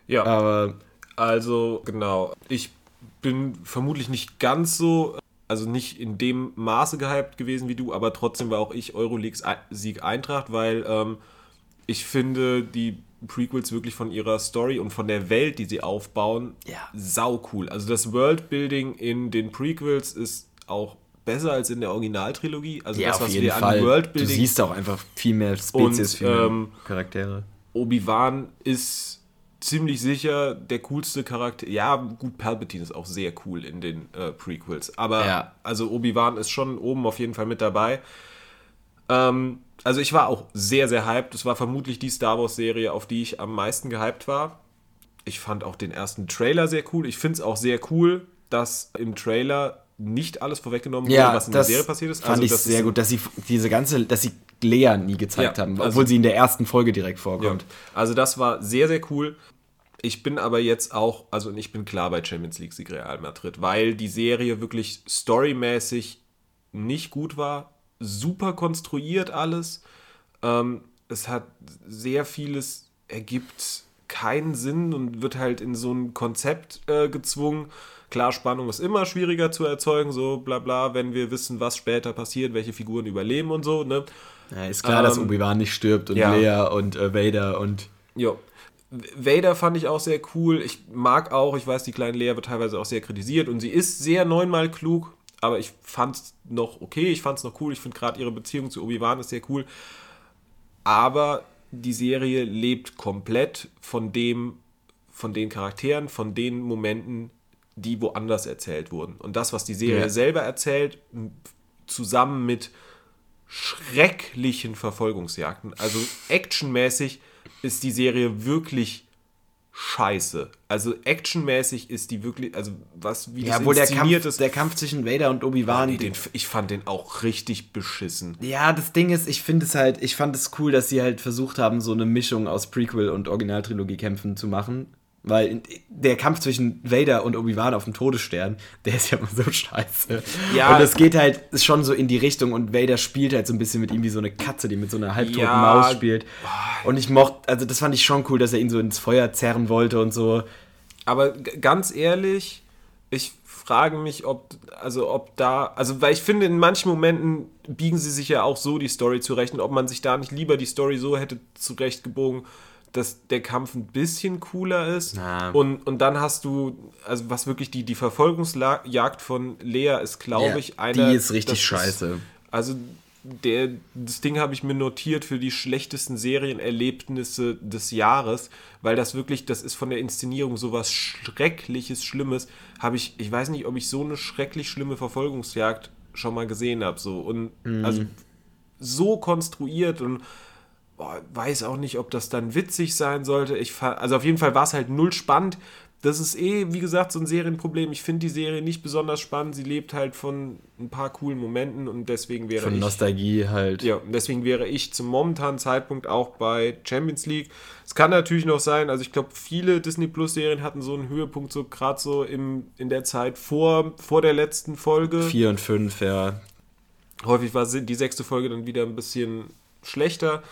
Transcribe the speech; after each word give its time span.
Ja. 0.09 0.25
Aber 0.25 0.75
Also, 1.17 1.83
genau. 1.85 2.35
Ich 2.49 2.71
bin 3.23 3.55
vermutlich 3.65 4.09
nicht 4.09 4.39
ganz 4.41 4.77
so, 4.77 5.17
also 5.49 5.69
nicht 5.69 6.01
in 6.01 6.19
dem 6.19 6.53
Maße 6.57 6.99
gehypt 6.99 7.39
gewesen 7.39 7.69
wie 7.69 7.75
du, 7.75 7.93
aber 7.93 8.13
trotzdem 8.13 8.51
war 8.51 8.59
auch 8.59 8.73
ich 8.73 8.95
Euroleague-Sieg 8.95 10.03
Eintracht, 10.03 10.53
weil 10.53 10.85
ähm, 10.87 11.19
ich 11.87 12.05
finde 12.05 12.63
die 12.63 12.99
Prequels 13.27 13.73
wirklich 13.73 13.95
von 13.95 14.11
ihrer 14.11 14.39
Story 14.39 14.79
und 14.79 14.91
von 14.91 15.09
der 15.09 15.29
Welt, 15.31 15.59
die 15.59 15.65
sie 15.65 15.83
aufbauen, 15.83 16.55
Ja. 16.67 16.89
sau 16.95 17.43
cool. 17.53 17.69
Also 17.69 17.89
das 17.89 18.13
Worldbuilding 18.13 18.95
in 18.95 19.31
den 19.31 19.51
Prequels 19.53 20.13
ist 20.13 20.49
auch 20.67 20.97
besser 21.25 21.53
als 21.53 21.71
in 21.71 21.81
der 21.81 21.91
Originaltrilogie. 21.91 22.83
Also 22.85 23.01
ja, 23.01 23.09
das, 23.09 23.21
was 23.21 23.33
wir 23.35 23.53
Fall. 23.53 23.75
an 23.77 23.81
Du 23.81 23.87
Worldbuilding 23.87 24.37
siehst 24.37 24.61
auch 24.61 24.71
einfach 24.73 24.99
viel 25.15 25.35
mehr 25.35 25.57
Spezies, 25.57 25.73
Und, 26.13 26.19
viel 26.19 26.27
mehr 26.29 26.41
ähm, 26.47 26.69
Charaktere. 26.85 27.43
Obi-Wan 27.73 28.49
ist 28.63 29.21
ziemlich 29.61 30.01
sicher 30.01 30.55
der 30.55 30.79
coolste 30.81 31.25
Charakter. 31.25 31.67
Ja, 31.69 31.97
gut, 31.97 32.37
Palpatine 32.37 32.83
ist 32.83 32.95
auch 32.95 33.07
sehr 33.07 33.33
cool 33.47 33.65
in 33.65 33.81
den 33.81 34.09
äh, 34.13 34.31
Prequels. 34.33 34.97
Aber 34.99 35.27
Ja. 35.27 35.53
also 35.63 35.91
Obi-Wan 35.91 36.37
ist 36.37 36.51
schon 36.51 36.77
oben 36.79 37.07
auf 37.07 37.19
jeden 37.19 37.33
Fall 37.35 37.47
mit 37.47 37.61
dabei. 37.63 38.01
Ähm, 39.09 39.59
also 39.83 40.01
ich 40.01 40.13
war 40.13 40.29
auch 40.29 40.45
sehr, 40.53 40.89
sehr 40.89 41.07
hyped. 41.07 41.35
Es 41.35 41.45
war 41.45 41.57
vermutlich 41.57 41.99
die 41.99 42.11
Star 42.11 42.39
Wars-Serie, 42.39 42.93
auf 42.93 43.07
die 43.07 43.23
ich 43.23 43.41
am 43.41 43.53
meisten 43.55 43.91
gehypt 43.91 44.27
war. 44.29 44.61
Ich 45.25 45.41
fand 45.41 45.65
auch 45.65 45.77
den 45.77 45.91
ersten 45.91 46.27
Trailer 46.27 46.69
sehr 46.69 46.85
cool. 46.93 47.07
Ich 47.07 47.19
finde 47.19 47.35
es 47.35 47.41
auch 47.41 47.57
sehr 47.57 47.81
cool, 47.91 48.27
dass 48.51 48.91
im 48.99 49.15
Trailer 49.15 49.85
nicht 49.97 50.43
alles 50.43 50.59
vorweggenommen 50.59 51.07
wurde, 51.09 51.17
Ja, 51.17 51.35
was 51.35 51.47
in 51.47 51.53
der 51.53 51.65
Serie 51.65 51.85
passiert 51.85 52.11
ist. 52.11 52.21
fand 52.23 52.33
Also 52.33 52.43
ich 52.43 52.51
das 52.51 52.65
sehr 52.65 52.83
gut, 52.83 52.99
dass 52.99 53.09
sie 53.09 53.21
diese 53.49 53.69
ganze, 53.71 54.05
dass 54.05 54.23
sie 54.23 54.33
Lea 54.63 54.97
nie 54.97 55.17
gezeigt 55.17 55.59
Ja, 55.59 55.63
haben, 55.63 55.73
also- 55.81 55.91
obwohl 55.91 56.07
sie 56.07 56.17
in 56.17 56.23
der 56.23 56.35
ersten 56.35 56.67
Folge 56.67 56.93
direkt 56.93 57.19
Ja. 57.19 57.23
vorkommt. 57.23 57.65
Also 57.95 58.15
das 58.15 58.39
war 58.39 58.63
sehr, 58.63 58.89
sehr 58.89 59.01
cool. 59.11 59.37
Ich 60.03 60.23
bin 60.23 60.39
aber 60.39 60.59
jetzt 60.59 60.93
auch, 60.95 61.27
also 61.31 61.53
ich 61.53 61.73
bin 61.73 61.85
klar 61.85 62.11
bei 62.11 62.23
Champions 62.25 62.59
League 62.59 62.73
Sieg 62.73 62.91
Real 62.91 63.19
Madrid, 63.21 63.61
weil 63.63 63.95
die 63.95 64.09
Serie 64.09 64.61
wirklich 64.61 65.03
storymäßig 65.09 66.21
nicht 66.73 67.11
gut 67.11 67.37
war. 67.37 67.74
Super 68.01 68.53
konstruiert 68.53 69.31
alles. 69.31 69.83
Ähm, 70.43 70.83
es 71.09 71.29
hat 71.29 71.45
sehr 71.87 72.25
vieles, 72.25 72.91
ergibt 73.09 73.85
keinen 74.09 74.55
Sinn 74.55 74.93
und 74.93 75.23
wird 75.23 75.37
halt 75.37 75.61
in 75.61 75.75
so 75.75 75.93
ein 75.93 76.15
Konzept 76.15 76.81
äh, 76.87 77.09
gezwungen. 77.09 77.71
Klar, 78.11 78.33
Spannung 78.33 78.69
ist 78.69 78.79
immer 78.81 79.07
schwieriger 79.07 79.51
zu 79.51 79.65
erzeugen, 79.65 80.13
so 80.13 80.37
bla 80.39 80.59
bla, 80.59 80.95
wenn 80.95 81.15
wir 81.15 81.31
wissen, 81.31 81.59
was 81.59 81.77
später 81.77 82.13
passiert, 82.13 82.55
welche 82.55 82.73
Figuren 82.73 83.07
überleben 83.07 83.51
und 83.51 83.65
so, 83.65 83.83
ne? 83.83 84.05
Ja, 84.55 84.67
ist 84.67 84.83
klar, 84.83 85.03
dass 85.03 85.17
Ähm, 85.17 85.25
Obi-Wan 85.25 85.59
nicht 85.59 85.73
stirbt 85.73 86.11
und 86.11 86.17
ja. 86.17 86.35
Lea 86.35 86.71
und 86.73 86.97
äh, 86.97 87.13
Vader 87.15 87.59
und 87.59 87.89
Jo. 88.15 88.39
Vader 89.17 89.57
fand 89.57 89.77
ich 89.77 89.89
auch 89.89 89.99
sehr 89.99 90.21
cool. 90.35 90.61
Ich 90.63 90.85
mag 90.93 91.33
auch, 91.33 91.57
ich 91.57 91.67
weiß, 91.67 91.83
die 91.83 91.91
kleine 91.91 92.17
Lea 92.17 92.37
wird 92.37 92.45
teilweise 92.45 92.79
auch 92.79 92.85
sehr 92.85 93.01
kritisiert 93.01 93.49
und 93.49 93.59
sie 93.59 93.71
ist 93.71 93.99
sehr 93.99 94.25
neunmal 94.25 94.71
klug, 94.71 95.14
aber 95.45 95.59
ich 95.59 95.73
fand 95.83 96.17
es 96.17 96.35
noch 96.49 96.81
okay, 96.81 97.11
ich 97.13 97.23
fand 97.23 97.39
es 97.39 97.45
noch 97.45 97.61
cool. 97.61 97.73
Ich 97.73 97.81
finde 97.81 97.99
gerade 97.99 98.21
ihre 98.21 98.33
Beziehung 98.33 98.71
zu 98.71 98.83
Obi-Wan 98.83 99.21
ist 99.21 99.31
sehr 99.31 99.43
cool. 99.49 99.65
Aber 100.85 101.45
die 101.71 101.93
Serie 101.93 102.45
lebt 102.45 102.97
komplett 102.97 103.69
von 103.81 104.13
dem, 104.13 104.59
von 105.11 105.33
den 105.33 105.49
Charakteren, 105.49 106.09
von 106.09 106.35
den 106.35 106.61
Momenten, 106.61 107.31
die 107.77 108.01
woanders 108.01 108.47
erzählt 108.47 108.93
wurden. 108.93 109.17
Und 109.19 109.37
das, 109.37 109.53
was 109.53 109.65
die 109.65 109.75
Serie 109.75 110.03
Ja. 110.03 110.09
selber 110.09 110.43
erzählt, 110.43 110.99
zusammen 111.87 112.47
mit 112.47 112.71
schrecklichen 113.47 114.75
Verfolgungsjagden. 114.75 115.75
Also 115.79 115.99
actionmäßig 116.29 117.21
ist 117.63 117.83
die 117.83 117.91
Serie 117.93 118.45
wirklich 118.45 119.04
scheiße. 119.77 120.51
Also 120.69 120.95
actionmäßig 121.05 121.91
ist 121.91 122.13
die 122.13 122.23
wirklich, 122.23 122.55
also 122.55 122.71
was 122.95 123.35
wie 123.35 123.45
ja, 123.45 123.59
das 123.59 123.65
wohl 123.65 123.75
der 123.75 123.89
Kampf, 123.89 124.25
ist. 124.25 124.39
der 124.39 124.49
Kampf 124.49 124.77
zwischen 124.77 125.05
Vader 125.05 125.31
und 125.31 125.43
Obi-Wan. 125.43 125.91
nee, 125.91 125.97
den, 125.97 126.13
ich 126.33 126.47
fand 126.47 126.71
den 126.71 126.87
auch 126.87 127.25
richtig 127.25 127.73
beschissen. 127.73 128.37
ja, 128.41 128.73
das 128.73 128.93
Ding 128.93 129.11
ist, 129.11 129.29
ich 129.29 129.43
finde 129.43 129.67
es 129.67 129.75
halt, 129.75 130.01
ich 130.01 130.15
fand 130.15 130.37
es 130.37 130.53
cool, 130.61 130.71
dass 130.71 130.89
sie 130.89 131.03
halt 131.03 131.21
versucht 131.21 131.59
haben, 131.59 131.81
so 131.81 131.93
eine 131.93 132.07
Mischung 132.07 132.47
aus 132.47 132.71
Prequel 132.71 133.09
und 133.09 133.27
Originaltrilogie-Kämpfen 133.27 134.37
zu 134.37 134.47
machen. 134.47 134.87
Weil 135.27 135.63
der 135.89 136.17
Kampf 136.17 136.41
zwischen 136.41 136.81
Vader 136.85 137.25
und 137.25 137.35
Obi-Wan 137.35 137.73
auf 137.73 137.85
dem 137.85 137.95
Todesstern, 137.95 138.59
der 138.85 138.95
ist 138.95 139.11
ja 139.11 139.17
immer 139.17 139.29
so 139.35 139.51
scheiße. 139.51 140.23
Ja. 140.55 140.77
Und 140.77 140.83
es 140.83 140.95
geht 140.95 141.15
halt 141.15 141.41
schon 141.55 141.83
so 141.83 141.95
in 141.95 142.09
die 142.09 142.19
Richtung 142.19 142.53
und 142.53 142.75
Vader 142.75 142.99
spielt 142.99 143.33
halt 143.33 143.47
so 143.47 143.55
ein 143.55 143.59
bisschen 143.59 143.81
mit 143.81 143.91
ihm 143.91 144.03
wie 144.03 144.11
so 144.11 144.19
eine 144.19 144.31
Katze, 144.31 144.69
die 144.69 144.77
mit 144.77 144.91
so 144.91 144.99
einer 144.99 145.15
halbtoten 145.15 145.41
Ja. 145.43 145.57
Maus 145.57 145.93
spielt. 145.93 146.27
Und 146.85 146.99
ich 146.99 147.09
mochte, 147.09 147.49
also 147.49 147.65
das 147.65 147.79
fand 147.79 147.95
ich 147.95 148.05
schon 148.05 148.27
cool, 148.29 148.39
dass 148.39 148.53
er 148.53 148.59
ihn 148.59 148.69
so 148.69 148.79
ins 148.79 148.99
Feuer 148.99 149.33
zerren 149.33 149.71
wollte 149.71 149.99
und 149.99 150.13
so. 150.13 150.43
Aber 151.07 151.33
ganz 151.33 151.95
ehrlich, 151.95 152.63
ich 153.09 153.33
frage 153.45 153.97
mich, 153.97 154.27
ob, 154.27 154.51
also 154.79 155.11
ob 155.11 155.35
da, 155.37 155.73
also 155.75 156.03
weil 156.03 156.13
ich 156.13 156.21
finde, 156.21 156.45
in 156.45 156.59
manchen 156.59 156.91
Momenten 156.91 157.47
biegen 157.67 157.97
sie 157.97 158.11
sich 158.11 158.29
ja 158.29 158.43
auch 158.43 158.59
so 158.59 158.77
die 158.77 158.89
Story 158.89 159.21
zurecht 159.21 159.55
und 159.55 159.61
ob 159.61 159.71
man 159.71 159.89
sich 159.89 160.03
da 160.03 160.19
nicht 160.19 160.33
lieber 160.33 160.59
die 160.59 160.67
Story 160.67 160.99
so 160.99 161.17
hätte 161.17 161.41
zurechtgebogen, 161.55 162.45
dass 162.95 163.27
der 163.27 163.43
Kampf 163.43 163.75
ein 163.75 163.87
bisschen 163.87 164.39
cooler 164.41 164.97
ist. 164.97 165.17
Na. 165.17 165.51
Und, 165.51 165.87
und 165.87 165.99
dann 165.99 166.19
hast 166.21 166.45
du, 166.45 166.93
also 167.05 167.29
was 167.29 167.47
wirklich 167.47 167.71
die, 167.71 167.83
die 167.83 167.97
Verfolgungsjagd 167.97 169.21
von 169.21 169.57
Lea 169.61 169.99
ist, 170.03 170.21
glaube 170.21 170.47
Ja, 170.47 170.57
ich, 170.57 170.79
einer. 170.79 171.11
die 171.11 171.17
ist 171.17 171.33
richtig 171.33 171.63
scheiße. 171.63 172.19
also 172.51 172.77
der, 173.25 173.71
das 173.95 174.21
Ding 174.21 174.39
habe 174.39 174.53
ich 174.55 174.63
mir 174.63 174.75
notiert 174.75 175.25
für 175.25 175.39
die 175.39 175.51
schlechtesten 175.51 176.17
Serienerlebnisse 176.19 177.57
des 177.57 177.91
Jahres, 177.91 178.51
weil 178.83 178.97
das 178.97 179.15
wirklich, 179.15 179.47
das 179.47 179.63
ist 179.63 179.75
von 179.75 179.91
der 179.91 179.99
Inszenierung 179.99 180.57
sowas 180.57 180.93
Schreckliches, 180.93 182.05
Schlimmes. 182.05 182.49
Habe 182.79 182.97
ich, 182.97 183.15
ich 183.19 183.33
weiß 183.33 183.49
nicht, 183.49 183.67
ob 183.67 183.77
ich 183.77 183.89
so 183.89 184.05
eine 184.05 184.17
schrecklich 184.17 184.69
schlimme 184.71 184.97
Verfolgungsjagd 184.97 185.91
schon 186.13 186.35
mal 186.35 186.47
gesehen 186.47 186.85
habe. 186.85 187.01
So. 187.01 187.21
Und 187.21 187.51
also 187.83 188.05
so 188.79 189.17
konstruiert 189.17 190.01
und 190.01 190.23
weiß 191.33 191.63
auch 191.65 191.77
nicht, 191.77 191.99
ob 191.99 192.11
das 192.11 192.29
dann 192.29 192.55
witzig 192.55 192.95
sein 192.95 193.25
sollte. 193.25 193.57
Ich 193.57 193.81
also 193.83 194.17
auf 194.17 194.25
jeden 194.25 194.39
Fall 194.39 194.55
war 194.55 194.65
es 194.65 194.75
halt 194.75 194.89
null 194.89 195.13
spannend. 195.13 195.59
Das 196.05 196.21
ist 196.21 196.39
eh, 196.39 196.71
wie 196.71 196.81
gesagt, 196.81 197.13
so 197.13 197.19
ein 197.19 197.25
Serienproblem. 197.25 197.91
Ich 197.91 198.03
finde 198.03 198.21
die 198.21 198.29
Serie 198.29 198.61
nicht 198.61 198.83
besonders 198.83 199.21
spannend. 199.21 199.55
Sie 199.55 199.63
lebt 199.63 199.95
halt 199.95 200.15
von 200.15 200.59
ein 200.79 200.91
paar 200.91 201.11
coolen 201.11 201.39
Momenten 201.39 201.89
und 201.89 202.11
deswegen 202.11 202.51
wäre 202.51 202.65
Von 202.65 202.75
ich 202.75 202.81
Nostalgie 202.81 203.49
halt. 203.49 203.83
ja, 203.83 203.97
und 203.97 204.13
deswegen 204.13 204.45
wäre 204.45 204.67
ich 204.67 204.93
zum 204.93 205.07
momentanen 205.07 205.59
Zeitpunkt 205.59 206.07
auch 206.07 206.37
bei 206.37 206.77
Champions 206.85 207.25
League. 207.25 207.49
Es 207.87 207.95
kann 207.95 208.11
natürlich 208.11 208.45
noch 208.45 208.61
sein, 208.61 208.91
also 208.91 209.01
ich 209.01 209.13
glaube, 209.13 209.31
viele 209.33 209.81
Disney 209.81 210.07
Plus 210.07 210.35
Serien 210.35 210.61
hatten 210.61 210.83
so 210.83 210.93
einen 210.93 211.09
Höhepunkt, 211.09 211.55
so 211.55 211.65
gerade 211.65 211.99
so 211.99 212.23
im, 212.23 212.65
in 212.77 212.91
der 212.91 213.05
Zeit 213.05 213.39
vor, 213.39 213.95
vor 213.97 214.21
der 214.21 214.35
letzten 214.35 214.77
Folge. 214.77 215.23
Vier 215.23 215.49
und 215.49 215.59
fünf, 215.59 216.03
ja. 216.03 216.39
Häufig 217.25 217.55
war 217.55 217.65
die 217.65 217.95
sechste 217.95 218.25
Folge 218.25 218.51
dann 218.51 218.67
wieder 218.67 218.83
ein 218.83 218.95
bisschen 218.95 219.45
schlechter. 219.83 220.43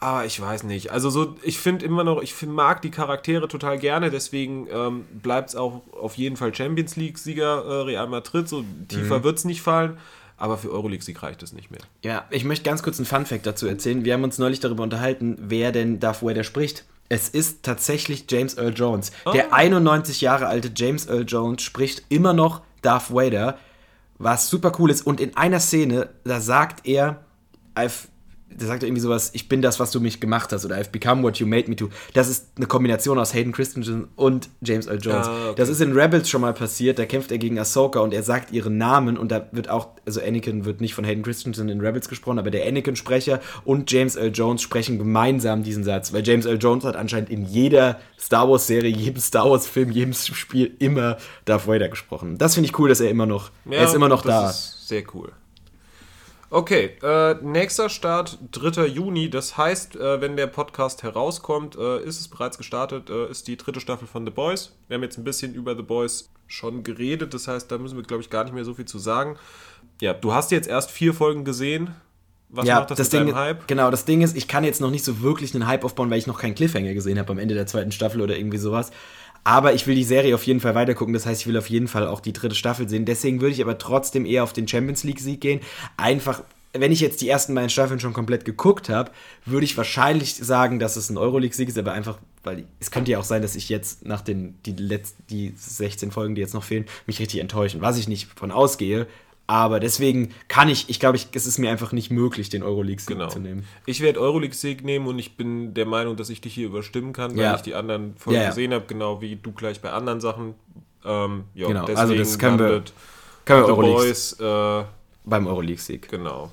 Aber 0.00 0.24
ich 0.24 0.40
weiß 0.40 0.62
nicht. 0.62 0.92
Also 0.92 1.10
so, 1.10 1.36
ich 1.42 1.58
finde 1.58 1.84
immer 1.84 2.04
noch, 2.04 2.22
ich 2.22 2.34
find, 2.34 2.52
mag 2.52 2.82
die 2.82 2.90
Charaktere 2.90 3.48
total 3.48 3.78
gerne, 3.78 4.10
deswegen 4.10 4.68
ähm, 4.70 5.04
bleibt 5.22 5.50
es 5.50 5.56
auch 5.56 5.82
auf 5.92 6.16
jeden 6.16 6.36
Fall 6.36 6.54
Champions 6.54 6.96
League-Sieger 6.96 7.64
äh, 7.64 7.82
Real 7.82 8.06
Madrid. 8.06 8.48
So 8.48 8.64
tiefer 8.88 9.24
wird 9.24 9.38
es 9.38 9.44
nicht 9.44 9.60
fallen, 9.60 9.98
aber 10.36 10.56
für 10.56 10.70
Euroleague-Sieg 10.70 11.20
reicht 11.22 11.42
es 11.42 11.52
nicht 11.52 11.70
mehr. 11.70 11.80
Ja, 12.02 12.26
ich 12.30 12.44
möchte 12.44 12.64
ganz 12.64 12.82
kurz 12.82 12.98
einen 12.98 13.06
Fun-Fact 13.06 13.44
dazu 13.44 13.66
erzählen. 13.66 14.04
Wir 14.04 14.14
haben 14.14 14.24
uns 14.24 14.38
neulich 14.38 14.60
darüber 14.60 14.84
unterhalten, 14.84 15.36
wer 15.40 15.72
denn 15.72 15.98
Darth 15.98 16.22
Vader 16.22 16.44
spricht. 16.44 16.84
Es 17.08 17.28
ist 17.28 17.62
tatsächlich 17.62 18.26
James 18.28 18.56
Earl 18.56 18.74
Jones. 18.74 19.12
Der 19.32 19.52
91 19.52 20.20
Jahre 20.20 20.46
alte 20.46 20.70
James 20.74 21.06
Earl 21.06 21.24
Jones 21.26 21.62
spricht 21.62 22.02
immer 22.10 22.34
noch 22.34 22.60
Darth 22.82 23.12
Vader, 23.12 23.58
was 24.18 24.50
super 24.50 24.72
cool 24.78 24.90
ist. 24.90 25.06
Und 25.06 25.20
in 25.20 25.36
einer 25.36 25.58
Szene, 25.58 26.10
da 26.24 26.40
sagt 26.40 26.86
er, 26.86 27.24
I've, 27.74 28.08
da 28.56 28.66
sagt 28.66 28.82
er 28.82 28.88
irgendwie 28.88 29.02
sowas, 29.02 29.30
ich 29.34 29.48
bin 29.48 29.62
das, 29.62 29.78
was 29.78 29.90
du 29.90 30.00
mich 30.00 30.20
gemacht 30.20 30.52
hast, 30.52 30.64
oder 30.64 30.76
I've 30.76 30.90
become 30.90 31.22
what 31.22 31.36
you 31.36 31.46
made 31.46 31.68
me 31.68 31.76
to. 31.76 31.90
Das 32.14 32.28
ist 32.28 32.48
eine 32.56 32.66
Kombination 32.66 33.18
aus 33.18 33.34
Hayden 33.34 33.52
Christensen 33.52 34.08
und 34.16 34.48
James 34.60 34.86
Earl 34.86 35.00
Jones. 35.00 35.28
Ah, 35.28 35.50
okay. 35.50 35.54
Das 35.56 35.68
ist 35.68 35.80
in 35.80 35.92
Rebels 35.92 36.28
schon 36.28 36.40
mal 36.40 36.54
passiert, 36.54 36.98
da 36.98 37.06
kämpft 37.06 37.30
er 37.30 37.38
gegen 37.38 37.58
Ahsoka 37.58 38.00
und 38.00 38.12
er 38.12 38.22
sagt 38.22 38.52
ihren 38.52 38.78
Namen 38.78 39.16
und 39.16 39.30
da 39.30 39.48
wird 39.52 39.68
auch, 39.68 39.88
also 40.06 40.20
Anakin 40.20 40.64
wird 40.64 40.80
nicht 40.80 40.94
von 40.94 41.04
Hayden 41.04 41.22
Christensen 41.22 41.68
in 41.68 41.80
Rebels 41.80 42.08
gesprochen, 42.08 42.38
aber 42.38 42.50
der 42.50 42.66
Anakin-Sprecher 42.66 43.40
und 43.64 43.90
James 43.90 44.16
Earl 44.16 44.32
Jones 44.32 44.62
sprechen 44.62 44.98
gemeinsam 44.98 45.62
diesen 45.62 45.84
Satz, 45.84 46.12
weil 46.12 46.26
James 46.26 46.46
Earl 46.46 46.58
Jones 46.58 46.84
hat 46.84 46.96
anscheinend 46.96 47.30
in 47.30 47.44
jeder 47.44 48.00
Star 48.18 48.48
Wars-Serie, 48.48 48.90
jedem 48.90 49.20
Star 49.20 49.48
Wars-Film, 49.48 49.90
jedem 49.90 50.14
Spiel 50.14 50.74
immer 50.78 51.18
Darth 51.44 51.66
Vader 51.66 51.88
gesprochen. 51.88 52.38
Das 52.38 52.54
finde 52.54 52.68
ich 52.68 52.78
cool, 52.78 52.88
dass 52.88 53.00
er 53.00 53.10
immer 53.10 53.26
noch, 53.26 53.50
er 53.70 53.84
ist 53.84 53.94
immer 53.94 54.08
noch 54.08 54.22
das 54.22 54.30
da. 54.30 54.50
ist 54.50 54.88
sehr 54.88 55.02
cool. 55.14 55.32
Okay, 56.50 56.92
äh, 57.02 57.34
nächster 57.42 57.90
Start 57.90 58.38
3. 58.52 58.86
Juni. 58.86 59.28
Das 59.28 59.58
heißt, 59.58 59.96
äh, 59.96 60.20
wenn 60.22 60.36
der 60.36 60.46
Podcast 60.46 61.02
herauskommt, 61.02 61.76
äh, 61.76 62.02
ist 62.02 62.20
es 62.20 62.28
bereits 62.28 62.56
gestartet, 62.56 63.10
äh, 63.10 63.30
ist 63.30 63.48
die 63.48 63.58
dritte 63.58 63.80
Staffel 63.80 64.08
von 64.08 64.24
The 64.24 64.32
Boys. 64.32 64.74
Wir 64.88 64.94
haben 64.94 65.02
jetzt 65.02 65.18
ein 65.18 65.24
bisschen 65.24 65.52
über 65.52 65.76
The 65.76 65.82
Boys 65.82 66.30
schon 66.46 66.84
geredet, 66.84 67.34
das 67.34 67.48
heißt, 67.48 67.70
da 67.70 67.76
müssen 67.76 67.96
wir, 67.96 68.02
glaube 68.02 68.22
ich, 68.22 68.30
gar 68.30 68.44
nicht 68.44 68.54
mehr 68.54 68.64
so 68.64 68.72
viel 68.72 68.86
zu 68.86 68.98
sagen. 68.98 69.36
Ja, 70.00 70.14
du 70.14 70.32
hast 70.32 70.50
jetzt 70.50 70.68
erst 70.68 70.90
vier 70.90 71.12
Folgen 71.12 71.44
gesehen. 71.44 71.94
Was 72.50 72.66
ja, 72.66 72.76
macht 72.76 72.92
das, 72.92 72.96
das 72.96 73.12
mit 73.12 73.28
Ding, 73.28 73.34
Hype? 73.34 73.68
genau, 73.68 73.90
das 73.90 74.06
Ding 74.06 74.22
ist, 74.22 74.34
ich 74.34 74.48
kann 74.48 74.64
jetzt 74.64 74.80
noch 74.80 74.90
nicht 74.90 75.04
so 75.04 75.20
wirklich 75.20 75.54
einen 75.54 75.66
Hype 75.66 75.84
aufbauen, 75.84 76.08
weil 76.08 76.18
ich 76.18 76.26
noch 76.26 76.40
keinen 76.40 76.54
Cliffhanger 76.54 76.94
gesehen 76.94 77.18
habe 77.18 77.30
am 77.30 77.38
Ende 77.38 77.54
der 77.54 77.66
zweiten 77.66 77.92
Staffel 77.92 78.22
oder 78.22 78.38
irgendwie 78.38 78.56
sowas. 78.56 78.90
Aber 79.44 79.72
ich 79.74 79.86
will 79.86 79.94
die 79.94 80.04
Serie 80.04 80.34
auf 80.34 80.44
jeden 80.44 80.60
Fall 80.60 80.74
weitergucken, 80.74 81.14
das 81.14 81.26
heißt, 81.26 81.42
ich 81.42 81.46
will 81.46 81.56
auf 81.56 81.70
jeden 81.70 81.88
Fall 81.88 82.06
auch 82.06 82.20
die 82.20 82.32
dritte 82.32 82.54
Staffel 82.54 82.88
sehen. 82.88 83.04
Deswegen 83.04 83.40
würde 83.40 83.54
ich 83.54 83.62
aber 83.62 83.78
trotzdem 83.78 84.26
eher 84.26 84.44
auf 84.44 84.52
den 84.52 84.68
Champions 84.68 85.04
League-Sieg 85.04 85.40
gehen. 85.40 85.60
Einfach, 85.96 86.42
wenn 86.72 86.92
ich 86.92 87.00
jetzt 87.00 87.20
die 87.20 87.28
ersten 87.28 87.54
beiden 87.54 87.70
Staffeln 87.70 88.00
schon 88.00 88.12
komplett 88.12 88.44
geguckt 88.44 88.88
habe, 88.88 89.10
würde 89.46 89.64
ich 89.64 89.76
wahrscheinlich 89.76 90.34
sagen, 90.34 90.78
dass 90.78 90.96
es 90.96 91.10
ein 91.10 91.16
Euroleague-Sieg 91.16 91.68
ist, 91.68 91.78
aber 91.78 91.92
einfach, 91.92 92.18
weil 92.44 92.64
es 92.80 92.90
könnte 92.90 93.12
ja 93.12 93.18
auch 93.18 93.24
sein, 93.24 93.42
dass 93.42 93.56
ich 93.56 93.68
jetzt 93.68 94.04
nach 94.04 94.20
den 94.20 94.58
die, 94.66 94.72
letzten, 94.72 95.24
die 95.30 95.54
16 95.56 96.10
Folgen, 96.10 96.34
die 96.34 96.40
jetzt 96.40 96.54
noch 96.54 96.64
fehlen, 96.64 96.84
mich 97.06 97.18
richtig 97.18 97.40
enttäuschen, 97.40 97.80
was 97.80 97.98
ich 97.98 98.08
nicht 98.08 98.28
von 98.36 98.50
ausgehe. 98.50 99.06
Aber 99.50 99.80
deswegen 99.80 100.34
kann 100.48 100.68
ich, 100.68 100.90
ich 100.90 101.00
glaube, 101.00 101.16
ich, 101.16 101.28
es 101.32 101.46
ist 101.46 101.56
mir 101.58 101.70
einfach 101.70 101.92
nicht 101.92 102.10
möglich, 102.10 102.50
den 102.50 102.62
Euroleague-Sieg 102.62 103.16
Genau. 103.16 103.28
zu 103.30 103.38
nehmen. 103.40 103.64
Ich 103.86 104.00
werde 104.02 104.20
Euroleague-Sieg 104.20 104.84
nehmen 104.84 105.06
und 105.06 105.18
ich 105.18 105.36
bin 105.38 105.72
der 105.72 105.86
Meinung, 105.86 106.16
dass 106.16 106.28
ich 106.28 106.42
dich 106.42 106.52
hier 106.52 106.66
überstimmen 106.66 107.14
kann, 107.14 107.30
weil 107.32 107.44
Ja. 107.44 107.54
ich 107.56 107.62
die 107.62 107.74
anderen 107.74 108.14
Folgen 108.18 108.36
Ja, 108.36 108.42
ja. 108.42 108.48
gesehen 108.50 108.74
habe, 108.74 108.84
genau 108.86 109.22
wie 109.22 109.36
du 109.36 109.52
gleich 109.52 109.80
bei 109.80 109.90
anderen 109.90 110.20
Sachen. 110.20 110.54
Ähm, 111.02 111.44
ja, 111.54 111.66
Genau, 111.66 111.80
deswegen 111.86 111.98
also 111.98 112.14
das 112.14 112.38
können 112.38 112.58
wir- 112.58 112.82
Können 113.46 113.66
wir 113.66 113.74
Boys, 113.74 114.32
äh, 114.38 114.84
beim 115.24 115.46
Euroleague-Sieg. 115.46 116.10
genau. 116.10 116.50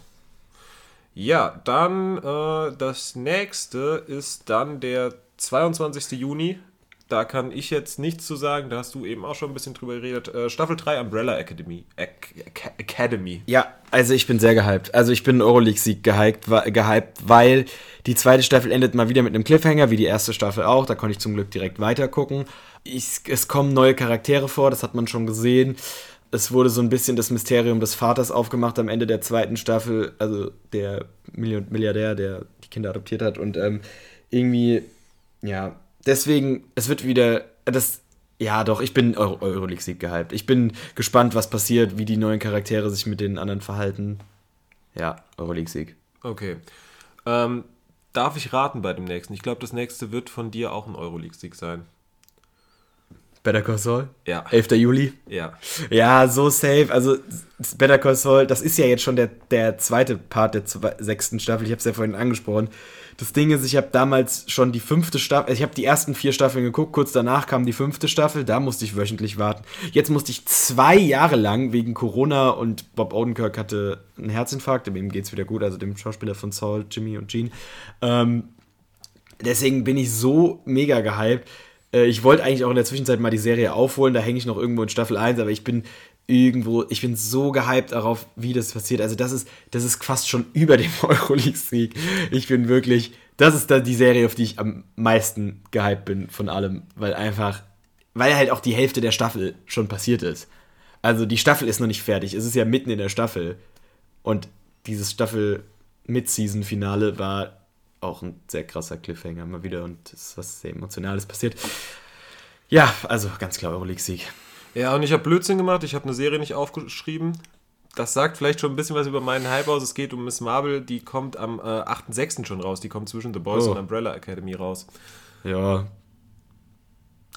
Ja, 1.13 1.59
dann 1.65 2.17
äh, 2.17 2.77
das 2.77 3.15
nächste 3.17 4.03
ist 4.07 4.49
dann 4.49 4.79
der 4.79 5.13
22. 5.37 6.17
Juni. 6.17 6.59
Da 7.07 7.23
kann 7.23 7.51
ich 7.51 7.69
jetzt 7.69 7.99
nichts 7.99 8.25
zu 8.25 8.35
sagen, 8.35 8.71
da 8.71 8.77
hast 8.77 8.95
du 8.95 9.05
eben 9.05 9.25
auch 9.25 9.35
schon 9.35 9.51
ein 9.51 9.53
bisschen 9.53 9.75
drüber 9.75 9.93
geredet. 9.95 10.27
Äh, 10.33 10.49
Staffel 10.49 10.75
3 10.75 11.01
Umbrella 11.01 11.37
Academy. 11.37 11.83
Ac 11.97 12.33
Ac 12.47 12.73
Academy. 12.79 13.43
Ja, 13.45 13.73
also 13.91 14.15
ich 14.15 14.25
bin 14.25 14.39
sehr 14.39 14.55
gehypt. 14.55 14.95
Also 14.95 15.11
ich 15.11 15.21
bin 15.21 15.39
Euroleague-Sieg 15.39 16.03
gehypt, 16.03 16.47
gehypt, 16.47 17.17
weil 17.27 17.65
die 18.07 18.15
zweite 18.15 18.41
Staffel 18.41 18.71
endet 18.71 18.95
mal 18.95 19.07
wieder 19.07 19.21
mit 19.21 19.35
einem 19.35 19.43
Cliffhanger, 19.43 19.91
wie 19.91 19.97
die 19.97 20.05
erste 20.05 20.33
Staffel 20.33 20.63
auch. 20.63 20.87
Da 20.87 20.95
konnte 20.95 21.11
ich 21.11 21.19
zum 21.19 21.35
Glück 21.35 21.51
direkt 21.51 21.79
weiter 21.79 22.07
gucken. 22.07 22.45
Ich, 22.83 23.21
es 23.27 23.47
kommen 23.47 23.73
neue 23.73 23.93
Charaktere 23.93 24.47
vor, 24.47 24.71
das 24.71 24.81
hat 24.81 24.95
man 24.95 25.07
schon 25.07 25.27
gesehen. 25.27 25.75
Es 26.31 26.51
wurde 26.51 26.71
so 26.71 26.81
ein 26.81 26.89
bisschen 26.89 27.15
das 27.15 27.29
Mysterium 27.29 27.79
des 27.79 27.93
Vaters 27.93 28.31
aufgemacht 28.31 28.79
am 28.79 28.89
Ende 28.89 29.05
der 29.05 29.21
zweiten 29.21 29.57
Staffel, 29.57 30.13
also 30.17 30.51
der 30.73 31.05
Milliardär, 31.33 32.15
der 32.15 32.45
die 32.63 32.69
Kinder 32.69 32.89
adoptiert 32.89 33.21
hat. 33.21 33.37
Und 33.37 33.57
ähm, 33.57 33.81
irgendwie, 34.31 34.81
ja, 35.43 35.75
deswegen, 36.05 36.65
es 36.75 36.89
wird 36.89 37.05
wieder, 37.05 37.45
das, 37.65 38.01
ja 38.39 38.63
doch, 38.63 38.81
ich 38.81 38.93
bin 38.93 39.17
Euro 39.17 39.37
Euroleague-Sieg 39.41 39.99
gehypt. 39.99 40.33
Ich 40.33 40.45
bin 40.45 40.73
gespannt, 40.95 41.35
was 41.35 41.49
passiert, 41.49 41.97
wie 41.97 42.05
die 42.05 42.17
neuen 42.17 42.39
Charaktere 42.39 42.89
sich 42.89 43.05
mit 43.05 43.19
den 43.19 43.37
anderen 43.37 43.61
verhalten. 43.61 44.19
Ja, 44.93 45.17
Euroleague-Sieg. 45.37 45.95
Okay. 46.21 46.57
Ähm, 47.25 47.63
darf 48.13 48.37
ich 48.37 48.53
raten 48.53 48.81
bei 48.81 48.93
dem 48.93 49.05
nächsten? 49.05 49.33
Ich 49.33 49.41
glaube, 49.41 49.61
das 49.61 49.73
nächste 49.73 50.11
wird 50.11 50.29
von 50.29 50.51
dir 50.51 50.71
auch 50.71 50.87
ein 50.87 50.95
Euroleague-Sieg 50.95 51.55
sein. 51.55 51.85
Better 53.45 53.61
Call 53.61 53.77
Saul? 53.77 54.09
Ja. 54.25 54.43
11. 54.49 54.71
Juli? 54.71 55.13
Ja. 55.27 55.53
Ja, 55.91 56.27
so 56.27 56.49
safe. 56.49 56.87
Also 56.89 57.17
Better 57.77 57.99
Call 57.99 58.15
Saul, 58.15 58.47
das 58.47 58.61
ist 58.61 58.77
ja 58.77 58.85
jetzt 58.85 59.03
schon 59.03 59.15
der, 59.15 59.29
der 59.51 59.77
zweite 59.77 60.17
Part 60.17 60.55
der 60.55 60.63
sechsten 60.97 61.39
Staffel. 61.39 61.65
Ich 61.65 61.71
habe 61.71 61.77
es 61.77 61.85
ja 61.85 61.93
vorhin 61.93 62.15
angesprochen. 62.15 62.69
Das 63.17 63.31
Ding 63.31 63.51
ist, 63.51 63.63
ich 63.63 63.77
habe 63.77 63.87
damals 63.91 64.43
schon 64.51 64.73
die 64.73 64.81
fünfte 64.81 65.19
Staffel, 65.19 65.53
ich 65.53 65.61
habe 65.61 65.73
die 65.73 65.85
ersten 65.85 66.15
vier 66.15 66.33
Staffeln 66.33 66.65
geguckt, 66.65 66.91
kurz 66.91 67.13
danach 67.13 67.47
kam 67.47 67.65
die 67.65 67.71
fünfte 67.71 68.09
Staffel, 68.09 68.43
da 68.43 68.59
musste 68.59 68.83
ich 68.83 68.97
wöchentlich 68.97 69.37
warten. 69.37 69.63
Jetzt 69.93 70.09
musste 70.09 70.31
ich 70.31 70.45
zwei 70.45 70.97
Jahre 70.97 71.37
lang 71.37 71.71
wegen 71.71 71.93
Corona 71.93 72.49
und 72.49 72.93
Bob 72.95 73.13
Odenkirk 73.13 73.57
hatte 73.57 74.03
einen 74.17 74.29
Herzinfarkt, 74.29 74.87
dem 74.87 75.09
geht's 75.09 75.31
wieder 75.31 75.45
gut, 75.45 75.63
also 75.63 75.77
dem 75.77 75.95
Schauspieler 75.95 76.35
von 76.35 76.51
Saul, 76.51 76.85
Jimmy 76.91 77.17
und 77.17 77.29
Gene. 77.29 77.51
Ähm, 78.01 78.49
deswegen 79.41 79.85
bin 79.85 79.97
ich 79.97 80.11
so 80.11 80.61
mega 80.65 80.99
gehypt. 80.99 81.47
Äh, 81.93 82.05
Ich 82.07 82.23
wollte 82.23 82.43
eigentlich 82.43 82.65
auch 82.65 82.69
in 82.69 82.75
der 82.75 82.85
Zwischenzeit 82.85 83.21
mal 83.21 83.31
die 83.31 83.37
Serie 83.37 83.73
aufholen, 83.73 84.13
da 84.13 84.19
hänge 84.19 84.37
ich 84.37 84.45
noch 84.45 84.57
irgendwo 84.57 84.83
in 84.83 84.89
Staffel 84.89 85.15
1, 85.15 85.39
aber 85.39 85.51
ich 85.51 85.63
bin 85.63 85.83
irgendwo, 86.27 86.85
ich 86.89 87.01
bin 87.01 87.15
so 87.15 87.51
gehypt 87.51 87.91
darauf, 87.91 88.27
wie 88.35 88.53
das 88.53 88.73
passiert. 88.73 89.01
Also 89.01 89.15
das 89.15 89.31
ist, 89.31 89.47
das 89.71 89.83
ist 89.83 90.03
fast 90.03 90.29
schon 90.29 90.45
über 90.53 90.77
dem 90.77 90.91
Euroleague-Sieg. 91.01 91.95
Ich 92.31 92.47
bin 92.47 92.67
wirklich, 92.67 93.13
das 93.37 93.55
ist 93.55 93.69
dann 93.69 93.83
die 93.83 93.95
Serie, 93.95 94.25
auf 94.25 94.35
die 94.35 94.43
ich 94.43 94.59
am 94.59 94.83
meisten 94.95 95.61
gehypt 95.71 96.05
bin 96.05 96.29
von 96.29 96.49
allem, 96.49 96.83
weil 96.95 97.13
einfach, 97.13 97.63
weil 98.13 98.35
halt 98.35 98.49
auch 98.49 98.59
die 98.59 98.73
Hälfte 98.73 99.01
der 99.01 99.11
Staffel 99.11 99.55
schon 99.65 99.87
passiert 99.87 100.23
ist. 100.23 100.47
Also 101.01 101.25
die 101.25 101.37
Staffel 101.37 101.67
ist 101.67 101.79
noch 101.79 101.87
nicht 101.87 102.01
fertig, 102.01 102.33
es 102.33 102.45
ist 102.45 102.55
ja 102.55 102.65
mitten 102.65 102.89
in 102.89 102.97
der 102.97 103.09
Staffel 103.09 103.57
und 104.23 104.47
dieses 104.87 105.11
Staffel 105.11 105.63
Mid-Season-Finale 106.07 107.19
war 107.19 107.65
auch 108.01 108.23
ein 108.23 108.39
sehr 108.47 108.65
krasser 108.65 108.97
Cliffhanger 108.97 109.45
mal 109.45 109.63
wieder 109.63 109.83
und 109.83 110.11
es 110.13 110.29
ist 110.29 110.37
was 110.37 110.61
sehr 110.61 110.71
Emotionales 110.71 111.25
passiert. 111.25 111.55
Ja, 112.69 112.93
also 113.03 113.29
ganz 113.37 113.59
klar 113.59 113.73
Euroleague-Sieg. 113.73 114.31
Ja, 114.75 114.93
und 114.93 115.01
ich 115.03 115.11
habe 115.13 115.23
Blödsinn 115.23 115.57
gemacht. 115.57 115.83
Ich 115.83 115.95
habe 115.95 116.05
eine 116.05 116.13
Serie 116.13 116.37
nicht 116.37 116.53
aufgeschrieben. 116.53 117.33
Das 117.95 118.13
sagt 118.13 118.35
vielleicht 118.37 118.59
schon 118.59 118.73
ein 118.73 118.75
bisschen 118.75 118.95
was 118.95 119.07
über 119.07 119.21
meinen 119.21 119.47
Hype 119.49 119.69
aus. 119.69 119.81
Es 119.81 119.93
geht 119.95 120.13
um 120.13 120.25
Miss 120.25 120.41
Marvel. 120.41 120.81
Die 120.81 120.99
kommt 120.99 121.37
am 121.37 121.59
äh, 121.59 121.63
8.6. 121.63 122.45
schon 122.45 122.59
raus. 122.61 122.81
Die 122.81 122.89
kommt 122.89 123.07
zwischen 123.09 123.33
The 123.33 123.39
Boys 123.39 123.65
Oh. 123.67 123.71
und 123.71 123.77
Umbrella 123.77 124.13
Academy 124.13 124.53
raus. 124.53 124.85
Ja, 125.45 125.85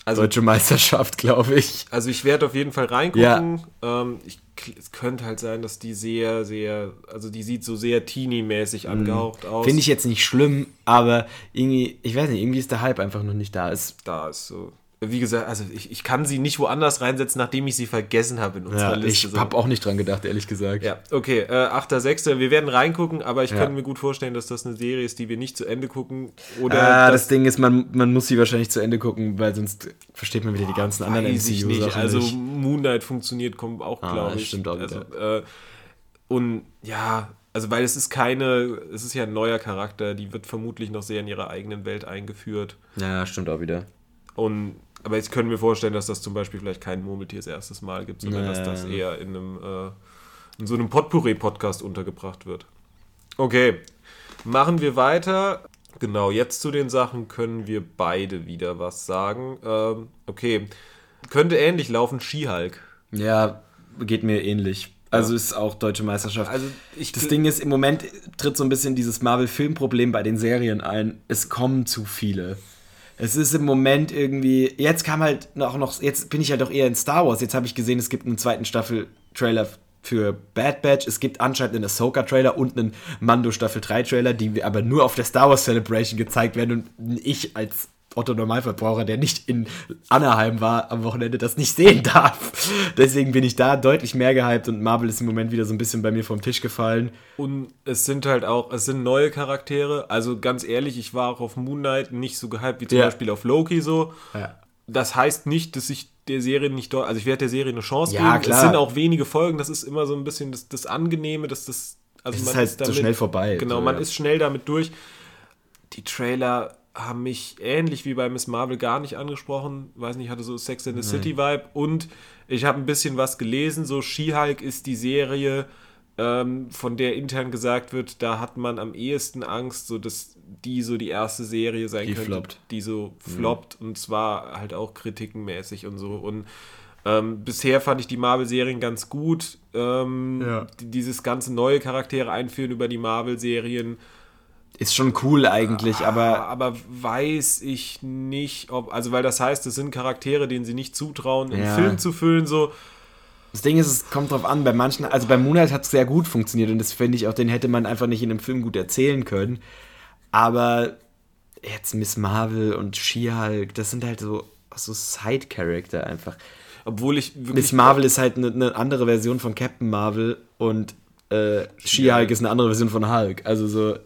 Also, 0.05 0.23
deutsche 0.23 0.41
Meisterschaft, 0.43 1.19
glaube 1.19 1.55
ich. 1.55 1.85
also 1.91 2.09
ich 2.11 2.25
werde 2.25 2.47
auf 2.47 2.55
jeden 2.57 2.73
Fall 2.73 2.87
reingucken. 2.87 3.63
Ähm, 3.83 4.19
ich, 4.25 4.41
es 4.77 4.91
könnte 4.91 5.25
halt 5.25 5.39
sein, 5.39 5.63
dass 5.63 5.79
die 5.79 5.95
sehr, 5.95 6.45
sehr, 6.45 6.93
also 7.13 7.31
die 7.31 7.43
sieht 7.45 7.63
so 7.65 7.77
sehr 7.77 8.05
teeny-mäßig 8.07 8.89
angehaucht 8.89 9.45
aus. 9.47 9.65
Finde 9.67 9.81
ich 9.81 9.87
jetzt 9.87 10.07
nicht 10.07 10.25
schlimm, 10.25 10.67
aber 10.87 11.27
irgendwie, 11.53 11.99
ich 12.03 12.17
weiß 12.17 12.31
nicht, 12.31 12.41
irgendwie 12.43 12.59
ist 12.59 12.71
der 12.73 12.81
Hype 12.81 12.99
einfach 12.99 13.23
noch 13.23 13.35
nicht 13.35 13.55
da. 13.55 13.71
Es, 13.71 13.97
da 14.05 14.29
ist 14.31 14.47
so. 14.49 14.73
Wie 15.01 15.21
gesagt, 15.21 15.47
also 15.49 15.63
ich, 15.73 15.93
ich 15.93 16.03
kann 16.03 16.27
sie 16.27 16.41
nicht 16.41 16.59
woanders 16.59 17.01
reinsetzen, 17.01 17.39
nachdem 17.39 17.69
ich 17.69 17.77
sie 17.77 17.87
vergessen 17.87 18.41
habe 18.41 18.59
in 18.59 18.67
unserer 18.67 18.91
ja, 18.91 18.97
Liste. 18.97 19.29
ich 19.29 19.37
habe 19.37 19.57
auch 19.57 19.69
nicht 19.69 19.85
dran 19.85 19.97
gedacht, 19.97 20.25
ehrlich 20.25 20.49
gesagt. 20.49 20.83
Ja, 20.83 20.99
okay, 21.13 21.43
äh, 21.43 21.53
8.6. 21.53 22.41
Wir 22.41 22.51
werden 22.51 22.69
reingucken, 22.69 23.23
aber 23.23 23.45
ich 23.45 23.53
Ja. 23.53 23.59
kann 23.59 23.77
mir 23.77 23.85
gut 23.85 24.01
vorstellen, 24.01 24.35
dass 24.35 24.47
das 24.49 24.67
eine 24.67 24.75
Serie 24.75 25.05
ist, 25.05 25.21
die 25.21 25.29
wir 25.29 25.37
nicht 25.37 25.57
zu 25.57 25.67
Ende 25.67 25.87
gucken. 25.87 26.33
Oder 26.61 26.83
Ah, 26.83 27.11
das 27.13 27.29
Ding 27.29 27.45
ist, 27.45 27.61
man, 27.61 27.87
man 27.93 28.13
muss 28.13 28.27
sie 28.27 28.37
wahrscheinlich 28.39 28.71
zu 28.71 28.81
Ende 28.81 28.99
gucken, 28.99 29.39
weil 29.39 29.55
sonst 29.55 29.89
versteht 30.15 30.45
man 30.45 30.55
wieder 30.55 30.67
die 30.67 30.75
ganzen 30.75 31.05
anderen 31.05 31.27
ich 31.27 31.45
nicht. 31.49 31.65
MCU-Sachen 31.65 32.01
Also 32.03 32.19
nicht. 32.19 32.35
Moon 32.37 32.81
Knight 32.81 33.05
funktioniert 33.05 33.57
kommt 33.57 33.83
auch, 33.83 34.03
Ah, 34.03 34.13
glaube 34.13 34.37
ich. 34.39 34.49
stimmt 34.49 34.67
auch 34.67 34.81
also, 34.81 34.97
wieder. 35.13 35.39
äh, 35.39 35.43
und 36.27 36.63
ja, 36.83 37.29
also 37.53 37.71
weil 37.71 37.85
es 37.85 37.95
ist 37.97 38.11
keine, 38.11 38.79
es 38.93 39.05
ist 39.05 39.15
ja 39.15 39.23
ein 39.23 39.33
neuer 39.33 39.61
Charakter, 39.61 40.15
die 40.15 40.33
wird 40.33 40.47
vermutlich 40.47 40.91
noch 40.91 41.03
sehr 41.03 41.21
in 41.21 41.29
ihrer 41.29 41.51
eigenen 41.51 41.85
Welt 41.85 42.05
eingeführt. 42.05 42.77
Ja, 42.97 43.25
stimmt 43.27 43.49
auch 43.49 43.61
wieder. 43.61 43.87
Und 44.35 44.77
aber 45.05 45.19
ich 45.19 45.31
könnte 45.31 45.51
mir 45.51 45.59
vorstellen, 45.59 45.93
dass 45.93 46.07
das 46.07 46.21
zum 46.23 46.35
Beispiel 46.35 46.61
vielleicht 46.61 46.81
kein 46.81 47.03
Murmeltier 47.05 47.39
das 47.39 47.47
erstes 47.47 47.83
Mal 47.83 48.05
gibt, 48.07 48.23
sondern 48.23 48.47
dass 48.47 48.63
das 48.63 48.85
Nee. 48.85 48.99
eher 48.99 49.19
in 49.19 49.29
einem 49.29 49.59
äh, 49.63 49.91
in 50.61 50.67
so 50.67 50.75
einem 50.75 50.89
Potpourri-Podcast 50.91 51.83
untergebracht 51.83 52.45
wird. 52.47 52.67
Okay, 53.37 53.77
machen 54.45 54.81
wir 54.81 54.97
weiter. 54.97 55.63
Genau, 56.01 56.31
jetzt 56.31 56.61
zu 56.61 56.71
den 56.71 56.91
Sachen 56.91 57.29
können 57.29 57.67
wir 57.67 57.83
beide 57.97 58.47
wieder 58.47 58.79
was 58.79 59.07
sagen. 59.07 59.59
Ähm, 59.65 60.09
okay, 60.27 60.67
könnte 61.31 61.57
ähnlich 61.57 61.89
laufen, 61.89 62.21
Skihulk. 62.21 62.81
Ja, 63.13 63.63
geht 64.01 64.23
mir 64.23 64.43
ähnlich. 64.45 64.95
Also 65.11 65.35
ist 65.35 65.55
auch 65.55 65.75
deutsche 65.75 66.03
Meisterschaft. 66.03 66.51
Also 66.51 66.67
ich 66.95 67.13
das 67.13 67.29
Ding 67.29 67.47
ist, 67.47 67.61
im 67.61 67.69
Moment 67.71 68.05
tritt 68.37 68.57
so 68.59 68.65
ein 68.65 68.69
bisschen 68.69 68.95
dieses 68.95 69.23
Marvel-Film-Problem 69.23 70.13
bei 70.13 70.23
den 70.23 70.37
Serien 70.37 70.83
ein. 70.83 71.21
Es 71.29 71.49
kommen 71.49 71.87
zu 71.87 72.05
viele. 72.05 72.59
Es 73.19 73.37
ist 73.37 73.55
im 73.55 73.65
Moment 73.65 74.13
irgendwie. 74.13 74.73
Jetzt 74.79 75.05
kam 75.05 75.23
halt 75.23 75.49
auch 75.59 75.77
noch. 75.77 76.01
Jetzt 76.01 76.31
bin 76.31 76.41
ich 76.41 76.51
halt 76.51 76.63
auch 76.63 76.71
eher 76.71 76.87
in 76.87 76.95
Star 76.95 77.27
Wars. 77.27 77.41
Jetzt 77.41 77.55
habe 77.55 77.67
ich 77.67 77.75
gesehen, 77.75 77.99
es 77.99 78.09
gibt 78.09 78.27
einen 78.27 78.39
zweiten 78.39 78.65
Staffel-Trailer 78.65 79.69
für 80.03 80.33
Bad 80.55 80.83
Batch. 80.83 81.07
Es 81.07 81.21
gibt 81.21 81.41
anscheinend 81.41 81.75
einen 81.75 81.85
Ahsoka-Trailer 81.85 82.57
und 82.57 82.79
einen 82.79 82.95
Mando 83.21 83.51
Staffel 83.51 83.83
3-Trailer, 83.83 84.33
die 84.33 84.63
aber 84.63 84.83
nur 84.83 85.05
auf 85.05 85.15
der 85.15 85.25
Star 85.25 85.51
Wars 85.51 85.65
Celebration 85.65 86.17
gezeigt 86.17 86.57
werden. 86.57 86.89
Und 86.97 87.21
ich 87.27 87.57
als 87.57 87.89
Otto 88.19 88.35
Normalverbraucher, 88.35 89.05
der 89.05 89.17
nicht 89.17 89.49
in 89.49 89.67
Anaheim 90.09 90.61
war 90.61 90.91
am 90.93 91.05
Wochenende, 91.05 91.39
das 91.39 91.57
nicht 91.57 91.75
sehen 91.75 92.03
darf. 92.03 92.71
Deswegen 92.97 93.33
bin 93.33 93.45
ich 93.45 93.57
da 93.57 93.77
deutlich 93.77 94.15
mehr 94.15 94.35
gehypt 94.35 94.69
und 94.69 94.83
Marvel 94.83 95.09
ist 95.09 95.21
im 95.21 95.27
Moment 95.27 95.53
wieder 95.53 95.65
so 95.65 95.73
ein 95.73 95.79
bisschen 95.79 96.03
bei 96.03 96.11
mir 96.11 96.25
vom 96.25 96.41
Tisch 96.43 96.61
gefallen. 96.61 97.11
Und 97.37 97.69
es 97.85 98.05
sind 98.05 98.27
halt 98.27 98.45
auch, 98.45 98.73
es 98.73 98.85
sind 98.85 99.03
neue 99.03 99.31
Charaktere. 99.31 100.11
Also 100.11 100.39
ganz 100.39 100.65
ehrlich, 100.65 100.99
ich 100.99 101.15
war 101.15 101.29
auch 101.31 101.41
auf 101.41 101.57
Moon 101.57 101.79
Knight 101.79 102.13
nicht 102.13 102.37
so 102.39 102.49
gehypt 102.49 102.81
wie 102.81 102.87
zum 102.87 102.99
Ja. 102.99 103.05
Beispiel 103.07 103.31
auf 103.31 103.45
Loki 103.45 103.81
so. 103.81 104.13
Ja. 104.35 104.59
Das 104.87 105.15
heißt 105.15 105.47
nicht, 105.47 105.77
dass 105.77 105.91
ich 105.91 106.11
der 106.29 106.41
Serie 106.43 106.71
nicht 106.71 106.93
dort, 106.93 107.07
also 107.09 107.19
ich 107.19 107.27
werde 107.27 107.39
der 107.41 107.49
Serie 107.49 107.73
eine 107.73 107.81
Chance 107.81 108.15
Ja, 108.15 108.33
geben. 108.33 108.43
klar. 108.45 108.57
Es 108.59 108.65
sind 108.65 108.77
auch 108.77 108.95
wenige 108.95 109.25
Folgen, 109.25 109.59
das 109.59 109.69
ist 109.69 109.83
immer 109.83 110.07
so 110.07 110.15
ein 110.15 110.25
bisschen 110.25 110.51
das, 110.53 110.69
das 110.69 110.87
Angenehme, 110.87 111.47
dass 111.49 111.65
das 111.67 111.97
Also 112.25 112.39
Es 112.39 112.45
man 112.45 112.65
ist 112.65 112.79
halt 112.81 112.87
so 112.87 112.93
schnell 112.93 113.15
vorbei, 113.15 113.57
Genau, 113.57 113.77
so, 113.77 113.81
man 113.83 113.95
ja. 113.97 114.01
ist 114.01 114.13
schnell 114.15 114.39
damit 114.39 114.69
durch. 114.69 114.91
Die 115.95 116.05
Trailer 116.05 116.77
haben 116.99 117.23
mich 117.23 117.57
ähnlich 117.63 118.05
wie 118.05 118.15
bei 118.15 118.29
Miss 118.29 118.47
Marvel 118.49 118.77
gar 118.77 118.99
nicht 119.01 119.17
angesprochen. 119.17 119.91
Weiß 119.95 120.17
nicht, 120.17 120.31
hatte 120.31 120.43
so 120.43 120.57
Sex 120.59 120.87
in 120.87 120.97
the 121.01 121.09
City 121.09 121.37
Vibe. 121.37 121.65
Und 121.73 122.09
ich 122.49 122.65
habe 122.65 122.79
ein 122.79 122.87
bisschen 122.87 123.17
was 123.17 123.39
gelesen. 123.39 123.85
So 123.85 124.03
She-Hulk 124.03 124.61
ist 124.63 124.87
die 124.87 124.97
Serie, 124.97 125.67
ähm, 126.19 126.69
von 126.71 126.97
der 126.97 127.15
intern 127.15 127.53
gesagt 127.53 127.93
wird, 127.93 128.21
da 128.23 128.41
hat 128.41 128.57
man 128.57 128.81
am 128.81 128.95
ehesten 128.95 129.45
Angst, 129.45 129.87
so 129.87 129.99
dass 129.99 130.35
die 130.65 130.83
so 130.83 130.97
die 130.97 131.09
erste 131.11 131.45
Serie 131.45 131.89
sein 131.89 132.09
Die 132.09 132.15
könnte, 132.15 132.31
floppt. 132.33 132.61
die 132.73 132.81
so 132.81 133.15
floppt. 133.21 133.79
Und 133.81 133.97
zwar 133.97 134.59
halt 134.59 134.75
auch 134.75 134.95
kritikenmäßig 134.95 135.87
und 135.87 135.99
so. 135.99 136.17
Und 136.17 136.47
ähm, 137.05 137.45
bisher 137.45 137.81
fand 137.81 138.01
ich 138.01 138.09
die 138.09 138.17
Marvel-Serien 138.17 138.81
ganz 138.81 139.09
gut. 139.09 139.59
Ähm, 139.73 140.43
Ja. 140.45 140.67
die- 140.81 140.91
Dieses 140.91 141.23
ganze 141.23 141.55
neue 141.55 141.79
Charaktere 141.79 142.33
einführen 142.33 142.73
über 142.73 142.89
die 142.89 142.99
Marvel-Serien. 142.99 143.99
Ist 144.79 144.95
schon 144.95 145.13
cool 145.23 145.45
eigentlich, 145.47 145.97
aber 145.99 146.47
Aber 146.47 146.77
weiß 146.89 147.63
ich 147.63 147.99
nicht, 148.03 148.71
ob. 148.71 148.95
Also, 148.95 149.11
weil 149.11 149.25
das 149.25 149.41
heißt, 149.41 149.67
es 149.67 149.75
sind 149.75 149.91
Charaktere, 149.91 150.47
denen 150.47 150.65
sie 150.65 150.75
nicht 150.75 150.95
zutrauen, 150.95 151.53
einen 151.53 151.65
Ja. 151.65 151.75
Film 151.75 151.99
zu 151.99 152.13
füllen, 152.13 152.47
so. 152.47 152.71
das 153.53 153.63
Ding 153.63 153.77
ist, 153.79 153.89
es 153.89 154.09
kommt 154.11 154.31
drauf 154.31 154.45
an, 154.45 154.63
bei 154.63 154.73
manchen, 154.73 155.05
also 155.05 155.27
bei 155.27 155.37
Moonlight 155.37 155.73
hat 155.73 155.83
es 155.83 155.91
sehr 155.91 156.05
gut 156.05 156.29
funktioniert 156.29 156.71
und 156.71 156.79
das 156.79 156.93
finde 156.93 157.17
ich 157.17 157.27
auch, 157.27 157.35
den 157.35 157.49
hätte 157.49 157.67
man 157.67 157.87
einfach 157.87 158.07
nicht 158.07 158.23
in 158.23 158.31
einem 158.31 158.39
Film 158.39 158.63
gut 158.63 158.77
erzählen 158.77 159.25
können. 159.25 159.59
Aber 160.31 160.97
jetzt 161.63 161.95
Miss 161.95 162.17
Marvel 162.17 162.73
und 162.75 162.97
She-Hulk, 162.97 163.75
das 163.75 163.91
sind 163.91 164.05
halt 164.05 164.21
so, 164.21 164.45
so 164.77 164.93
Side-Character 164.93 166.07
einfach. 166.07 166.37
Obwohl 166.85 167.19
ich 167.19 167.35
wirklich. 167.35 167.55
Miss 167.55 167.73
Marvel 167.73 168.05
ist 168.05 168.19
halt 168.19 168.37
eine, 168.37 168.49
eine 168.53 168.77
andere 168.77 169.07
Version 169.07 169.41
von 169.41 169.57
Captain 169.57 169.91
Marvel 169.91 170.37
und 170.59 170.95
äh, 171.31 171.67
She-Hulk 171.79 172.31
ist 172.31 172.39
eine 172.39 172.51
andere 172.51 172.69
Version 172.69 172.89
von 172.91 173.11
Hulk. 173.11 173.43
Also 173.45 173.67
so, 173.67 173.97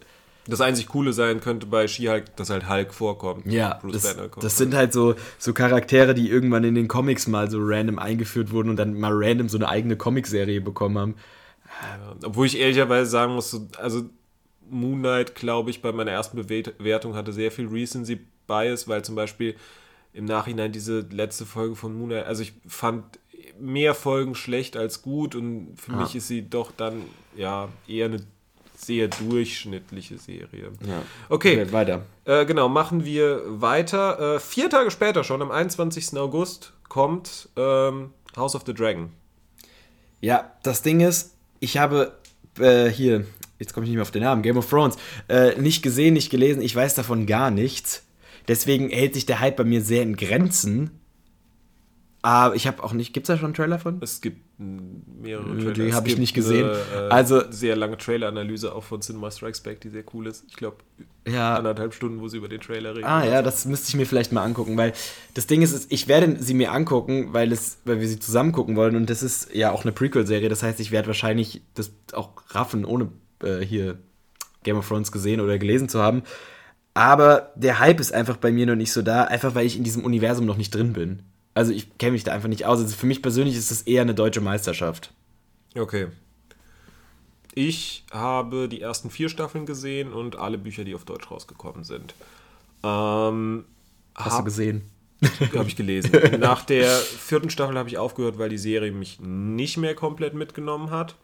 Das 0.52 0.60
einzig 0.60 0.86
Coole 0.88 1.12
sein 1.12 1.40
könnte 1.40 1.66
bei 1.66 1.88
She-Hulk, 1.88 2.36
dass 2.36 2.50
halt 2.50 2.68
Hulk 2.68 2.94
vorkommt. 2.94 3.46
ja, 3.46 3.78
Bruce 3.82 4.02
das, 4.02 4.16
kommt. 4.16 4.44
das 4.44 4.56
sind 4.56 4.74
halt 4.74 4.92
so, 4.92 5.14
so 5.38 5.52
Charaktere, 5.52 6.14
die 6.14 6.28
irgendwann 6.30 6.64
in 6.64 6.74
den 6.74 6.88
Comics 6.88 7.26
mal 7.26 7.50
so 7.50 7.58
random 7.60 7.98
eingeführt 7.98 8.52
wurden 8.52 8.68
und 8.70 8.76
dann 8.76 8.98
mal 8.98 9.12
random 9.14 9.48
so 9.48 9.58
eine 9.58 9.68
eigene 9.68 9.96
Comicserie 9.96 10.60
bekommen 10.60 10.98
haben. 10.98 11.14
Obwohl 12.24 12.46
ich 12.46 12.58
ehrlicherweise 12.58 13.10
sagen 13.10 13.34
muss, 13.34 13.50
so- 13.50 13.66
also 13.78 14.02
Moon 14.70 15.00
Knight, 15.00 15.34
glaube 15.34 15.70
ich, 15.70 15.82
bei 15.82 15.92
meiner 15.92 16.10
ersten 16.12 16.36
Bewertung 16.36 17.14
hatte 17.14 17.32
sehr 17.32 17.50
viel 17.50 17.66
Recency 17.68 18.20
Bias, 18.46 18.88
weil 18.88 19.02
zum 19.04 19.14
Beispiel 19.14 19.54
im 20.12 20.24
Nachhinein 20.26 20.72
diese 20.72 21.00
letzte 21.10 21.46
Folge 21.46 21.74
von 21.76 21.96
Moon 21.98 22.10
Knight, 22.10 22.26
also 22.26 22.42
ich 22.42 22.52
fand 22.66 23.04
mehr 23.58 23.94
Folgen 23.94 24.34
schlecht 24.34 24.76
als 24.76 25.02
gut 25.02 25.34
und 25.34 25.74
für 25.76 25.92
mich 25.92 26.14
ist 26.16 26.28
sie 26.28 26.48
doch 26.48 26.72
dann 26.72 27.02
ja 27.36 27.68
eher 27.86 28.06
eine 28.06 28.18
sehr 28.84 29.08
durchschnittliche 29.08 30.18
Serie. 30.18 30.72
Ja. 30.86 31.02
Okay, 31.28 31.70
weiter. 31.72 32.02
äh, 32.24 32.44
genau, 32.44 32.68
machen 32.68 33.04
wir 33.04 33.42
weiter. 33.46 34.36
Äh, 34.36 34.40
vier 34.40 34.70
Tage 34.70 34.90
später 34.90 35.24
schon, 35.24 35.42
am 35.42 35.50
21. 35.50 36.16
August, 36.18 36.72
kommt 36.88 37.48
ähm, 37.56 38.10
House 38.36 38.54
of 38.54 38.62
the 38.66 38.74
Dragon. 38.74 39.10
Ja, 40.20 40.52
das 40.62 40.82
Ding 40.82 41.00
ist, 41.00 41.34
ich 41.60 41.78
habe 41.78 42.16
äh, 42.58 42.88
hier, 42.88 43.26
jetzt 43.58 43.72
komme 43.72 43.84
ich 43.84 43.90
nicht 43.90 43.96
mehr 43.96 44.02
auf 44.02 44.10
den 44.10 44.22
Namen, 44.22 44.42
Game 44.42 44.56
of 44.56 44.68
Thrones, 44.68 44.96
äh, 45.28 45.58
nicht 45.60 45.82
gesehen, 45.82 46.14
nicht 46.14 46.30
gelesen, 46.30 46.62
ich 46.62 46.74
weiß 46.74 46.94
davon 46.94 47.26
gar 47.26 47.50
nichts. 47.50 48.04
Deswegen 48.48 48.90
hält 48.90 49.14
sich 49.14 49.26
der 49.26 49.40
Hype 49.40 49.56
bei 49.56 49.64
mir 49.64 49.82
sehr 49.82 50.02
in 50.02 50.16
Grenzen. 50.16 51.01
Aber 52.24 52.54
ich 52.54 52.68
habe 52.68 52.84
auch 52.84 52.92
nicht, 52.92 53.12
gibt 53.12 53.24
es 53.24 53.34
da 53.34 53.36
schon 53.36 53.46
einen 53.46 53.54
Trailer 53.54 53.80
von? 53.80 53.98
Es 54.00 54.20
gibt 54.20 54.38
mehrere 54.58 55.58
Trailer. 55.58 55.72
die 55.72 55.82
Es 55.88 55.94
hab 55.96 56.06
ich 56.06 56.18
nicht 56.18 56.34
gesehen. 56.34 56.66
Eine, 56.66 57.06
äh, 57.08 57.10
Also- 57.10 57.42
sehr 57.50 57.74
lange 57.74 57.98
Trailer-Analyse 57.98 58.72
auch 58.72 58.84
von 58.84 59.00
Cinema 59.02 59.28
Strikes 59.32 59.60
Back, 59.60 59.80
die 59.80 59.88
sehr 59.88 60.04
cool 60.14 60.28
ist. 60.28 60.44
Ich 60.48 60.54
glaube, 60.54 60.76
Ja. 61.26 61.56
anderthalb 61.56 61.94
Stunden, 61.94 62.20
wo 62.20 62.28
sie 62.28 62.36
über 62.36 62.48
den 62.48 62.60
Trailer 62.60 62.90
reden. 62.94 63.04
Ah 63.04 63.24
ja, 63.24 63.42
das 63.42 63.64
müsste 63.64 63.88
ich 63.88 63.96
mir 63.96 64.06
vielleicht 64.06 64.30
mal 64.30 64.44
angucken, 64.44 64.76
weil 64.76 64.92
das 65.34 65.48
Ding 65.48 65.62
ist, 65.62 65.72
ist, 65.72 65.90
ich 65.90 66.06
werde 66.06 66.36
sie 66.40 66.54
mir 66.54 66.70
angucken, 66.70 67.32
weil 67.32 67.50
es, 67.50 67.78
weil 67.84 68.00
wir 68.00 68.06
sie 68.06 68.20
zusammen 68.20 68.52
gucken 68.52 68.76
wollen 68.76 68.94
und 68.94 69.10
das 69.10 69.24
ist 69.24 69.52
ja 69.52 69.72
auch 69.72 69.82
eine 69.82 69.90
Prequel-Serie, 69.90 70.48
das 70.48 70.62
heißt, 70.62 70.78
ich 70.78 70.92
werde 70.92 71.08
wahrscheinlich 71.08 71.62
das 71.74 71.90
auch 72.12 72.30
raffen, 72.50 72.84
ohne 72.84 73.08
äh, 73.42 73.58
hier 73.64 73.98
Game 74.62 74.76
of 74.76 74.86
Thrones 74.86 75.10
gesehen 75.10 75.40
oder 75.40 75.58
gelesen 75.58 75.88
zu 75.88 76.00
haben. 76.00 76.22
Aber 76.94 77.50
der 77.56 77.80
Hype 77.80 77.98
ist 77.98 78.12
einfach 78.14 78.36
bei 78.36 78.52
mir 78.52 78.66
noch 78.66 78.76
nicht 78.76 78.92
so 78.92 79.02
da, 79.02 79.24
einfach 79.24 79.56
weil 79.56 79.66
ich 79.66 79.76
in 79.76 79.82
diesem 79.82 80.04
Universum 80.04 80.46
noch 80.46 80.56
nicht 80.56 80.72
drin 80.72 80.92
bin. 80.92 81.22
Also 81.54 81.72
ich 81.72 81.98
kenne 81.98 82.12
mich 82.12 82.24
da 82.24 82.32
einfach 82.32 82.48
nicht 82.48 82.64
aus. 82.64 82.80
Also 82.80 82.94
für 82.96 83.06
mich 83.06 83.22
persönlich 83.22 83.56
ist 83.56 83.70
das 83.70 83.82
eher 83.82 84.02
eine 84.02 84.14
deutsche 84.14 84.40
Meisterschaft. 84.40 85.12
Okay. 85.76 86.08
Ich 87.54 88.04
habe 88.10 88.68
die 88.68 88.80
ersten 88.80 89.10
vier 89.10 89.28
Staffeln 89.28 89.66
gesehen 89.66 90.12
und 90.12 90.36
alle 90.36 90.56
Bücher, 90.56 90.84
die 90.84 90.94
auf 90.94 91.04
Deutsch 91.04 91.30
rausgekommen 91.30 91.84
sind. 91.84 92.14
Ähm, 92.82 93.64
Hast 94.14 94.38
du 94.40 94.44
gesehen? 94.44 94.90
Habe 95.54 95.68
ich 95.68 95.76
gelesen. 95.76 96.10
Nach 96.40 96.64
der 96.64 96.88
vierten 96.88 97.50
Staffel 97.50 97.78
habe 97.78 97.88
ich 97.88 97.98
aufgehört, 97.98 98.38
weil 98.38 98.48
die 98.48 98.58
Serie 98.58 98.92
mich 98.92 99.20
nicht 99.20 99.76
mehr 99.76 99.94
komplett 99.94 100.34
mitgenommen 100.34 100.90
hat. 100.90 101.14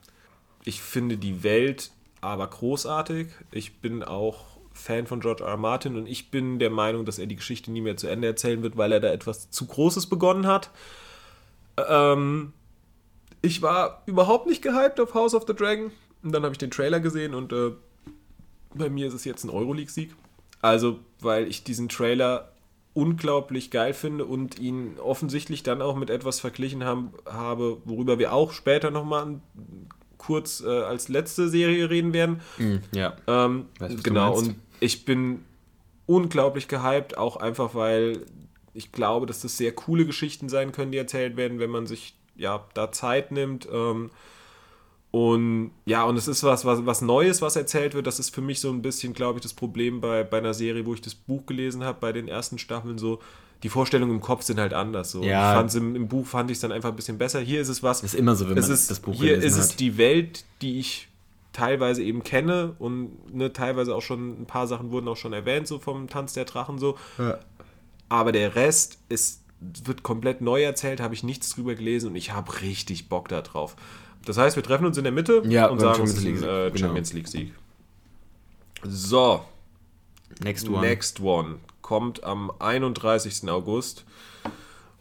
Ich 0.65 0.83
finde 0.83 1.17
die 1.17 1.43
Welt 1.43 1.91
aber 2.21 2.47
großartig. 2.47 3.29
Ich 3.51 3.79
bin 3.79 4.03
auch 4.03 4.58
Fan 4.79 5.07
von 5.07 5.21
George 5.21 5.43
R. 5.43 5.51
R. 5.51 5.57
Martin 5.57 5.97
und 5.97 6.07
ich 6.07 6.31
bin 6.31 6.59
der 6.59 6.71
Meinung, 6.71 7.05
dass 7.05 7.19
er 7.19 7.27
die 7.27 7.37
Geschichte 7.37 7.71
nie 7.71 7.81
mehr 7.81 7.97
zu 7.97 8.07
Ende 8.07 8.29
erzählen 8.29 8.63
wird, 8.63 8.77
weil 8.77 8.93
er 8.93 9.01
da 9.01 9.09
etwas 9.09 9.51
zu 9.51 9.67
Großes 9.67 10.07
begonnen 10.07 10.47
hat. 10.47 10.71
Ähm, 11.89 12.53
ich 13.43 13.63
war 13.63 14.03
überhaupt 14.07 14.47
nicht 14.47 14.63
gehypt 14.63 15.01
auf 15.01 15.15
House 15.15 15.35
of 15.35 15.45
the 15.47 15.55
Dragon. 15.55 15.91
Und 16.23 16.33
dann 16.33 16.43
habe 16.43 16.53
ich 16.53 16.59
den 16.59 16.71
Trailer 16.71 17.01
gesehen 17.01 17.35
und 17.35 17.53
äh, 17.53 17.73
bei 18.75 18.91
mir 18.91 19.07
ist 19.07 19.15
es 19.15 19.25
jetzt 19.25 19.45
ein 19.45 19.51
Euroleague-Sieg. 19.51 20.15
Also, 20.61 20.99
weil 21.21 21.47
ich 21.47 21.63
diesen 21.63 21.89
Trailer 21.89 22.53
unglaublich 22.95 23.71
geil 23.71 23.95
finde 23.95 24.25
und 24.25 24.59
ihn 24.59 24.99
offensichtlich 24.99 25.63
dann 25.63 25.81
auch 25.83 25.95
mit 25.95 26.11
etwas 26.11 26.41
verglichen 26.41 26.85
haben, 26.85 27.13
habe, 27.27 27.79
worüber 27.85 28.19
wir 28.19 28.33
auch 28.33 28.53
später 28.53 28.91
nochmal 28.91 29.41
kurz 30.17 30.61
äh, 30.61 30.67
als 30.69 31.09
letzte 31.09 31.49
Serie 31.49 31.89
reden 31.89 32.13
werden. 32.13 32.41
Ja. 32.93 33.17
Ähm, 33.29 33.67
Weiß, 33.79 33.91
was 33.91 33.97
du 33.97 34.03
genau, 34.03 34.37
und 34.37 34.57
ich 34.81 35.05
bin 35.05 35.45
unglaublich 36.07 36.69
gehypt, 36.69 37.19
auch 37.19 37.37
einfach, 37.37 37.75
weil 37.75 38.25
ich 38.75 38.93
glaube, 38.93 39.27
dass 39.27 39.41
das 39.41 39.57
sehr 39.57 39.73
coole 39.73 40.07
Geschichten 40.07 40.49
sein 40.49 40.73
können, 40.73 40.93
die 40.93 40.99
erzählt 40.99 41.37
werden, 41.37 41.59
wenn 41.59 41.71
man 41.71 41.87
sich 41.87 42.15
ja 42.37 42.65
da 42.75 42.93
Zeit 42.93 43.33
nimmt. 43.33 43.69
Ähm, 43.71 44.11
und 45.11 45.71
ja, 45.87 46.05
und 46.05 46.17
es 46.17 46.29
ist 46.29 46.43
was, 46.45 46.65
was, 46.65 46.85
was 46.85 47.01
Neues, 47.01 47.41
was 47.41 47.57
erzählt 47.57 47.95
wird. 47.95 48.07
Das 48.07 48.19
ist 48.19 48.35
für 48.35 48.41
mich 48.41 48.61
so 48.61 48.71
ein 48.71 48.83
bisschen, 48.83 49.15
glaube 49.15 49.39
ich, 49.39 49.43
das 49.43 49.55
Problem 49.55 50.01
bei, 50.01 50.23
bei 50.23 50.39
einer 50.39 50.55
Serie, 50.55 50.85
wo 50.87 50.95
ich 50.95 51.01
das 51.01 51.15
Buch 51.15 51.47
gelesen 51.47 51.83
habe, 51.83 51.99
bei 52.01 52.13
den 52.13 52.29
ersten 52.29 52.59
Staffeln 52.59 52.99
so. 52.99 53.21
Die 53.65 53.69
Vorstellungen 53.69 54.13
im 54.13 54.21
Kopf 54.21 54.43
sind 54.43 54.61
halt 54.61 54.73
anders. 54.73 55.11
So. 55.11 55.25
Ja. 55.25 55.65
Ich 55.65 55.75
im, 55.75 55.97
Im 55.97 56.07
Buch 56.07 56.27
fand 56.27 56.51
ich 56.51 56.59
es 56.59 56.61
dann 56.61 56.71
einfach 56.71 56.91
ein 56.91 56.97
bisschen 56.97 57.19
besser. 57.19 57.41
Hier 57.41 57.61
ist 57.61 57.69
es 57.69 57.83
was. 57.83 58.05
Ist 58.05 58.15
immer 58.15 58.37
so, 58.37 58.49
wenn 58.49 58.57
es 58.57 58.67
man 58.67 58.75
ist, 58.75 58.91
das 58.91 59.01
Buch 59.01 59.15
Hier 59.15 59.35
gelesen 59.35 59.47
ist 59.47 59.57
es 59.57 59.73
hat. 59.73 59.81
die 59.81 59.99
Welt, 59.99 60.45
die 60.63 60.79
ich 60.79 61.09
teilweise 61.59 62.03
eben 62.03 62.23
kenne 62.23 62.75
und 62.79 63.35
ne, 63.35 63.53
teilweise 63.53 63.95
auch 63.95 64.03
schon 64.03 64.43
ein 64.43 64.47
paar 64.47 64.67
Sachen 64.67 64.91
wurden 64.91 65.09
auch 65.09 65.17
schon 65.17 65.33
erwähnt, 65.33 65.67
so 65.67 65.79
vom 65.79 66.09
Tanz 66.09 66.33
der 66.33 66.45
Drachen 66.45 66.79
so. 66.79 66.97
Ja. 67.19 67.39
Aber 68.09 68.33
der 68.33 68.55
Rest 68.55 68.99
ist, 69.09 69.43
wird 69.85 70.03
komplett 70.03 70.41
neu 70.41 70.63
erzählt, 70.63 71.01
habe 71.01 71.15
ich 71.15 71.23
nichts 71.23 71.51
drüber 71.51 71.75
gelesen 71.75 72.11
und 72.11 72.17
ich 72.17 72.33
habe 72.33 72.61
richtig 72.63 73.09
Bock 73.09 73.29
da 73.29 73.43
drauf. 73.43 73.77
Das 74.25 74.39
heißt, 74.39 74.57
wir 74.57 74.63
treffen 74.63 74.87
uns 74.87 74.97
in 74.99 75.05
der 75.05 75.13
Mitte 75.13 75.43
Ja, 75.47 75.67
und 75.67 75.81
sagen 75.81 75.95
Champions 76.07 76.17
einen 76.19 76.27
League-Sieg, 76.27 76.49
äh, 76.49 76.71
genau. 76.71 76.79
Champions 76.87 77.13
League-Sieg. 77.13 77.53
So, 78.85 79.45
Next 80.43 80.69
one. 80.69 80.81
Next 80.81 81.21
One 81.21 81.57
kommt 81.83 82.23
am 82.23 82.53
31. 82.59 83.49
August 83.51 84.05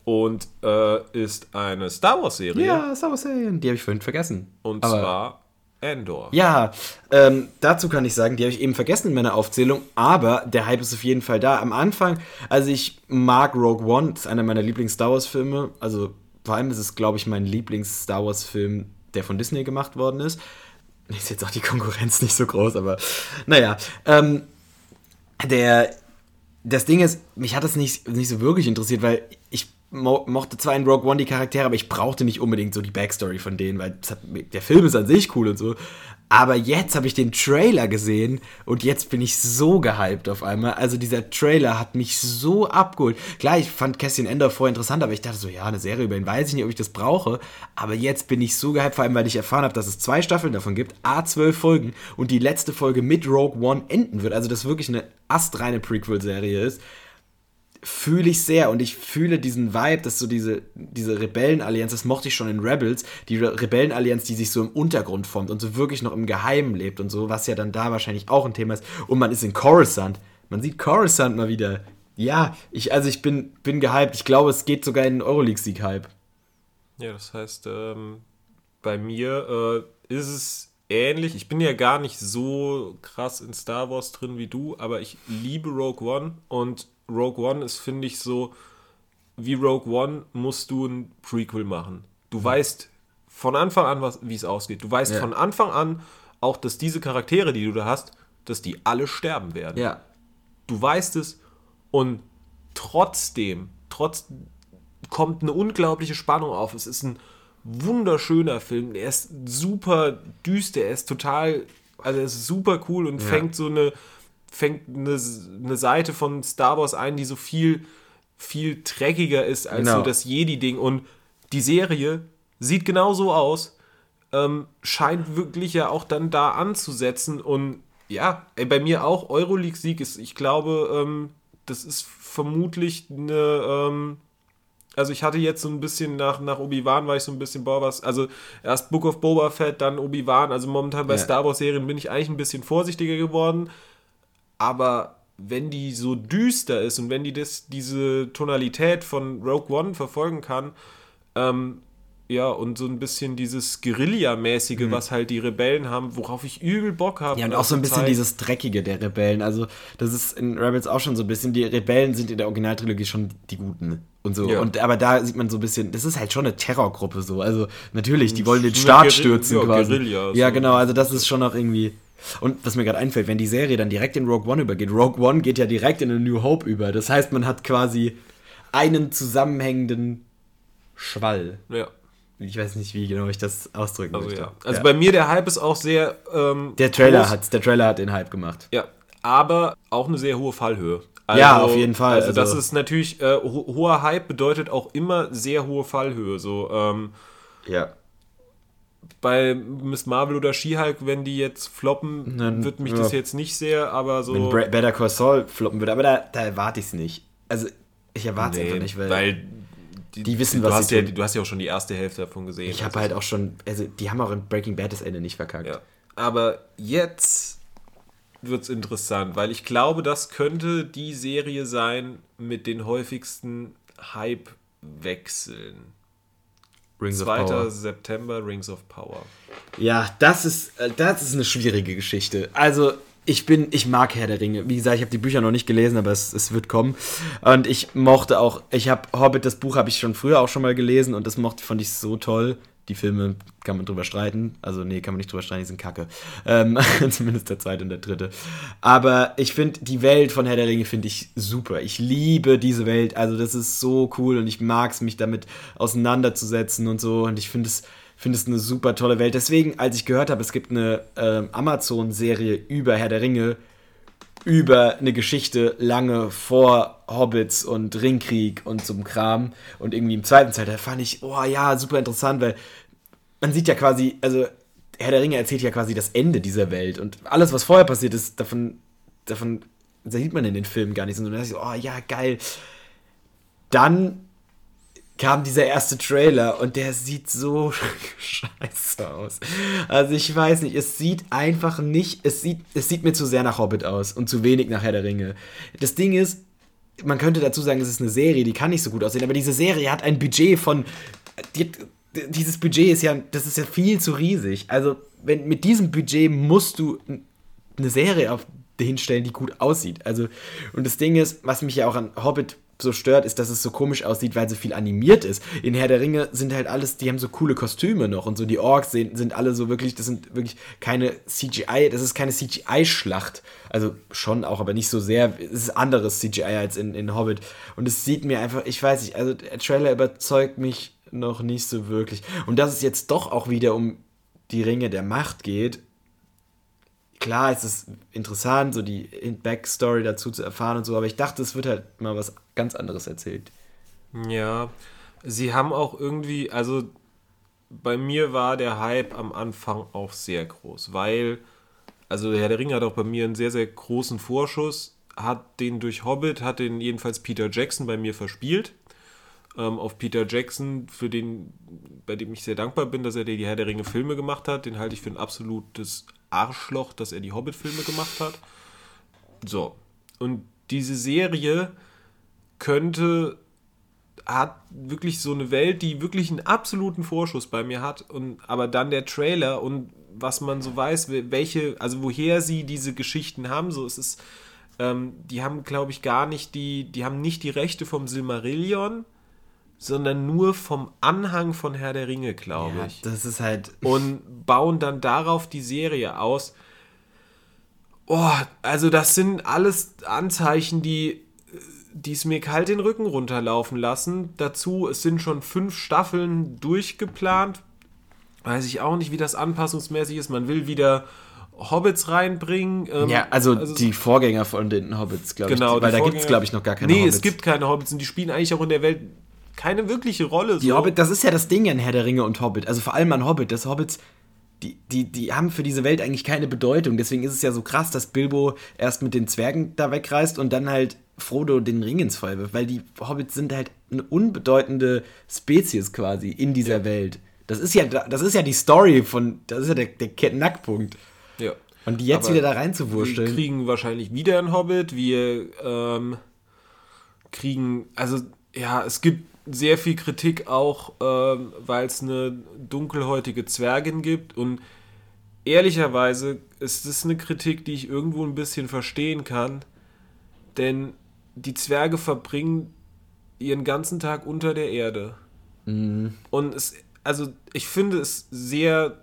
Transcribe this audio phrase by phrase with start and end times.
[0.06, 2.66] und äh, ist eine Star Wars-Serie.
[2.66, 3.60] Ja, Star Wars Serien.
[3.60, 4.48] Die habe ich vorhin vergessen.
[4.64, 5.42] Und Aber- zwar
[5.80, 6.30] Endor.
[6.32, 6.72] Ja,
[7.12, 10.66] ähm, dazu kann ich sagen, die habe ich eben vergessen in meiner Aufzählung, aber der
[10.66, 11.60] Hype ist auf jeden Fall da.
[11.60, 12.20] Am Anfang,
[12.50, 15.70] also ich mag Rogue One, das ist einer meiner Lieblings-Star Wars-Filme.
[15.80, 20.20] Also vor allem ist es, glaube ich, mein Lieblings-Star Wars-Film, der von Disney gemacht worden
[20.20, 20.40] ist.
[21.10, 22.98] Ist jetzt auch die Konkurrenz nicht so groß, aber
[23.46, 23.78] naja.
[24.06, 24.44] Ähm,
[25.46, 25.96] der,
[26.66, 30.58] das Ding ist, mich hat das nicht, nicht so wirklich interessiert, weil ich mo mochte
[30.58, 33.58] zwar in Rogue One die Charaktere, aber ich brauchte nicht unbedingt so die Backstory von
[33.58, 34.20] denen, weil hat,
[34.54, 35.76] der Film ist an sich cool und so.
[36.30, 40.74] Aber jetzt habe ich den Trailer gesehen und jetzt bin ich so gehypt auf einmal.
[40.74, 43.16] Also dieser Trailer hat mich so abgeholt.
[43.40, 46.18] Klar, ich fand Cassian Ender vorher interessant, aber ich dachte so, ja, eine Serie über
[46.18, 47.40] ihn weiß ich nicht, ob ich das brauche.
[47.76, 50.22] Aber jetzt bin ich so gehypt, vor allem, weil ich erfahren habe, dass es zwei
[50.22, 54.34] Staffeln davon gibt, A12 Folgen und die letzte Folge mit Rogue One enden wird.
[54.34, 56.82] Also das wirklich eine astreine Prequel-Serie ist
[57.88, 62.28] fühle ich sehr und ich fühle diesen Vibe, dass so diese, diese Rebellenallianz, das mochte
[62.28, 66.02] ich schon in Rebels, die Rebellenallianz, die sich so im Untergrund formt und so wirklich
[66.02, 68.84] noch im Geheimen lebt und so, was ja dann da wahrscheinlich auch ein Thema ist.
[69.08, 70.20] Und man ist in Coruscant.
[70.50, 71.86] Man sieht Coruscant mal wieder.
[72.18, 74.16] Ja, ich, also ich bin, bin gehypt.
[74.16, 76.10] Ich glaube, es geht sogar in den Euroleague-Sieg-Hype.
[76.98, 78.18] Ja, das heißt, ähm,
[78.82, 81.36] bei mir äh, ist es ähnlich.
[81.36, 85.18] Ich bin ja gar nicht so krass in Star Wars drin wie du, aber ich
[85.28, 88.54] liebe Rogue One und Rogue One ist, finde ich, so,
[89.36, 92.04] wie Rogue One musst du ein Prequel machen.
[92.30, 92.44] Du mhm.
[92.44, 92.90] weißt
[93.28, 94.84] von Anfang an, wie es ausgeht.
[94.84, 95.20] Du weißt ja.
[95.20, 96.02] von Anfang an
[96.42, 98.12] auch, dass diese Charaktere, die du da hast,
[98.46, 99.78] dass die alle sterben werden.
[99.78, 100.02] Ja.
[100.66, 101.40] Du weißt es
[101.92, 102.22] und
[102.74, 104.28] trotzdem, trotz
[105.10, 106.74] kommt eine unglaubliche Spannung auf.
[106.74, 107.20] Es ist ein
[107.68, 108.96] wunderschöner Film.
[108.96, 111.66] Er ist super düster, er ist total,
[111.98, 113.28] also er ist super cool und ja.
[113.28, 113.94] fängt so eine
[114.50, 115.20] fängt eine,
[115.64, 117.86] eine Seite von Star Wars ein, die so viel,
[118.38, 119.98] viel dreckiger ist als genau.
[119.98, 120.78] so das Jedi-Ding.
[120.78, 121.06] Und
[121.52, 122.22] die Serie
[122.60, 123.78] sieht genauso aus,
[124.32, 127.42] ähm, scheint wirklich ja auch dann da anzusetzen.
[127.42, 131.30] Und ja, ey, bei mir auch Euroleague-Sieg ist, ich glaube, ähm,
[131.66, 133.62] das ist vermutlich eine.
[133.64, 134.18] Ähm,
[134.98, 137.64] also ich hatte jetzt so ein bisschen nach, nach Obi-Wan war ich so ein bisschen,
[137.64, 138.28] boah, was, also
[138.64, 141.20] erst Book of Boba Fett, dann Obi-Wan, also momentan bei ja.
[141.20, 143.70] Star Wars Serien bin ich eigentlich ein bisschen vorsichtiger geworden,
[144.58, 149.94] aber wenn die so düster ist und wenn die das, diese Tonalität von Rogue One
[149.94, 150.72] verfolgen kann,
[151.36, 151.82] ähm,
[152.30, 154.92] ja, und so ein bisschen dieses Guerilla-mäßige, mhm.
[154.92, 157.40] was halt die Rebellen haben, worauf ich übel Bock habe.
[157.40, 158.10] Ja, und auch so ein bisschen Zeit.
[158.10, 159.42] dieses Dreckige der Rebellen.
[159.42, 159.68] Also,
[159.98, 163.06] das ist in Rebels auch schon so ein bisschen, die Rebellen sind in der Originaltrilogie
[163.06, 164.50] schon die Guten und so.
[164.50, 164.60] Ja.
[164.60, 167.42] Und aber da sieht man so ein bisschen, das ist halt schon eine Terrorgruppe so.
[167.42, 169.92] Also, natürlich, die wollen den Staat stürzen ja, quasi.
[169.92, 171.94] Guerilla, ja, genau, also das ist schon auch irgendwie.
[172.42, 175.24] Und was mir gerade einfällt, wenn die Serie dann direkt in Rogue One übergeht, Rogue
[175.24, 176.92] One geht ja direkt in A New Hope über.
[176.92, 178.18] Das heißt, man hat quasi
[178.72, 180.26] einen zusammenhängenden
[180.96, 181.60] Schwall.
[181.70, 181.88] Ja.
[182.40, 184.42] Ich weiß nicht, wie genau ich das ausdrücken also, möchte.
[184.42, 184.52] Ja.
[184.64, 184.84] Also ja.
[184.84, 186.18] bei mir der Hype ist auch sehr.
[186.34, 188.68] Ähm, der Trailer hat der Trailer hat den Hype gemacht.
[188.72, 188.86] Ja,
[189.24, 191.02] aber auch eine sehr hohe Fallhöhe.
[191.28, 192.16] Also, ja, auf jeden Fall.
[192.16, 196.40] Also, also das ist natürlich äh, ho hoher Hype bedeutet auch immer sehr hohe Fallhöhe.
[196.40, 196.70] So.
[196.72, 197.12] Ähm,
[197.68, 197.90] ja
[199.22, 203.00] bei Miss Marvel oder She-Hulk, wenn die jetzt floppen, Dann, wird mich ja.
[203.00, 204.34] das jetzt nicht sehr, aber so.
[204.34, 207.24] Wenn Bra Better Call Saul floppen würde, aber da, da erwarte ich es nicht.
[207.50, 207.68] Also,
[208.14, 209.10] ich erwarte es nee, einfach nicht, weil.
[209.10, 209.48] weil
[210.16, 212.46] die, die wissen, was hast ja, Du hast ja auch schon die erste Hälfte davon
[212.46, 212.72] gesehen.
[212.72, 213.56] Ich habe also halt auch schon.
[213.68, 215.68] Also, die haben auch in Breaking Bad das Ende nicht verkackt.
[215.68, 215.82] Ja.
[216.16, 217.57] Aber jetzt
[218.42, 223.76] wird es interessant, weil ich glaube, das könnte die Serie sein mit den häufigsten
[224.14, 225.76] Hype-Wechseln.
[227.00, 227.42] Rings 2.
[227.42, 227.72] of Power.
[227.72, 229.24] September, Rings of Power.
[229.78, 232.50] Ja, das ist, äh, das ist eine schwierige Geschichte.
[232.54, 232.94] Also,
[233.26, 234.68] ich bin, ich mag Herr der Ringe.
[234.70, 236.96] Wie gesagt, ich habe die Bücher noch nicht gelesen, aber es, es wird kommen.
[237.42, 240.62] Und ich mochte auch, ich habe Hobbit, das Buch habe ich schon früher auch schon
[240.62, 242.58] mal gelesen und das mochte, fand ich so toll.
[242.90, 244.56] Die Filme kann man drüber streiten.
[244.62, 246.08] Also, nee, kann man nicht drüber streiten, die sind kacke.
[246.46, 246.78] Ähm,
[247.10, 248.30] zumindest der zweite und der dritte.
[248.82, 251.82] Aber ich finde, die Welt von Herr der Ringe finde ich super.
[251.82, 253.18] Ich liebe diese Welt.
[253.18, 257.24] Also, das ist so cool und ich mag es, mich damit auseinanderzusetzen und so.
[257.24, 257.84] Und ich finde es
[258.18, 259.36] finde es eine super tolle Welt.
[259.36, 263.58] Deswegen, als ich gehört habe, es gibt eine äh, Amazon-Serie über Herr der Ringe,
[264.48, 270.54] über eine Geschichte lange vor Hobbits und Ringkrieg und zum Kram und irgendwie im zweiten
[270.54, 272.56] Teil, da fand ich, oh ja, super interessant, weil
[273.42, 274.48] man sieht ja quasi, also
[275.00, 278.14] Herr der Ringe erzählt ja quasi das Ende dieser Welt und alles, was vorher passiert
[278.14, 278.78] ist, davon,
[279.26, 279.66] davon
[280.06, 282.38] sieht man in den Filmen gar nicht, sondern da ist so, oh ja, geil.
[283.70, 284.27] Dann
[285.18, 287.74] kam dieser erste Trailer und der sieht so
[288.18, 289.40] scheiße aus.
[289.88, 293.44] Also ich weiß nicht, es sieht einfach nicht, es sieht, es sieht mir zu sehr
[293.44, 295.36] nach Hobbit aus und zu wenig nach Herr der Ringe.
[295.80, 296.42] Das Ding ist,
[297.04, 299.34] man könnte dazu sagen, es ist eine Serie, die kann nicht so gut aussehen, aber
[299.34, 300.86] diese Serie hat ein Budget von,
[301.56, 301.72] die,
[302.30, 304.66] dieses Budget ist ja, das ist ja viel zu riesig.
[304.68, 307.00] Also wenn, mit diesem Budget musst du
[307.78, 308.46] eine Serie auf,
[308.80, 310.06] hinstellen, die gut aussieht.
[310.06, 310.28] Also,
[310.74, 313.64] und das Ding ist, was mich ja auch an Hobbit so stört, ist, dass es
[313.64, 315.42] so komisch aussieht, weil so viel animiert ist.
[315.64, 318.46] In Herr der Ringe sind halt alles, die haben so coole Kostüme noch und so
[318.46, 322.32] die Orks sind, sind alle so wirklich, das sind wirklich keine CGI, das ist keine
[322.32, 323.42] CGI-Schlacht.
[323.70, 325.34] Also schon auch, aber nicht so sehr.
[325.40, 327.42] Es ist anderes CGI als in, in Hobbit.
[327.76, 331.68] Und es sieht mir einfach, ich weiß nicht, also der Trailer überzeugt mich noch nicht
[331.68, 332.22] so wirklich.
[332.46, 333.98] Und dass es jetzt doch auch wieder um
[334.52, 335.80] die Ringe der Macht geht,
[337.20, 339.10] klar, es ist interessant, so die
[339.44, 342.76] Backstory dazu zu erfahren und so, aber ich dachte, es wird halt mal was ganz
[342.76, 343.52] anderes erzählt.
[344.28, 344.70] Ja,
[345.24, 346.84] sie haben auch irgendwie, also
[347.70, 351.40] bei mir war der Hype am Anfang auch sehr groß, weil,
[352.10, 355.80] also Herr der Ringe hat auch bei mir einen sehr, sehr großen Vorschuss, hat den
[355.80, 358.74] durch Hobbit, hat den jedenfalls Peter Jackson bei mir verspielt.
[359.58, 361.52] Ähm, auf Peter Jackson, für den,
[362.06, 364.68] bei dem ich sehr dankbar bin, dass er die Herr der Ringe Filme gemacht hat,
[364.68, 368.34] den halte ich für ein absolutes Arschloch, dass er die Hobbit-Filme gemacht hat.
[369.46, 369.76] So.
[370.20, 371.72] Und diese Serie
[372.60, 373.38] könnte,
[374.26, 378.02] hat wirklich so eine Welt, die wirklich einen absoluten Vorschuss bei mir hat.
[378.10, 382.94] Und, aber dann der Trailer und was man so weiß, welche, also woher sie diese
[382.94, 384.24] Geschichten haben, so es ist,
[384.80, 389.06] ähm, die haben, glaube ich, gar nicht die, die haben nicht die Rechte vom Silmarillion,
[389.78, 393.72] sondern nur vom Anhang von Herr der Ringe, glaube Ja, ich das ist halt.
[393.84, 396.54] und bauen dann darauf die Serie aus.
[398.08, 401.22] Oh, also das sind alles Anzeichen, die
[402.10, 404.30] es mir kalt den Rücken runterlaufen lassen.
[404.38, 407.62] Dazu, es sind schon fünf Staffeln durchgeplant.
[408.44, 410.30] Weiß ich auch nicht, wie das anpassungsmäßig ist.
[410.30, 411.04] Man will wieder
[411.58, 412.88] Hobbits reinbringen.
[412.92, 415.84] ähm, Ja, also, die Vorgänger von den Hobbits, glaube Genau, ich.
[415.84, 417.16] Weil da gibt es, glaube ich, noch gar keine Nee, Hobbits.
[417.18, 419.02] es gibt keine Hobbits und die spielen eigentlich auch in der Welt
[419.58, 420.60] keine wirkliche Rolle.
[420.60, 422.68] Die Hobbit, das ist ja das Ding an Herr der Ringe und Hobbit.
[422.68, 423.52] Also vor allem an Hobbit.
[423.52, 423.98] Das Hobbits,
[424.64, 426.96] die, die, die haben für diese Welt eigentlich keine Bedeutung.
[426.96, 430.54] Deswegen ist es ja so krass, dass Bilbo erst mit den Zwergen da wegreist und
[430.54, 432.54] dann halt Frodo den Ring ins Feuer wirft.
[432.54, 437.20] Weil die Hobbits sind halt eine unbedeutende Spezies quasi in dieser Welt.
[437.48, 440.98] Das ist ja, das ist ja die Story von, das ist ja der, der Knackpunkt.
[441.40, 441.54] Ja.
[441.86, 443.34] Und die jetzt Aber wieder da Wir reinzuwurschteln.
[443.34, 444.96] kriegen wahrscheinlich wieder einen Hobbit.
[444.96, 446.18] Wir ähm,
[447.32, 448.20] kriegen, also
[448.54, 454.38] ja, es gibt sehr viel Kritik auch, ähm, weil es eine dunkelhäutige Zwergin gibt.
[454.38, 454.60] Und
[455.46, 459.64] ehrlicherweise ist es eine Kritik, die ich irgendwo ein bisschen verstehen kann.
[460.58, 460.94] Denn
[461.36, 462.74] die Zwerge verbringen
[463.40, 465.16] ihren ganzen Tag unter der Erde.
[466.32, 466.74] Und es,
[467.04, 468.98] also ich finde es sehr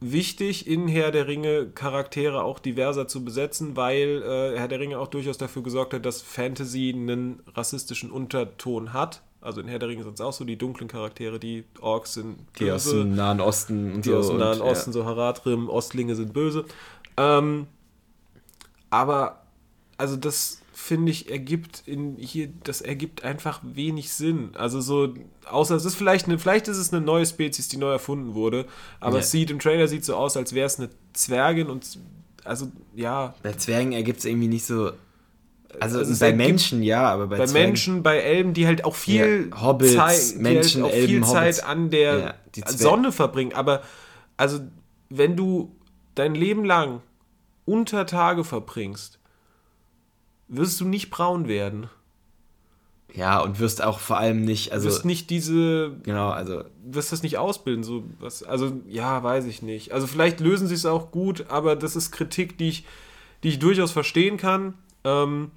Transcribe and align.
wichtig, 0.00 0.66
in 0.66 0.88
Herr 0.88 1.10
der 1.10 1.28
Ringe 1.28 1.66
Charaktere 1.74 2.42
auch 2.42 2.58
diverser 2.58 3.08
zu 3.08 3.24
besetzen, 3.24 3.76
weil 3.76 4.22
äh, 4.22 4.58
Herr 4.58 4.68
der 4.68 4.80
Ringe 4.80 4.98
auch 4.98 5.08
durchaus 5.08 5.38
dafür 5.38 5.62
gesorgt 5.62 5.94
hat, 5.94 6.04
dass 6.04 6.22
Fantasy 6.22 6.92
einen 6.94 7.40
rassistischen 7.54 8.10
Unterton 8.10 8.92
hat. 8.92 9.22
Also 9.44 9.60
in 9.60 9.68
Herr 9.68 9.78
der 9.78 9.88
Ringe 9.90 10.02
sind 10.04 10.14
es 10.14 10.20
auch 10.20 10.32
so 10.32 10.44
die 10.44 10.56
dunklen 10.56 10.88
Charaktere, 10.88 11.38
die 11.38 11.64
Orks 11.80 12.14
sind 12.14 12.38
Die 12.58 12.70
aus 12.70 12.88
dem 12.90 13.14
Nahen 13.14 13.40
Osten 13.40 13.92
und 13.92 14.04
die 14.06 14.10
so. 14.10 14.16
aus 14.16 14.28
dem 14.28 14.38
Nahen 14.38 14.60
und, 14.60 14.66
Osten, 14.68 14.92
so 14.92 15.04
Haradrim, 15.04 15.68
Ostlinge 15.68 16.14
sind 16.16 16.32
böse. 16.32 16.64
Ähm, 17.18 17.66
aber, 18.90 19.42
also 19.98 20.16
das 20.16 20.60
finde 20.72 21.12
ich, 21.12 21.30
ergibt 21.30 21.82
in 21.86 22.16
hier, 22.16 22.48
das 22.64 22.80
ergibt 22.80 23.22
einfach 23.22 23.60
wenig 23.62 24.12
Sinn. 24.12 24.50
Also 24.54 24.80
so, 24.80 25.14
außer 25.48 25.76
es 25.76 25.84
ist 25.84 25.94
vielleicht 25.94 26.26
eine, 26.26 26.38
vielleicht 26.38 26.68
ist 26.68 26.78
es 26.78 26.92
eine 26.92 27.04
neue 27.04 27.26
Spezies, 27.26 27.68
die 27.68 27.76
neu 27.76 27.90
erfunden 27.92 28.34
wurde, 28.34 28.66
aber 29.00 29.16
Ja. 29.16 29.20
es 29.20 29.30
sieht 29.30 29.50
im 29.50 29.58
Trailer 29.58 29.88
sieht 29.88 30.04
so 30.04 30.16
aus, 30.16 30.36
als 30.36 30.52
wäre 30.54 30.66
es 30.66 30.78
eine 30.78 30.90
Zwergin 31.12 31.68
und 31.68 31.98
also 32.44 32.66
ja, 32.94 33.26
Ja. 33.26 33.34
Bei 33.42 33.52
Zwergen 33.52 33.92
ergibt 33.92 34.18
es 34.20 34.24
irgendwie 34.24 34.48
nicht 34.48 34.64
so. 34.66 34.92
Also, 35.80 35.98
Also 35.98 36.18
bei 36.18 36.32
Menschen 36.32 36.82
ja, 36.82 37.08
aber 37.10 37.26
bei, 37.26 37.38
bei 37.38 37.46
Menschen, 37.48 38.02
bei 38.02 38.18
Elben, 38.18 38.54
die 38.54 38.66
halt 38.66 38.84
auch 38.84 38.94
viel 38.94 39.48
Ja, 39.50 39.62
Hobbits, 39.62 39.94
Zeit, 39.94 40.34
die 40.34 40.38
Menschen, 40.42 40.82
halt 40.82 40.92
auch 40.92 40.96
Elben, 40.96 41.08
viel 41.08 41.20
Hobbits. 41.26 41.56
Zeit 41.58 41.64
an 41.64 41.90
der 41.90 42.34
Ja, 42.56 42.68
Sonne 42.68 43.12
verbringen. 43.12 43.52
Aber 43.54 43.82
also, 44.36 44.60
wenn 45.10 45.36
du 45.36 45.74
dein 46.14 46.34
Leben 46.34 46.64
lang 46.64 47.00
unter 47.64 48.06
Tage 48.06 48.44
verbringst, 48.44 49.18
wirst 50.48 50.80
du 50.80 50.84
nicht 50.84 51.10
braun 51.10 51.48
werden. 51.48 51.88
Ja, 53.12 53.40
und 53.40 53.60
wirst 53.60 53.80
auch 53.82 54.00
vor 54.00 54.18
allem 54.18 54.44
nicht, 54.44 54.72
also. 54.72 54.88
wirst 54.88 55.04
nicht 55.04 55.30
diese, 55.30 55.92
Genau, 56.02 56.30
also. 56.30 56.64
wirst 56.84 57.12
das 57.12 57.22
nicht 57.22 57.38
ausbilden. 57.38 57.84
So 57.84 58.04
was, 58.18 58.42
also 58.42 58.72
ja, 58.88 59.22
weiß 59.22 59.44
ich 59.46 59.62
nicht. 59.62 59.92
Also 59.92 60.08
vielleicht 60.08 60.40
lösen 60.40 60.66
sie 60.66 60.74
es 60.74 60.84
auch 60.84 61.12
gut, 61.12 61.46
aber 61.48 61.76
das 61.76 61.94
ist 61.94 62.10
Kritik, 62.10 62.58
die 62.58 62.68
ich, 62.70 62.84
die 63.44 63.50
ich 63.50 63.58
durchaus 63.60 63.92
verstehen 63.92 64.36
kann. 64.36 64.74
Ähm, 65.04 65.52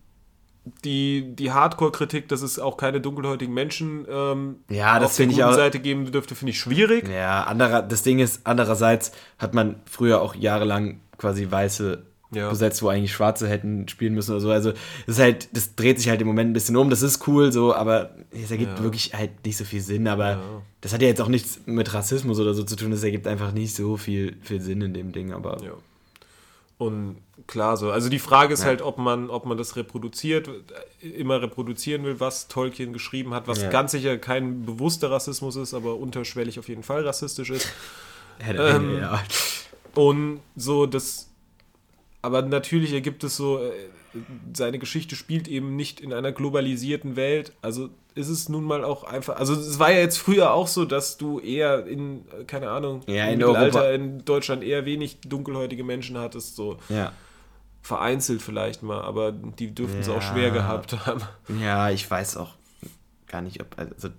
die, 0.85 1.35
die 1.35 1.51
Hardcore-Kritik, 1.51 2.27
dass 2.27 2.41
es 2.41 2.59
auch 2.59 2.77
keine 2.77 3.01
dunkelhäutigen 3.01 3.53
Menschen 3.53 4.05
ähm, 4.09 4.55
Ja, 4.69 4.99
das 4.99 5.11
auf 5.11 5.17
der 5.17 5.27
guten 5.27 5.41
auch- 5.43 5.53
Seite 5.53 5.79
geben 5.79 6.11
dürfte, 6.11 6.35
finde 6.35 6.51
ich 6.51 6.59
schwierig. 6.59 7.07
Ja, 7.09 7.43
anderer, 7.43 7.81
das 7.81 8.03
Ding 8.03 8.19
ist, 8.19 8.41
andererseits 8.45 9.11
hat 9.39 9.53
man 9.53 9.75
früher 9.85 10.21
auch 10.21 10.35
jahrelang 10.35 10.99
quasi 11.17 11.49
weiße 11.49 12.03
Ja. 12.33 12.49
besetzt, 12.49 12.83
wo 12.83 12.89
eigentlich 12.89 13.13
Schwarze 13.13 13.47
hätten 13.47 13.87
spielen 13.87 14.13
müssen 14.13 14.31
oder 14.31 14.41
so. 14.41 14.51
Also, 14.51 14.71
das 15.05 15.15
ist 15.15 15.19
halt, 15.19 15.47
das 15.55 15.75
dreht 15.75 15.97
sich 15.97 16.09
halt 16.09 16.19
im 16.21 16.27
Moment 16.27 16.49
ein 16.49 16.53
bisschen 16.53 16.75
um. 16.75 16.89
Das 16.89 17.01
ist 17.01 17.25
cool 17.27 17.51
so, 17.53 17.73
aber 17.73 18.11
es 18.31 18.51
ergibt 18.51 18.77
Ja. 18.77 18.83
wirklich 18.83 19.13
halt 19.13 19.31
nicht 19.45 19.55
so 19.57 19.63
viel 19.63 19.79
Sinn. 19.81 20.07
Aber 20.09 20.31
Ja. 20.31 20.39
das 20.81 20.93
hat 20.93 21.01
ja 21.01 21.07
jetzt 21.07 21.21
auch 21.21 21.29
nichts 21.29 21.61
mit 21.65 21.93
Rassismus 21.93 22.37
oder 22.39 22.53
so 22.53 22.63
zu 22.63 22.75
tun. 22.75 22.91
Das 22.91 23.01
ergibt 23.03 23.27
einfach 23.27 23.53
nicht 23.53 23.73
so 23.73 23.95
viel, 23.95 24.35
viel 24.41 24.59
Sinn 24.61 24.81
in 24.81 24.93
dem 24.93 25.13
Ding. 25.13 25.31
Aber 25.31 25.57
Ja. 25.63 25.71
Und 26.77 27.17
klar 27.45 27.77
so. 27.77 27.91
Also 27.91 28.09
die 28.09 28.19
Frage 28.19 28.53
ist 28.53 28.61
Ja. 28.61 28.65
halt, 28.67 28.81
ob 28.81 28.97
man, 28.97 29.29
ob 29.29 29.45
man 29.45 29.57
das 29.57 29.75
reproduziert, 29.75 30.49
immer 31.01 31.41
reproduzieren 31.41 32.03
will, 32.03 32.19
was 32.19 32.47
Tolkien 32.47 32.93
geschrieben 32.93 33.33
hat, 33.33 33.47
was 33.47 33.61
Ja. 33.61 33.69
ganz 33.69 33.91
sicher 33.91 34.17
kein 34.17 34.65
bewusster 34.65 35.11
Rassismus 35.11 35.55
ist, 35.55 35.73
aber 35.73 35.95
unterschwellig 35.97 36.57
auf 36.59 36.67
jeden 36.67 36.83
Fall 36.83 37.05
rassistisch 37.05 37.49
ist. 37.51 37.67
Ähm, 38.39 38.99
ja. 38.99 39.23
Und 39.95 40.41
so, 40.55 40.85
das. 40.85 41.27
Aber 42.21 42.43
natürlich 42.43 42.93
ergibt 42.93 43.23
es 43.23 43.35
so, 43.35 43.57
äh, 43.63 43.71
seine 44.53 44.77
Geschichte 44.77 45.15
spielt 45.15 45.47
eben 45.47 45.75
nicht 45.75 45.99
in 46.01 46.13
einer 46.13 46.31
globalisierten 46.31 47.15
Welt. 47.15 47.51
Also 47.63 47.89
ist 48.13 48.29
es 48.29 48.47
nun 48.47 48.63
mal 48.63 48.83
auch 48.83 49.03
einfach. 49.05 49.37
Also 49.37 49.53
es 49.55 49.79
war 49.79 49.91
ja 49.91 49.97
jetzt 49.99 50.17
früher 50.17 50.53
auch 50.53 50.67
so, 50.67 50.85
dass 50.85 51.17
du 51.17 51.39
eher 51.39 51.87
in, 51.87 52.25
äh, 52.39 52.43
keine 52.45 52.69
Ahnung, 52.69 53.01
Ja, 53.07 53.25
im 53.25 53.33
in 53.33 53.37
Mittelalter 53.39 53.79
Europa. 53.85 53.91
in 53.95 54.23
Deutschland 54.25 54.63
eher 54.63 54.85
wenig 54.85 55.17
dunkelhäutige 55.21 55.83
Menschen 55.83 56.17
hattest, 56.19 56.55
so 56.55 56.77
ja. 56.89 57.13
Vereinzelt 57.87 58.41
vielleicht 58.41 58.83
mal, 58.83 59.01
aber 59.01 59.31
die 59.31 59.73
dürften 59.73 60.01
es 60.01 60.09
auch 60.09 60.15
Ja. 60.21 60.21
schwer 60.21 60.51
gehabt 60.51 61.05
haben. 61.05 61.21
Ja, 61.61 61.89
ich 61.89 62.09
weiß 62.09 62.35
auch 62.37 62.53
gar 63.27 63.41
nicht, 63.41 63.61
ob. 63.61 63.67
Also 63.77 64.09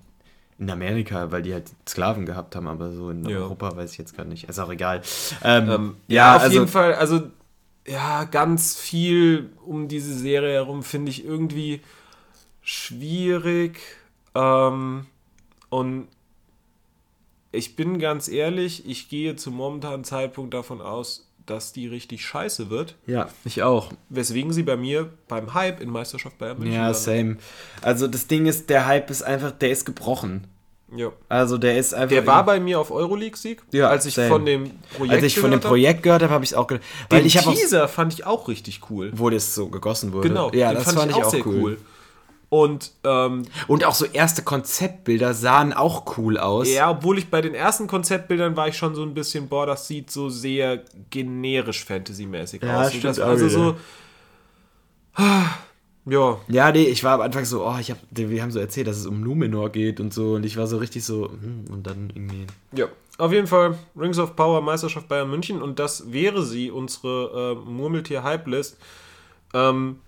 in 0.59 0.69
Amerika, 0.71 1.31
weil 1.31 1.43
die 1.43 1.53
halt 1.53 1.71
Sklaven 1.89 2.27
gehabt 2.27 2.57
haben, 2.57 2.66
aber 2.66 2.91
so 2.93 3.11
in 3.11 3.29
Ja. 3.29 3.37
Europa 3.39 3.77
weiß 3.77 3.93
ich 3.93 3.99
jetzt 3.99 4.16
gar 4.16 4.25
nicht. 4.25 4.49
Ist 4.49 4.59
auch 4.59 4.71
egal. 4.71 5.03
Ähm, 5.45 5.71
Ähm, 5.71 5.97
ja, 6.09 6.16
ja, 6.16 6.37
auf 6.37 6.43
also, 6.43 6.59
jeden 6.61 6.69
Fall, 6.69 6.95
also 6.95 7.31
ja, 7.87 8.25
ganz 8.25 8.77
viel 8.77 9.51
um 9.64 9.87
diese 9.87 10.14
Serie 10.19 10.55
herum 10.55 10.83
finde 10.83 11.11
ich 11.11 11.25
irgendwie 11.25 11.81
schwierig. 12.62 13.79
Ähm, 14.35 15.07
und 15.69 16.09
ich 17.53 17.77
bin 17.77 17.99
ganz 17.99 18.29
ehrlich, 18.29 18.87
ich 18.87 19.09
gehe 19.09 19.37
zum 19.37 19.55
momentanen 19.55 20.05
Zeitpunkt 20.05 20.55
davon 20.55 20.81
aus, 20.81 21.28
dass 21.51 21.72
die 21.72 21.86
richtig 21.86 22.24
scheiße 22.24 22.70
wird. 22.70 22.96
Ja, 23.07 23.28
ich 23.44 23.62
auch. 23.62 23.92
Weswegen 24.09 24.53
sie 24.53 24.62
bei 24.62 24.76
mir 24.76 25.11
beim 25.28 25.55
Hype 25.55 25.80
in 25.80 25.90
Meisterschaft 25.90 26.38
Bayern 26.38 26.59
München 26.59 26.74
Ja, 26.74 26.92
same. 26.94 27.36
Also 27.82 28.07
das 28.07 28.26
Ding 28.26 28.46
ist, 28.46 28.68
der 28.70 28.86
Hype 28.86 29.11
ist 29.11 29.22
einfach, 29.22 29.51
der 29.53 29.70
ist 29.70 29.84
gebrochen. 29.84 30.46
Ja. 30.96 31.12
Also 31.28 31.59
der 31.59 31.76
ist 31.78 31.92
einfach. 31.94 32.09
Der 32.09 32.26
war 32.26 32.44
bei 32.46 32.61
mir 32.61 32.80
auf 32.80 32.90
Euroleague-Sieg, 32.90 33.62
Ja, 33.72 33.88
als 33.88 34.07
ich 34.07 34.14
same. 34.14 34.28
von 34.28 34.46
dem 34.46 34.70
Projekt 34.96 35.14
Als 35.14 35.22
ich 35.24 35.38
von 35.38 35.51
dem. 35.51 35.61
Projekt 35.61 36.03
gehört 36.03 36.22
habe, 36.22 36.32
habe 36.32 36.44
ich 36.44 36.53
es 36.53 36.57
auch 36.57 36.66
gehört. 36.66 36.84
Weil 37.11 37.20
Den 37.20 37.26
ich 37.26 37.36
habe 37.36 37.49
auch, 37.49 37.55
Teaser 37.55 37.88
fand 37.88 38.12
ich 38.14 38.24
auch 38.24 38.49
richtig 38.49 38.80
cool. 38.90 39.11
wo 39.14 39.28
das 39.28 39.55
so 39.55 39.68
gegossen 39.68 40.12
wurde. 40.12 40.28
Genau, 40.28 40.51
ja, 40.53 40.72
das 40.72 40.84
fand, 40.92 41.11
ich 41.11 41.16
auch, 41.16 41.30
sehr 41.30 41.46
cool. 41.46 41.78
Und 42.51 42.92
ähm, 43.05 43.42
Und 43.66 43.84
auch 43.84 43.94
so 43.94 44.07
erste 44.07 44.42
Konzeptbilder 44.42 45.34
sahen 45.34 45.74
auch 45.74 46.16
cool 46.16 46.38
aus. 46.38 46.68
ja, 46.72 46.90
obwohl 46.90 47.18
ich 47.18 47.28
bei 47.30 47.42
den 47.42 47.55
ersten 47.55 47.86
Konzeptbildern 47.86 48.57
war 48.57 48.68
ich 48.68 48.76
schon 48.78 48.94
so 48.94 49.03
ein 49.03 49.12
bisschen, 49.12 49.49
boah, 49.49 49.66
das 49.66 49.86
sieht 49.86 50.11
so 50.11 50.30
sehr 50.30 50.82
generisch 51.11 51.84
Fantasy-mäßig 51.84 52.62
Ja, 52.62 52.80
aus. 52.80 52.88
stimmt 52.88 53.05
das, 53.05 53.20
also 53.20 53.49
so. 53.49 53.76
Ja, 56.07 56.38
Ja, 56.49 56.72
nee, 56.72 56.84
ich 56.84 57.05
war 57.05 57.14
am 57.16 57.20
Anfang 57.20 57.44
so, 57.44 57.66
oh, 57.66 57.76
ich 57.78 57.90
hab, 57.90 57.99
wir 58.11 58.42
haben 58.42 58.51
so 58.51 58.59
erzählt, 58.61 58.86
dass 58.86 58.96
es 58.96 59.05
um 59.07 59.20
Numenor 59.20 59.70
geht 59.70 60.01
und 60.01 60.14
so 60.14 60.34
und 60.34 60.46
ich 60.46 60.57
war 60.57 60.66
so 60.66 60.78
richtig 60.78 61.05
so, 61.05 61.28
hm, 61.28 61.64
und 61.70 61.86
dann 61.86 62.11
irgendwie. 62.14 62.46
Ja, 62.72 62.86
auf 63.18 63.30
jeden 63.32 63.46
Fall 63.46 63.76
Rings 63.94 64.18
of 64.18 64.34
Power 64.36 64.62
Meisterschaft 64.62 65.07
Bayern 65.09 65.28
München 65.28 65.61
und 65.61 65.78
das 65.78 66.11
wäre 66.12 66.42
sie, 66.44 66.70
unsere 66.70 67.57
äh, 67.66 67.70
Murmeltier-Hype-List. 67.70 68.78
Ähm, 69.53 69.99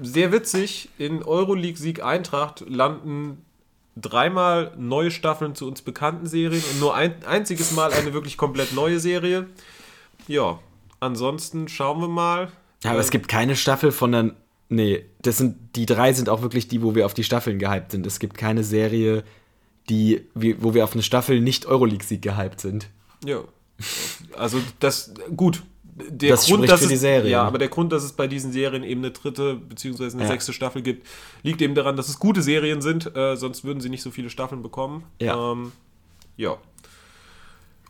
sehr 0.00 0.32
witzig, 0.32 0.88
in 0.98 1.22
Euroleague-Sieg 1.22 2.02
Eintracht 2.02 2.64
landen 2.68 3.44
dreimal 3.96 4.72
neue 4.78 5.10
Staffeln 5.10 5.54
zu 5.54 5.66
uns 5.66 5.82
bekannten 5.82 6.26
Serien 6.26 6.62
und 6.72 6.80
nur 6.80 6.94
ein 6.94 7.24
einziges 7.24 7.72
Mal 7.72 7.92
eine 7.92 8.12
wirklich 8.12 8.36
komplett 8.36 8.72
neue 8.72 9.00
Serie. 9.00 9.46
Ja, 10.28 10.58
ansonsten 11.00 11.68
schauen 11.68 12.00
wir 12.00 12.08
mal. 12.08 12.50
Ja, 12.84 12.92
aber 12.92 13.00
es 13.00 13.10
gibt 13.10 13.28
keine 13.28 13.56
Staffel 13.56 13.92
von 13.92 14.12
der. 14.12 14.34
Nee, 14.68 15.04
das 15.22 15.38
sind, 15.38 15.56
die 15.74 15.84
drei 15.84 16.12
sind 16.12 16.28
auch 16.28 16.42
wirklich 16.42 16.68
die, 16.68 16.80
wo 16.82 16.94
wir 16.94 17.04
auf 17.04 17.14
die 17.14 17.24
Staffeln 17.24 17.58
gehypt 17.58 17.90
sind. 17.90 18.06
Es 18.06 18.20
gibt 18.20 18.38
keine 18.38 18.62
Serie, 18.62 19.24
die, 19.88 20.24
wo 20.34 20.74
wir 20.74 20.84
auf 20.84 20.92
eine 20.92 21.02
Staffel 21.02 21.40
nicht 21.40 21.66
Euroleague-Sieg 21.66 22.22
gehypt 22.22 22.60
sind. 22.60 22.88
Ja. 23.24 23.42
Also 24.36 24.60
das 24.78 25.12
gut. 25.36 25.62
Der 26.08 26.30
Das 26.30 26.48
spricht 26.48 26.68
für 26.68 26.74
es, 26.84 26.88
die 26.88 26.96
Serie. 26.96 27.30
Ja, 27.30 27.42
aber 27.44 27.58
der 27.58 27.68
Grund, 27.68 27.92
dass 27.92 28.02
es 28.04 28.12
bei 28.12 28.26
diesen 28.26 28.52
Serien 28.52 28.82
eben 28.84 29.00
eine 29.00 29.10
dritte 29.10 29.54
bzw. 29.56 30.04
eine 30.12 30.22
Ja. 30.22 30.28
sechste 30.28 30.52
Staffel 30.52 30.82
gibt, 30.82 31.06
liegt 31.42 31.60
eben 31.62 31.74
daran, 31.74 31.96
dass 31.96 32.08
es 32.08 32.18
gute 32.18 32.42
Serien 32.42 32.80
sind. 32.82 33.14
Äh, 33.16 33.36
sonst 33.36 33.64
würden 33.64 33.80
sie 33.80 33.88
nicht 33.88 34.02
so 34.02 34.10
viele 34.10 34.30
Staffeln 34.30 34.62
bekommen. 34.62 35.04
Ja. 35.20 35.52
Ähm, 35.52 35.72
ja. 36.36 36.56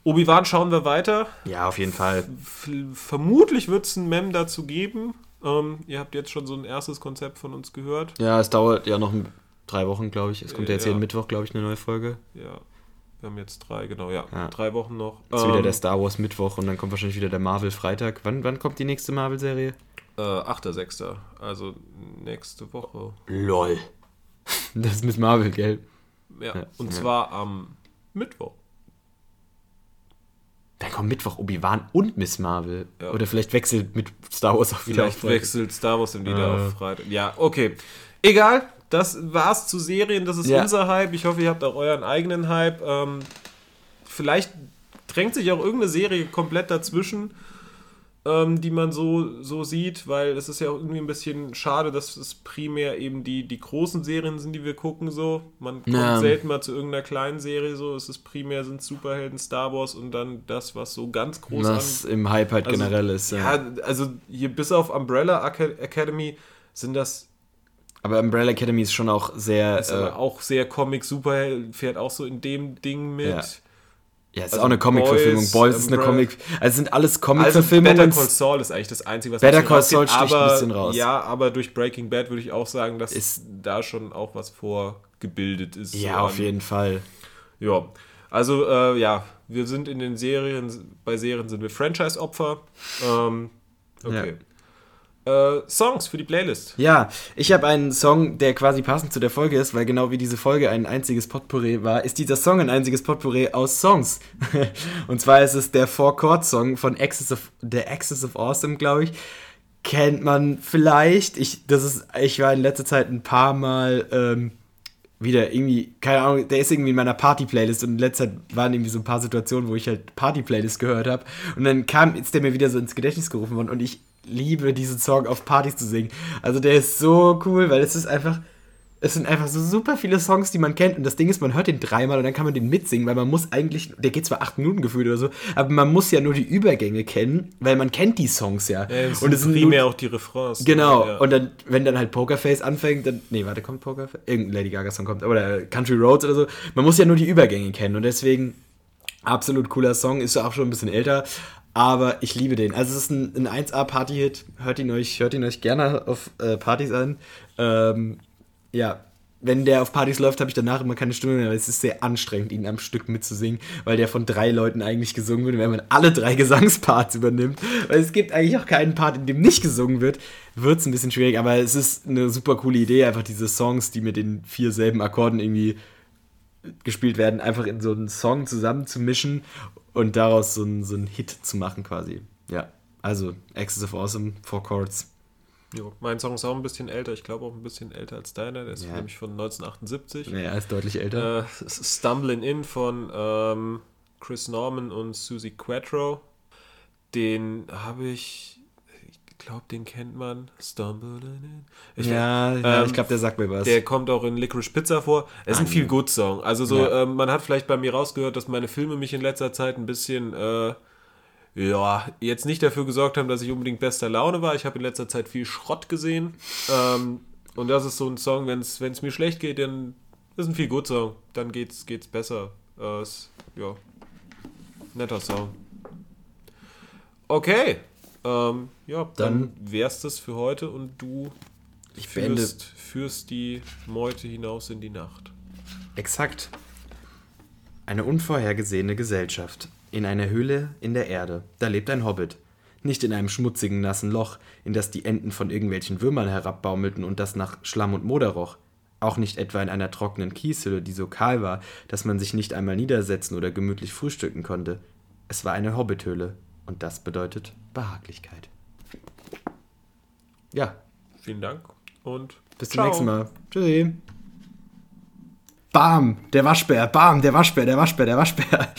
Obi-Wan 0.03 0.45
schauen 0.47 0.71
wir 0.71 0.85
weiter. 0.85 1.27
Ja, 1.45 1.69
auf 1.69 1.79
jeden 1.79 1.93
Fall. 1.93 2.25
F 2.43 2.69
vermutlich 2.95 3.69
wird 3.69 3.85
es 3.87 3.97
ein 3.97 4.09
Mem 4.09 4.33
dazu 4.33 4.67
geben. 4.67 5.15
Ähm, 5.45 5.79
ihr 5.87 5.99
habt 5.99 6.15
jetzt 6.15 6.31
schon 6.31 6.47
so 6.47 6.55
ein 6.55 6.65
erstes 6.65 7.01
Konzept 7.01 7.39
von 7.39 7.53
uns 7.55 7.73
gehört. 7.73 8.15
Ja, 8.19 8.41
es 8.41 8.49
dauert 8.51 8.87
ja 8.87 8.99
noch 8.99 9.13
drei 9.67 9.87
Wochen, 9.87 10.11
glaube 10.11 10.33
ich. 10.33 10.43
Es 10.43 10.55
kommt 10.55 10.69
ja 10.69 10.75
jetzt 10.75 10.85
Ja. 10.85 10.89
jeden 10.91 11.01
Mittwoch, 11.01 11.29
glaube 11.29 11.45
ich, 11.45 11.55
eine 11.55 11.63
neue 11.63 11.77
Folge. 11.77 12.17
Ja. 12.35 12.61
Wir 13.21 13.29
haben 13.29 13.39
jetzt 13.39 13.59
drei, 13.61 13.87
genau, 13.87 14.11
ja. 14.11 14.25
Ja. 14.33 14.49
Drei 14.49 14.73
Wochen 14.73 14.97
noch. 14.97 15.21
Ist 15.31 15.45
wieder 15.45 15.57
Ähm, 15.59 15.63
der 15.63 15.73
Star 15.75 16.01
Wars 16.01 16.19
Mittwoch 16.19 16.57
und 16.59 16.67
dann 16.67 16.77
kommt 16.79 16.91
wahrscheinlich 16.93 17.17
wieder 17.17 17.29
der 17.29 17.39
Marvel 17.39 17.71
Freitag. 17.71 18.21
Wann, 18.25 18.45
wann 18.45 18.59
kommt 18.59 18.79
die 18.79 18.85
nächste 18.85 19.13
Marvel-Serie? 19.13 19.75
äh, 20.17 20.23
8.6. 20.23 21.17
Also 21.39 21.75
nächste 22.23 22.73
Woche. 22.73 23.13
LOL. 23.27 23.79
Das 24.75 24.93
ist 24.95 25.05
Miss 25.05 25.17
Marvel, 25.19 25.51
gell? 25.51 25.79
Ja, 26.41 26.55
Ja. 26.57 26.67
und 26.79 26.93
Ja. 26.93 27.01
zwar 27.01 27.33
am 27.33 27.77
Mittwoch. 28.15 28.53
Dann 30.79 30.91
kommt 30.93 31.09
Mittwoch 31.11 31.39
Obi-Wan 31.39 31.89
und 31.93 32.17
Miss 32.17 32.39
Marvel. 32.39 32.89
Ja. 33.01 33.11
Oder 33.13 33.27
vielleicht 33.27 33.53
wechselt 33.53 33.95
mit 33.95 34.13
Star 34.33 34.59
Wars 34.59 34.73
auch 34.73 34.87
wieder 34.87 35.03
Vielleicht 35.05 35.17
auf 35.17 35.21
Freitag. 35.21 35.35
wechselt 35.37 35.73
Star 35.73 35.99
Wars 36.01 36.13
dann 36.13 36.25
wieder 36.25 36.57
Äh. 36.57 36.67
auf 36.67 36.73
Freitag. 36.73 37.07
Ja, 37.07 37.35
okay. 37.37 37.77
Egal, 38.23 38.63
das 38.91 39.19
war's 39.33 39.67
zu 39.69 39.79
Serien. 39.79 40.25
Das 40.25 40.37
ist 40.37 40.49
Ja. 40.49 40.63
unser 40.63 40.87
Hype. 40.89 41.15
Ich 41.15 41.25
hoffe, 41.25 41.41
ihr 41.43 41.49
habt 41.49 41.65
auch 41.65 41.75
euren 41.77 42.05
eigenen 42.05 42.49
Hype. 42.49 42.83
Ähm, 42.85 43.21
vielleicht 44.05 44.51
drängt 45.07 45.35
sich 45.35 45.51
auch 45.53 45.59
irgendeine 45.61 45.89
Serie 45.89 46.27
komplett 46.27 46.71
dazwischen, 46.71 47.33
ähm, 48.27 48.61
die 48.61 48.71
man 48.71 48.93
so, 48.93 49.43
so 49.43 49.65
sieht, 49.65 50.07
weil 50.07 50.37
es 50.37 50.49
ist 50.51 50.61
ja 50.61 50.69
auch 50.69 50.75
irgendwie 50.77 50.99
ein 50.99 51.07
bisschen 51.07 51.55
schade, 51.55 51.91
dass 51.91 52.17
es 52.19 52.35
primär 52.35 52.99
eben 52.99 53.25
die, 53.25 53.49
die 53.49 53.59
großen 53.59 54.05
Serien 54.05 54.39
sind, 54.39 54.53
die 54.53 54.63
wir 54.63 54.75
gucken 54.75 55.11
so. 55.11 55.41
Man 55.59 55.83
kommt 55.83 55.97
Ja. 55.97 56.19
selten 56.19 56.47
mal 56.49 56.61
zu 56.61 56.73
irgendeiner 56.75 57.03
kleinen 57.03 57.41
Serie 57.41 57.77
so. 57.77 57.95
Es 57.97 58.11
ist 58.11 58.19
primär 58.19 58.63
sind 58.65 58.83
Superhelden, 58.83 59.39
Star 59.39 59.73
Wars 59.73 59.95
und 59.95 60.11
dann 60.13 60.43
das, 60.47 60.77
was 60.77 60.93
so 60.93 61.11
ganz 61.11 61.41
groß 61.41 61.67
Was 61.67 62.05
im 62.05 62.29
Hype 62.29 62.53
halt 62.53 62.67
also, 62.67 62.79
generell 62.79 63.09
ist. 63.09 63.33
Ja. 63.33 63.55
ja, 63.55 63.65
also 63.85 64.11
hier 64.29 64.51
bis 64.51 64.71
auf 64.71 64.91
Umbrella 64.91 65.43
Aca- 65.43 65.79
Academy 65.81 66.37
sind 66.75 66.93
das 66.93 67.30
Aber 68.03 68.19
Umbrella 68.21 68.53
Academy 68.53 68.83
ist 68.83 68.93
schon 68.93 69.09
auch 69.09 69.33
sehr. 69.37 69.79
ist 69.79 69.91
Äh, 69.91 69.95
auch 69.95 70.41
sehr 70.41 70.69
Comic 70.69 71.05
Superheld 71.05 71.75
fährt 71.77 71.97
auch 71.97 72.11
so 72.11 72.25
in 72.25 72.41
dem 72.41 72.81
Ding 72.81 73.15
mit. 73.15 73.27
Ja. 73.29 73.43
ja, 74.33 74.45
ist 74.45 74.53
also 74.55 74.61
auch 74.61 74.65
eine 74.65 74.79
Comic-Verfilmung. 74.79 75.43
Boys, 75.43 75.53
Boys 75.53 75.77
ist 75.77 75.93
eine 75.93 76.01
Comic. 76.03 76.39
Also 76.61 76.77
sind 76.77 76.93
alles 76.93 77.13
Also 77.13 77.21
Comic-Verfilmungen. 77.27 77.97
Better 77.97 78.11
Call 78.11 78.29
Saul 78.31 78.61
ist 78.61 78.71
eigentlich 78.73 78.89
das 78.89 79.03
einzige, 79.03 79.35
was 79.35 79.43
Better 79.43 79.59
ein 79.59 79.65
Call 79.67 79.83
Saul 79.83 80.09
sticht 80.09 80.21
ein 80.23 80.33
aber, 80.33 80.53
bisschen 80.53 80.71
raus. 80.71 80.97
Ja, 80.97 81.21
aber 81.21 81.51
durch 81.51 81.75
Breaking 81.75 82.09
Bad 82.09 82.31
würde 82.31 82.41
ich 82.43 82.53
auch 82.53 82.67
sagen, 82.67 82.99
dass 82.99 83.13
Ist- 83.13 83.43
da 83.63 83.83
schon 83.83 84.13
auch 84.15 84.35
was 84.35 84.49
vorgebildet 84.51 85.77
ist. 85.77 85.95
ja, 85.95 86.15
so 86.15 86.19
auf 86.21 86.33
an- 86.39 86.39
jeden 86.43 86.61
Fall. 86.61 87.03
Ja, 87.59 87.85
also 88.31 88.67
äh, 88.67 88.97
ja, 88.99 89.25
wir 89.49 89.67
sind 89.67 89.89
in 89.89 89.99
den 89.99 90.17
Serien, 90.17 90.97
bei 91.05 91.17
Serien 91.19 91.49
sind 91.51 91.61
wir 91.61 91.69
Franchise-Opfer. 91.69 92.63
Ähm, 93.05 93.51
okay. 94.05 94.37
Äh, 95.31 95.63
Songs 95.69 96.07
für 96.07 96.17
die 96.17 96.25
Playlist. 96.25 96.75
Ja, 96.77 97.09
ich 97.37 97.53
habe 97.53 97.67
einen 97.67 97.93
Song, 97.93 98.39
der 98.39 98.55
quasi 98.55 98.83
passend 98.83 99.13
zu 99.13 99.21
der 99.21 99.31
Folge 99.31 99.59
ist, 99.59 99.75
weil 99.75 99.85
genau 99.85 100.11
wie 100.11 100.19
diese 100.19 100.37
Folge 100.37 100.71
ein 100.71 100.87
einziges 100.87 101.29
Potpourri 101.29 101.83
war, 101.83 102.05
ist 102.05 102.19
dieser 102.19 102.37
Song 102.37 102.61
ein 102.61 102.71
einziges 102.71 103.03
Potpourri 103.03 103.49
aus 103.53 103.81
Songs. 103.81 104.21
Und 105.09 105.21
zwar 105.21 105.43
ist 105.43 105.55
es 105.55 105.71
der 105.71 105.87
Four-Chord-Song 105.87 106.77
von 106.77 106.99
Axis 106.99 107.33
of, 107.33 107.53
der 107.61 107.91
Axis 107.91 108.25
of 108.25 108.37
Awesome, 108.37 108.77
glaube 108.77 109.05
ich. 109.05 109.13
Kennt 109.83 110.23
man 110.23 110.59
vielleicht. 110.59 111.39
Ich, 111.39 111.67
das 111.67 111.85
ist, 111.85 112.07
ich 112.21 112.41
war 112.41 112.53
in 112.53 112.61
letzter 112.61 112.85
Zeit 112.85 113.09
ein 113.09 113.23
paar 113.23 113.55
Mal 113.55 114.07
ähm, 114.13 114.53
wieder 115.21 115.53
irgendwie, 115.53 115.95
keine 116.01 116.23
Ahnung, 116.23 116.49
der 116.49 116.59
ist 116.59 116.73
irgendwie 116.73 116.91
in 116.91 116.97
meiner 116.97 117.15
Party-Playlist 117.15 117.85
und 117.85 117.91
in 117.91 117.99
letzter 117.99 118.25
Zeit 118.25 118.39
waren 118.55 118.73
irgendwie 118.73 118.91
so 118.91 118.99
ein 118.99 119.05
paar 119.05 119.21
Situationen, 119.21 119.69
wo 119.69 119.77
ich 119.77 119.87
halt 119.87 120.17
Party-Playlist 120.17 120.79
gehört 120.79 121.07
habe. 121.07 121.25
Und 121.57 121.65
dann 121.65 121.85
kam, 121.87 122.17
ist 122.17 122.33
der 122.33 122.41
mir 122.41 122.55
wieder 122.55 122.71
so 122.71 122.79
ins 122.79 122.95
Gedächtnis 122.95 123.31
gerufen 123.31 123.55
worden 123.55 123.69
und 123.69 123.83
ich 123.83 124.01
liebe 124.25 124.73
diesen 124.73 124.99
Song 124.99 125.27
auf 125.27 125.45
Partys 125.45 125.77
zu 125.77 125.87
singen. 125.87 126.09
Also 126.41 126.59
der 126.59 126.75
ist 126.75 126.99
so 126.99 127.41
cool, 127.45 127.69
weil 127.71 127.83
es 127.83 127.97
ist 127.97 128.07
einfach, 128.07 128.41
es 129.03 129.15
sind 129.15 129.27
einfach 129.27 129.49
so 129.49 129.61
super 129.63 129.97
viele 129.97 130.21
Songs, 130.21 130.51
die 130.51 130.59
man 130.59 130.75
kennt. 130.75 130.99
Und 130.99 131.05
das 131.05 131.17
Ding 131.17 131.29
ist, 131.31 131.41
man 131.41 131.55
hört 131.55 131.67
den 131.69 131.81
dreimal 131.81 132.19
und 132.19 132.25
dann 132.25 132.35
kann 132.35 132.45
man 132.45 132.53
den 132.53 132.69
mitsingen, 132.69 133.07
weil 133.07 133.15
man 133.15 133.29
muss 133.29 133.51
eigentlich, 133.51 133.93
der 133.99 134.11
geht 134.11 134.27
zwar 134.27 134.43
acht 134.43 134.59
Minuten 134.59 134.83
gefühlt 134.83 135.07
oder 135.07 135.17
so, 135.17 135.31
aber 135.55 135.71
man 135.71 135.91
muss 135.93 136.11
ja 136.11 136.21
nur 136.21 136.35
die 136.35 136.43
Übergänge 136.43 137.05
kennen, 137.05 137.49
weil 137.61 137.77
man 137.77 137.91
kennt 137.91 138.19
die 138.19 138.27
Songs 138.27 138.69
ja. 138.69 138.83
Ja, 138.91 139.09
das 139.09 139.23
und 139.23 139.33
es 139.33 139.43
sind 139.43 139.53
primär 139.53 139.87
auch 139.87 139.95
die 139.95 140.07
Refrains. 140.07 140.65
Genau, 140.65 141.07
Ja. 141.07 141.17
und 141.19 141.31
dann, 141.33 141.51
wenn 141.67 141.85
dann 141.85 141.97
halt 141.97 142.11
Pokerface 142.11 142.61
anfängt, 142.63 143.07
dann. 143.07 143.23
Nee, 143.31 143.47
warte, 143.47 143.63
kommt 143.63 143.81
Pokerface? 143.81 144.21
Irgendein 144.27 144.53
Lady 144.53 144.71
Gaga-Song 144.71 145.07
kommt, 145.07 145.23
oder 145.23 145.63
Country 145.63 145.97
Roads 145.97 146.25
oder 146.27 146.35
so. 146.35 146.47
Man 146.75 146.85
muss 146.85 146.99
ja 146.99 147.05
nur 147.07 147.17
die 147.17 147.27
Übergänge 147.29 147.73
kennen 147.73 147.97
und 147.97 148.03
deswegen 148.03 148.55
absolut 149.23 149.69
cooler 149.69 149.95
Song, 149.95 150.21
ist 150.21 150.35
ja 150.37 150.47
auch 150.47 150.53
schon 150.53 150.67
ein 150.67 150.71
bisschen 150.71 150.89
älter, 150.89 151.25
aber 151.75 152.23
ich 152.23 152.35
liebe 152.35 152.57
den. 152.57 152.75
Also 152.75 152.91
es 152.97 153.05
ist 153.05 153.11
ein, 153.11 153.47
ein 153.47 153.65
1A-Party-Hit, 153.65 154.45
hört 154.59 154.79
ihn 154.79 154.91
euch, 154.91 155.21
hört 155.21 155.35
ihn 155.35 155.45
euch 155.45 155.61
gerne 155.61 156.07
auf 156.09 156.31
äh, 156.39 156.57
Partys 156.57 156.91
an. 156.93 157.17
Ähm, 157.59 158.19
ja, 158.73 159.05
wenn 159.43 159.65
der 159.65 159.81
auf 159.81 159.93
Partys 159.93 160.19
läuft, 160.19 160.41
habe 160.41 160.51
ich 160.51 160.55
danach 160.55 160.83
immer 160.83 160.95
keine 160.95 161.15
Stimme 161.15 161.35
mehr, 161.35 161.49
weil 161.49 161.57
es 161.57 161.69
ist 161.69 161.81
sehr 161.81 162.05
anstrengend, 162.05 162.53
ihn 162.53 162.67
am 162.67 162.79
Stück 162.79 163.09
mitzusingen, 163.09 163.59
weil 163.85 163.97
der 163.97 164.07
von 164.07 164.27
drei 164.27 164.51
Leuten 164.51 164.83
eigentlich 164.83 165.15
gesungen 165.15 165.47
wird. 165.47 165.55
Und 165.55 165.61
wenn 165.63 165.71
man 165.71 165.83
alle 165.89 166.13
drei 166.13 166.35
Gesangsparts 166.37 167.15
übernimmt, 167.15 167.59
weil 167.89 168.01
es 168.01 168.13
gibt 168.13 168.33
eigentlich 168.33 168.59
auch 168.59 168.67
keinen 168.67 168.95
Part, 168.95 169.17
in 169.17 169.27
dem 169.27 169.41
nicht 169.41 169.63
gesungen 169.63 170.01
wird, 170.03 170.19
wird 170.57 170.81
es 170.81 170.87
ein 170.87 170.93
bisschen 170.93 171.11
schwierig. 171.11 171.39
Aber 171.39 171.57
es 171.57 171.75
ist 171.75 172.07
eine 172.07 172.29
super 172.29 172.57
coole 172.57 172.79
Idee, 172.79 173.05
einfach 173.05 173.23
diese 173.23 173.49
Songs, 173.49 173.91
die 173.91 174.03
mit 174.03 174.17
den 174.17 174.45
vier 174.45 174.73
selben 174.73 175.01
Akkorden 175.01 175.41
irgendwie 175.41 175.77
gespielt 176.85 177.17
werden, 177.17 177.41
einfach 177.41 177.67
in 177.67 177.81
so 177.81 177.93
einen 177.93 178.11
Song 178.11 178.47
zusammenzumischen 178.47 179.43
und 179.95 180.17
daraus 180.17 180.55
so 180.55 180.65
einen, 180.65 180.85
so 180.85 180.97
einen 180.97 181.07
Hit 181.07 181.31
zu 181.31 181.57
machen 181.57 181.83
quasi. 181.83 182.21
Ja, 182.51 182.69
also 183.01 183.35
Axis 183.55 183.83
of 183.83 183.95
Awesome, 183.95 184.35
Four 184.43 184.63
Chords. 184.63 185.10
Jo, 185.75 185.93
mein 186.01 186.19
Song 186.19 186.35
ist 186.35 186.45
auch 186.45 186.57
ein 186.57 186.63
bisschen 186.63 186.89
älter, 186.89 187.13
ich 187.13 187.23
glaube 187.23 187.45
auch 187.45 187.55
ein 187.55 187.63
bisschen 187.63 187.93
älter 187.93 188.17
als 188.17 188.35
deiner, 188.35 188.65
der 188.65 188.75
ist 188.75 188.85
Ja. 188.87 188.95
nämlich 188.95 189.17
von 189.17 189.31
1978. 189.31 190.27
Ja, 190.29 190.39
er 190.39 190.59
ist 190.59 190.73
deutlich 190.73 191.01
älter. 191.01 191.41
Äh, 191.41 191.69
Stumbling 191.69 192.43
In 192.43 192.65
von 192.65 193.11
ähm, 193.15 193.81
Chris 194.19 194.49
Norman 194.49 194.91
und 194.91 195.15
Susie 195.15 195.53
Quattro. 195.53 196.21
Den 197.15 197.67
habe 197.71 198.09
ich 198.09 198.61
glaube, 199.39 199.65
den 199.71 199.85
kennt 199.85 200.15
man. 200.17 200.51
Stumble 200.61 201.21
in. 201.27 201.65
Ich 201.97 202.07
Ja, 202.07 202.55
ja 202.55 202.81
Ähm, 202.81 202.87
ich 202.87 202.93
glaube, 202.93 203.09
der 203.09 203.19
sagt 203.19 203.39
mir 203.39 203.49
was. 203.51 203.65
Der 203.65 203.83
kommt 203.83 204.11
auch 204.11 204.23
in 204.25 204.37
Licorice 204.37 204.71
Pizza 204.71 205.03
vor. 205.03 205.29
Es 205.47 205.57
ist 205.57 205.61
ein 205.61 205.67
viel 205.67 205.87
good 205.87 206.09
Song. 206.11 206.43
Also 206.43 206.65
so, 206.65 206.79
Ja. 206.85 207.03
ähm, 207.03 207.15
man 207.15 207.31
hat 207.31 207.43
vielleicht 207.43 207.67
bei 207.67 207.77
mir 207.77 207.93
rausgehört, 207.93 208.37
dass 208.37 208.49
meine 208.49 208.69
Filme 208.69 208.97
mich 208.97 209.13
in 209.15 209.21
letzter 209.21 209.53
Zeit 209.53 209.77
ein 209.79 209.87
bisschen, 209.87 210.35
äh, 210.35 210.75
ja, 211.55 212.07
jetzt 212.21 212.47
nicht 212.47 212.63
dafür 212.63 212.87
gesorgt 212.87 213.17
haben, 213.17 213.29
dass 213.29 213.43
ich 213.43 213.51
unbedingt 213.51 213.81
bester 213.81 214.09
Laune 214.09 214.41
war. 214.43 214.55
Ich 214.55 214.65
habe 214.65 214.79
in 214.79 214.83
letzter 214.83 215.09
Zeit 215.09 215.29
viel 215.29 215.45
Schrott 215.45 215.89
gesehen. 215.89 216.35
Ähm, 216.71 217.21
und 217.57 217.69
das 217.69 217.85
ist 217.85 217.97
so 217.97 218.09
ein 218.09 218.17
Song, 218.17 218.47
wenn 218.47 218.61
es 218.61 219.03
mir 219.03 219.11
schlecht 219.11 219.41
geht, 219.41 219.59
dann 219.59 219.95
ist 220.37 220.47
ein 220.47 220.55
viel 220.55 220.69
good 220.69 220.87
Song. 220.87 221.17
Dann 221.33 221.53
geht's, 221.53 221.87
geht's 221.87 222.07
besser. 222.07 222.53
Äh, 222.79 223.03
ist, 223.03 223.31
ja, 223.57 223.75
netter 224.95 225.21
Song. 225.21 225.55
Okay. 227.29 227.79
Ähm, 228.23 228.69
ja, 228.87 229.11
dann, 229.17 229.53
wär's 229.61 230.01
das 230.01 230.19
für 230.19 230.35
heute 230.35 230.71
und 230.71 230.93
du 230.99 231.33
ich 231.97 232.09
führst, 232.09 232.63
führst 232.63 233.31
die 233.31 233.63
Meute 233.87 234.29
hinaus 234.29 234.71
in 234.71 234.81
die 234.81 234.91
Nacht. 234.91 235.31
Exakt. 235.97 236.51
Eine 237.87 238.05
unvorhergesehene 238.05 238.95
Gesellschaft. 238.95 239.69
In 239.91 240.07
einer 240.07 240.29
Höhle 240.29 240.75
in 240.81 240.95
der 240.95 241.09
Erde. 241.09 241.45
Da 241.59 241.69
lebt 241.69 241.91
ein 241.91 242.05
Hobbit. 242.05 242.37
Nicht 242.83 243.05
in 243.05 243.13
einem 243.13 243.29
schmutzigen, 243.29 243.81
nassen 243.81 244.11
Loch, 244.11 244.39
in 244.65 244.73
das 244.73 244.91
die 244.91 245.05
Enten 245.05 245.33
von 245.33 245.51
irgendwelchen 245.51 246.01
Würmern 246.01 246.29
herabbaumelten 246.29 247.05
und 247.05 247.21
das 247.21 247.37
nach 247.37 247.59
Schlamm 247.63 247.93
und 247.95 248.05
Moder 248.05 248.29
roch. 248.29 248.57
Auch 249.01 249.17
nicht 249.17 249.39
etwa 249.39 249.63
in 249.63 249.69
einer 249.69 249.91
trockenen 249.91 250.33
Kieshülle, 250.35 250.83
die 250.83 250.93
so 250.93 251.07
kahl 251.07 251.43
war, 251.43 251.61
dass 251.89 252.05
man 252.05 252.19
sich 252.19 252.35
nicht 252.35 252.55
einmal 252.55 252.77
niedersetzen 252.77 253.37
oder 253.37 253.51
gemütlich 253.51 253.93
frühstücken 253.93 254.43
konnte. 254.43 254.79
Es 255.29 255.45
war 255.45 255.53
eine 255.53 255.77
Hobbithöhle. 255.77 256.37
Und 256.67 256.83
das 256.83 257.01
bedeutet 257.01 257.53
Behaglichkeit. 257.75 258.49
Ja, 260.53 260.77
Vielen 261.21 261.43
Dank 261.43 261.61
und 262.03 262.35
bis 262.59 262.71
zum 262.71 262.85
nächsten 262.85 263.05
Mal. 263.05 263.29
Tschüssi. 263.51 263.95
Bam, 265.71 266.17
der 266.33 266.45
Waschbär, 266.45 266.87
bam, 266.87 267.21
der 267.21 267.35
Waschbär, 267.35 267.67
der 267.67 267.77
Waschbär, 267.77 268.07
der 268.07 268.17
Waschbär. 268.17 268.75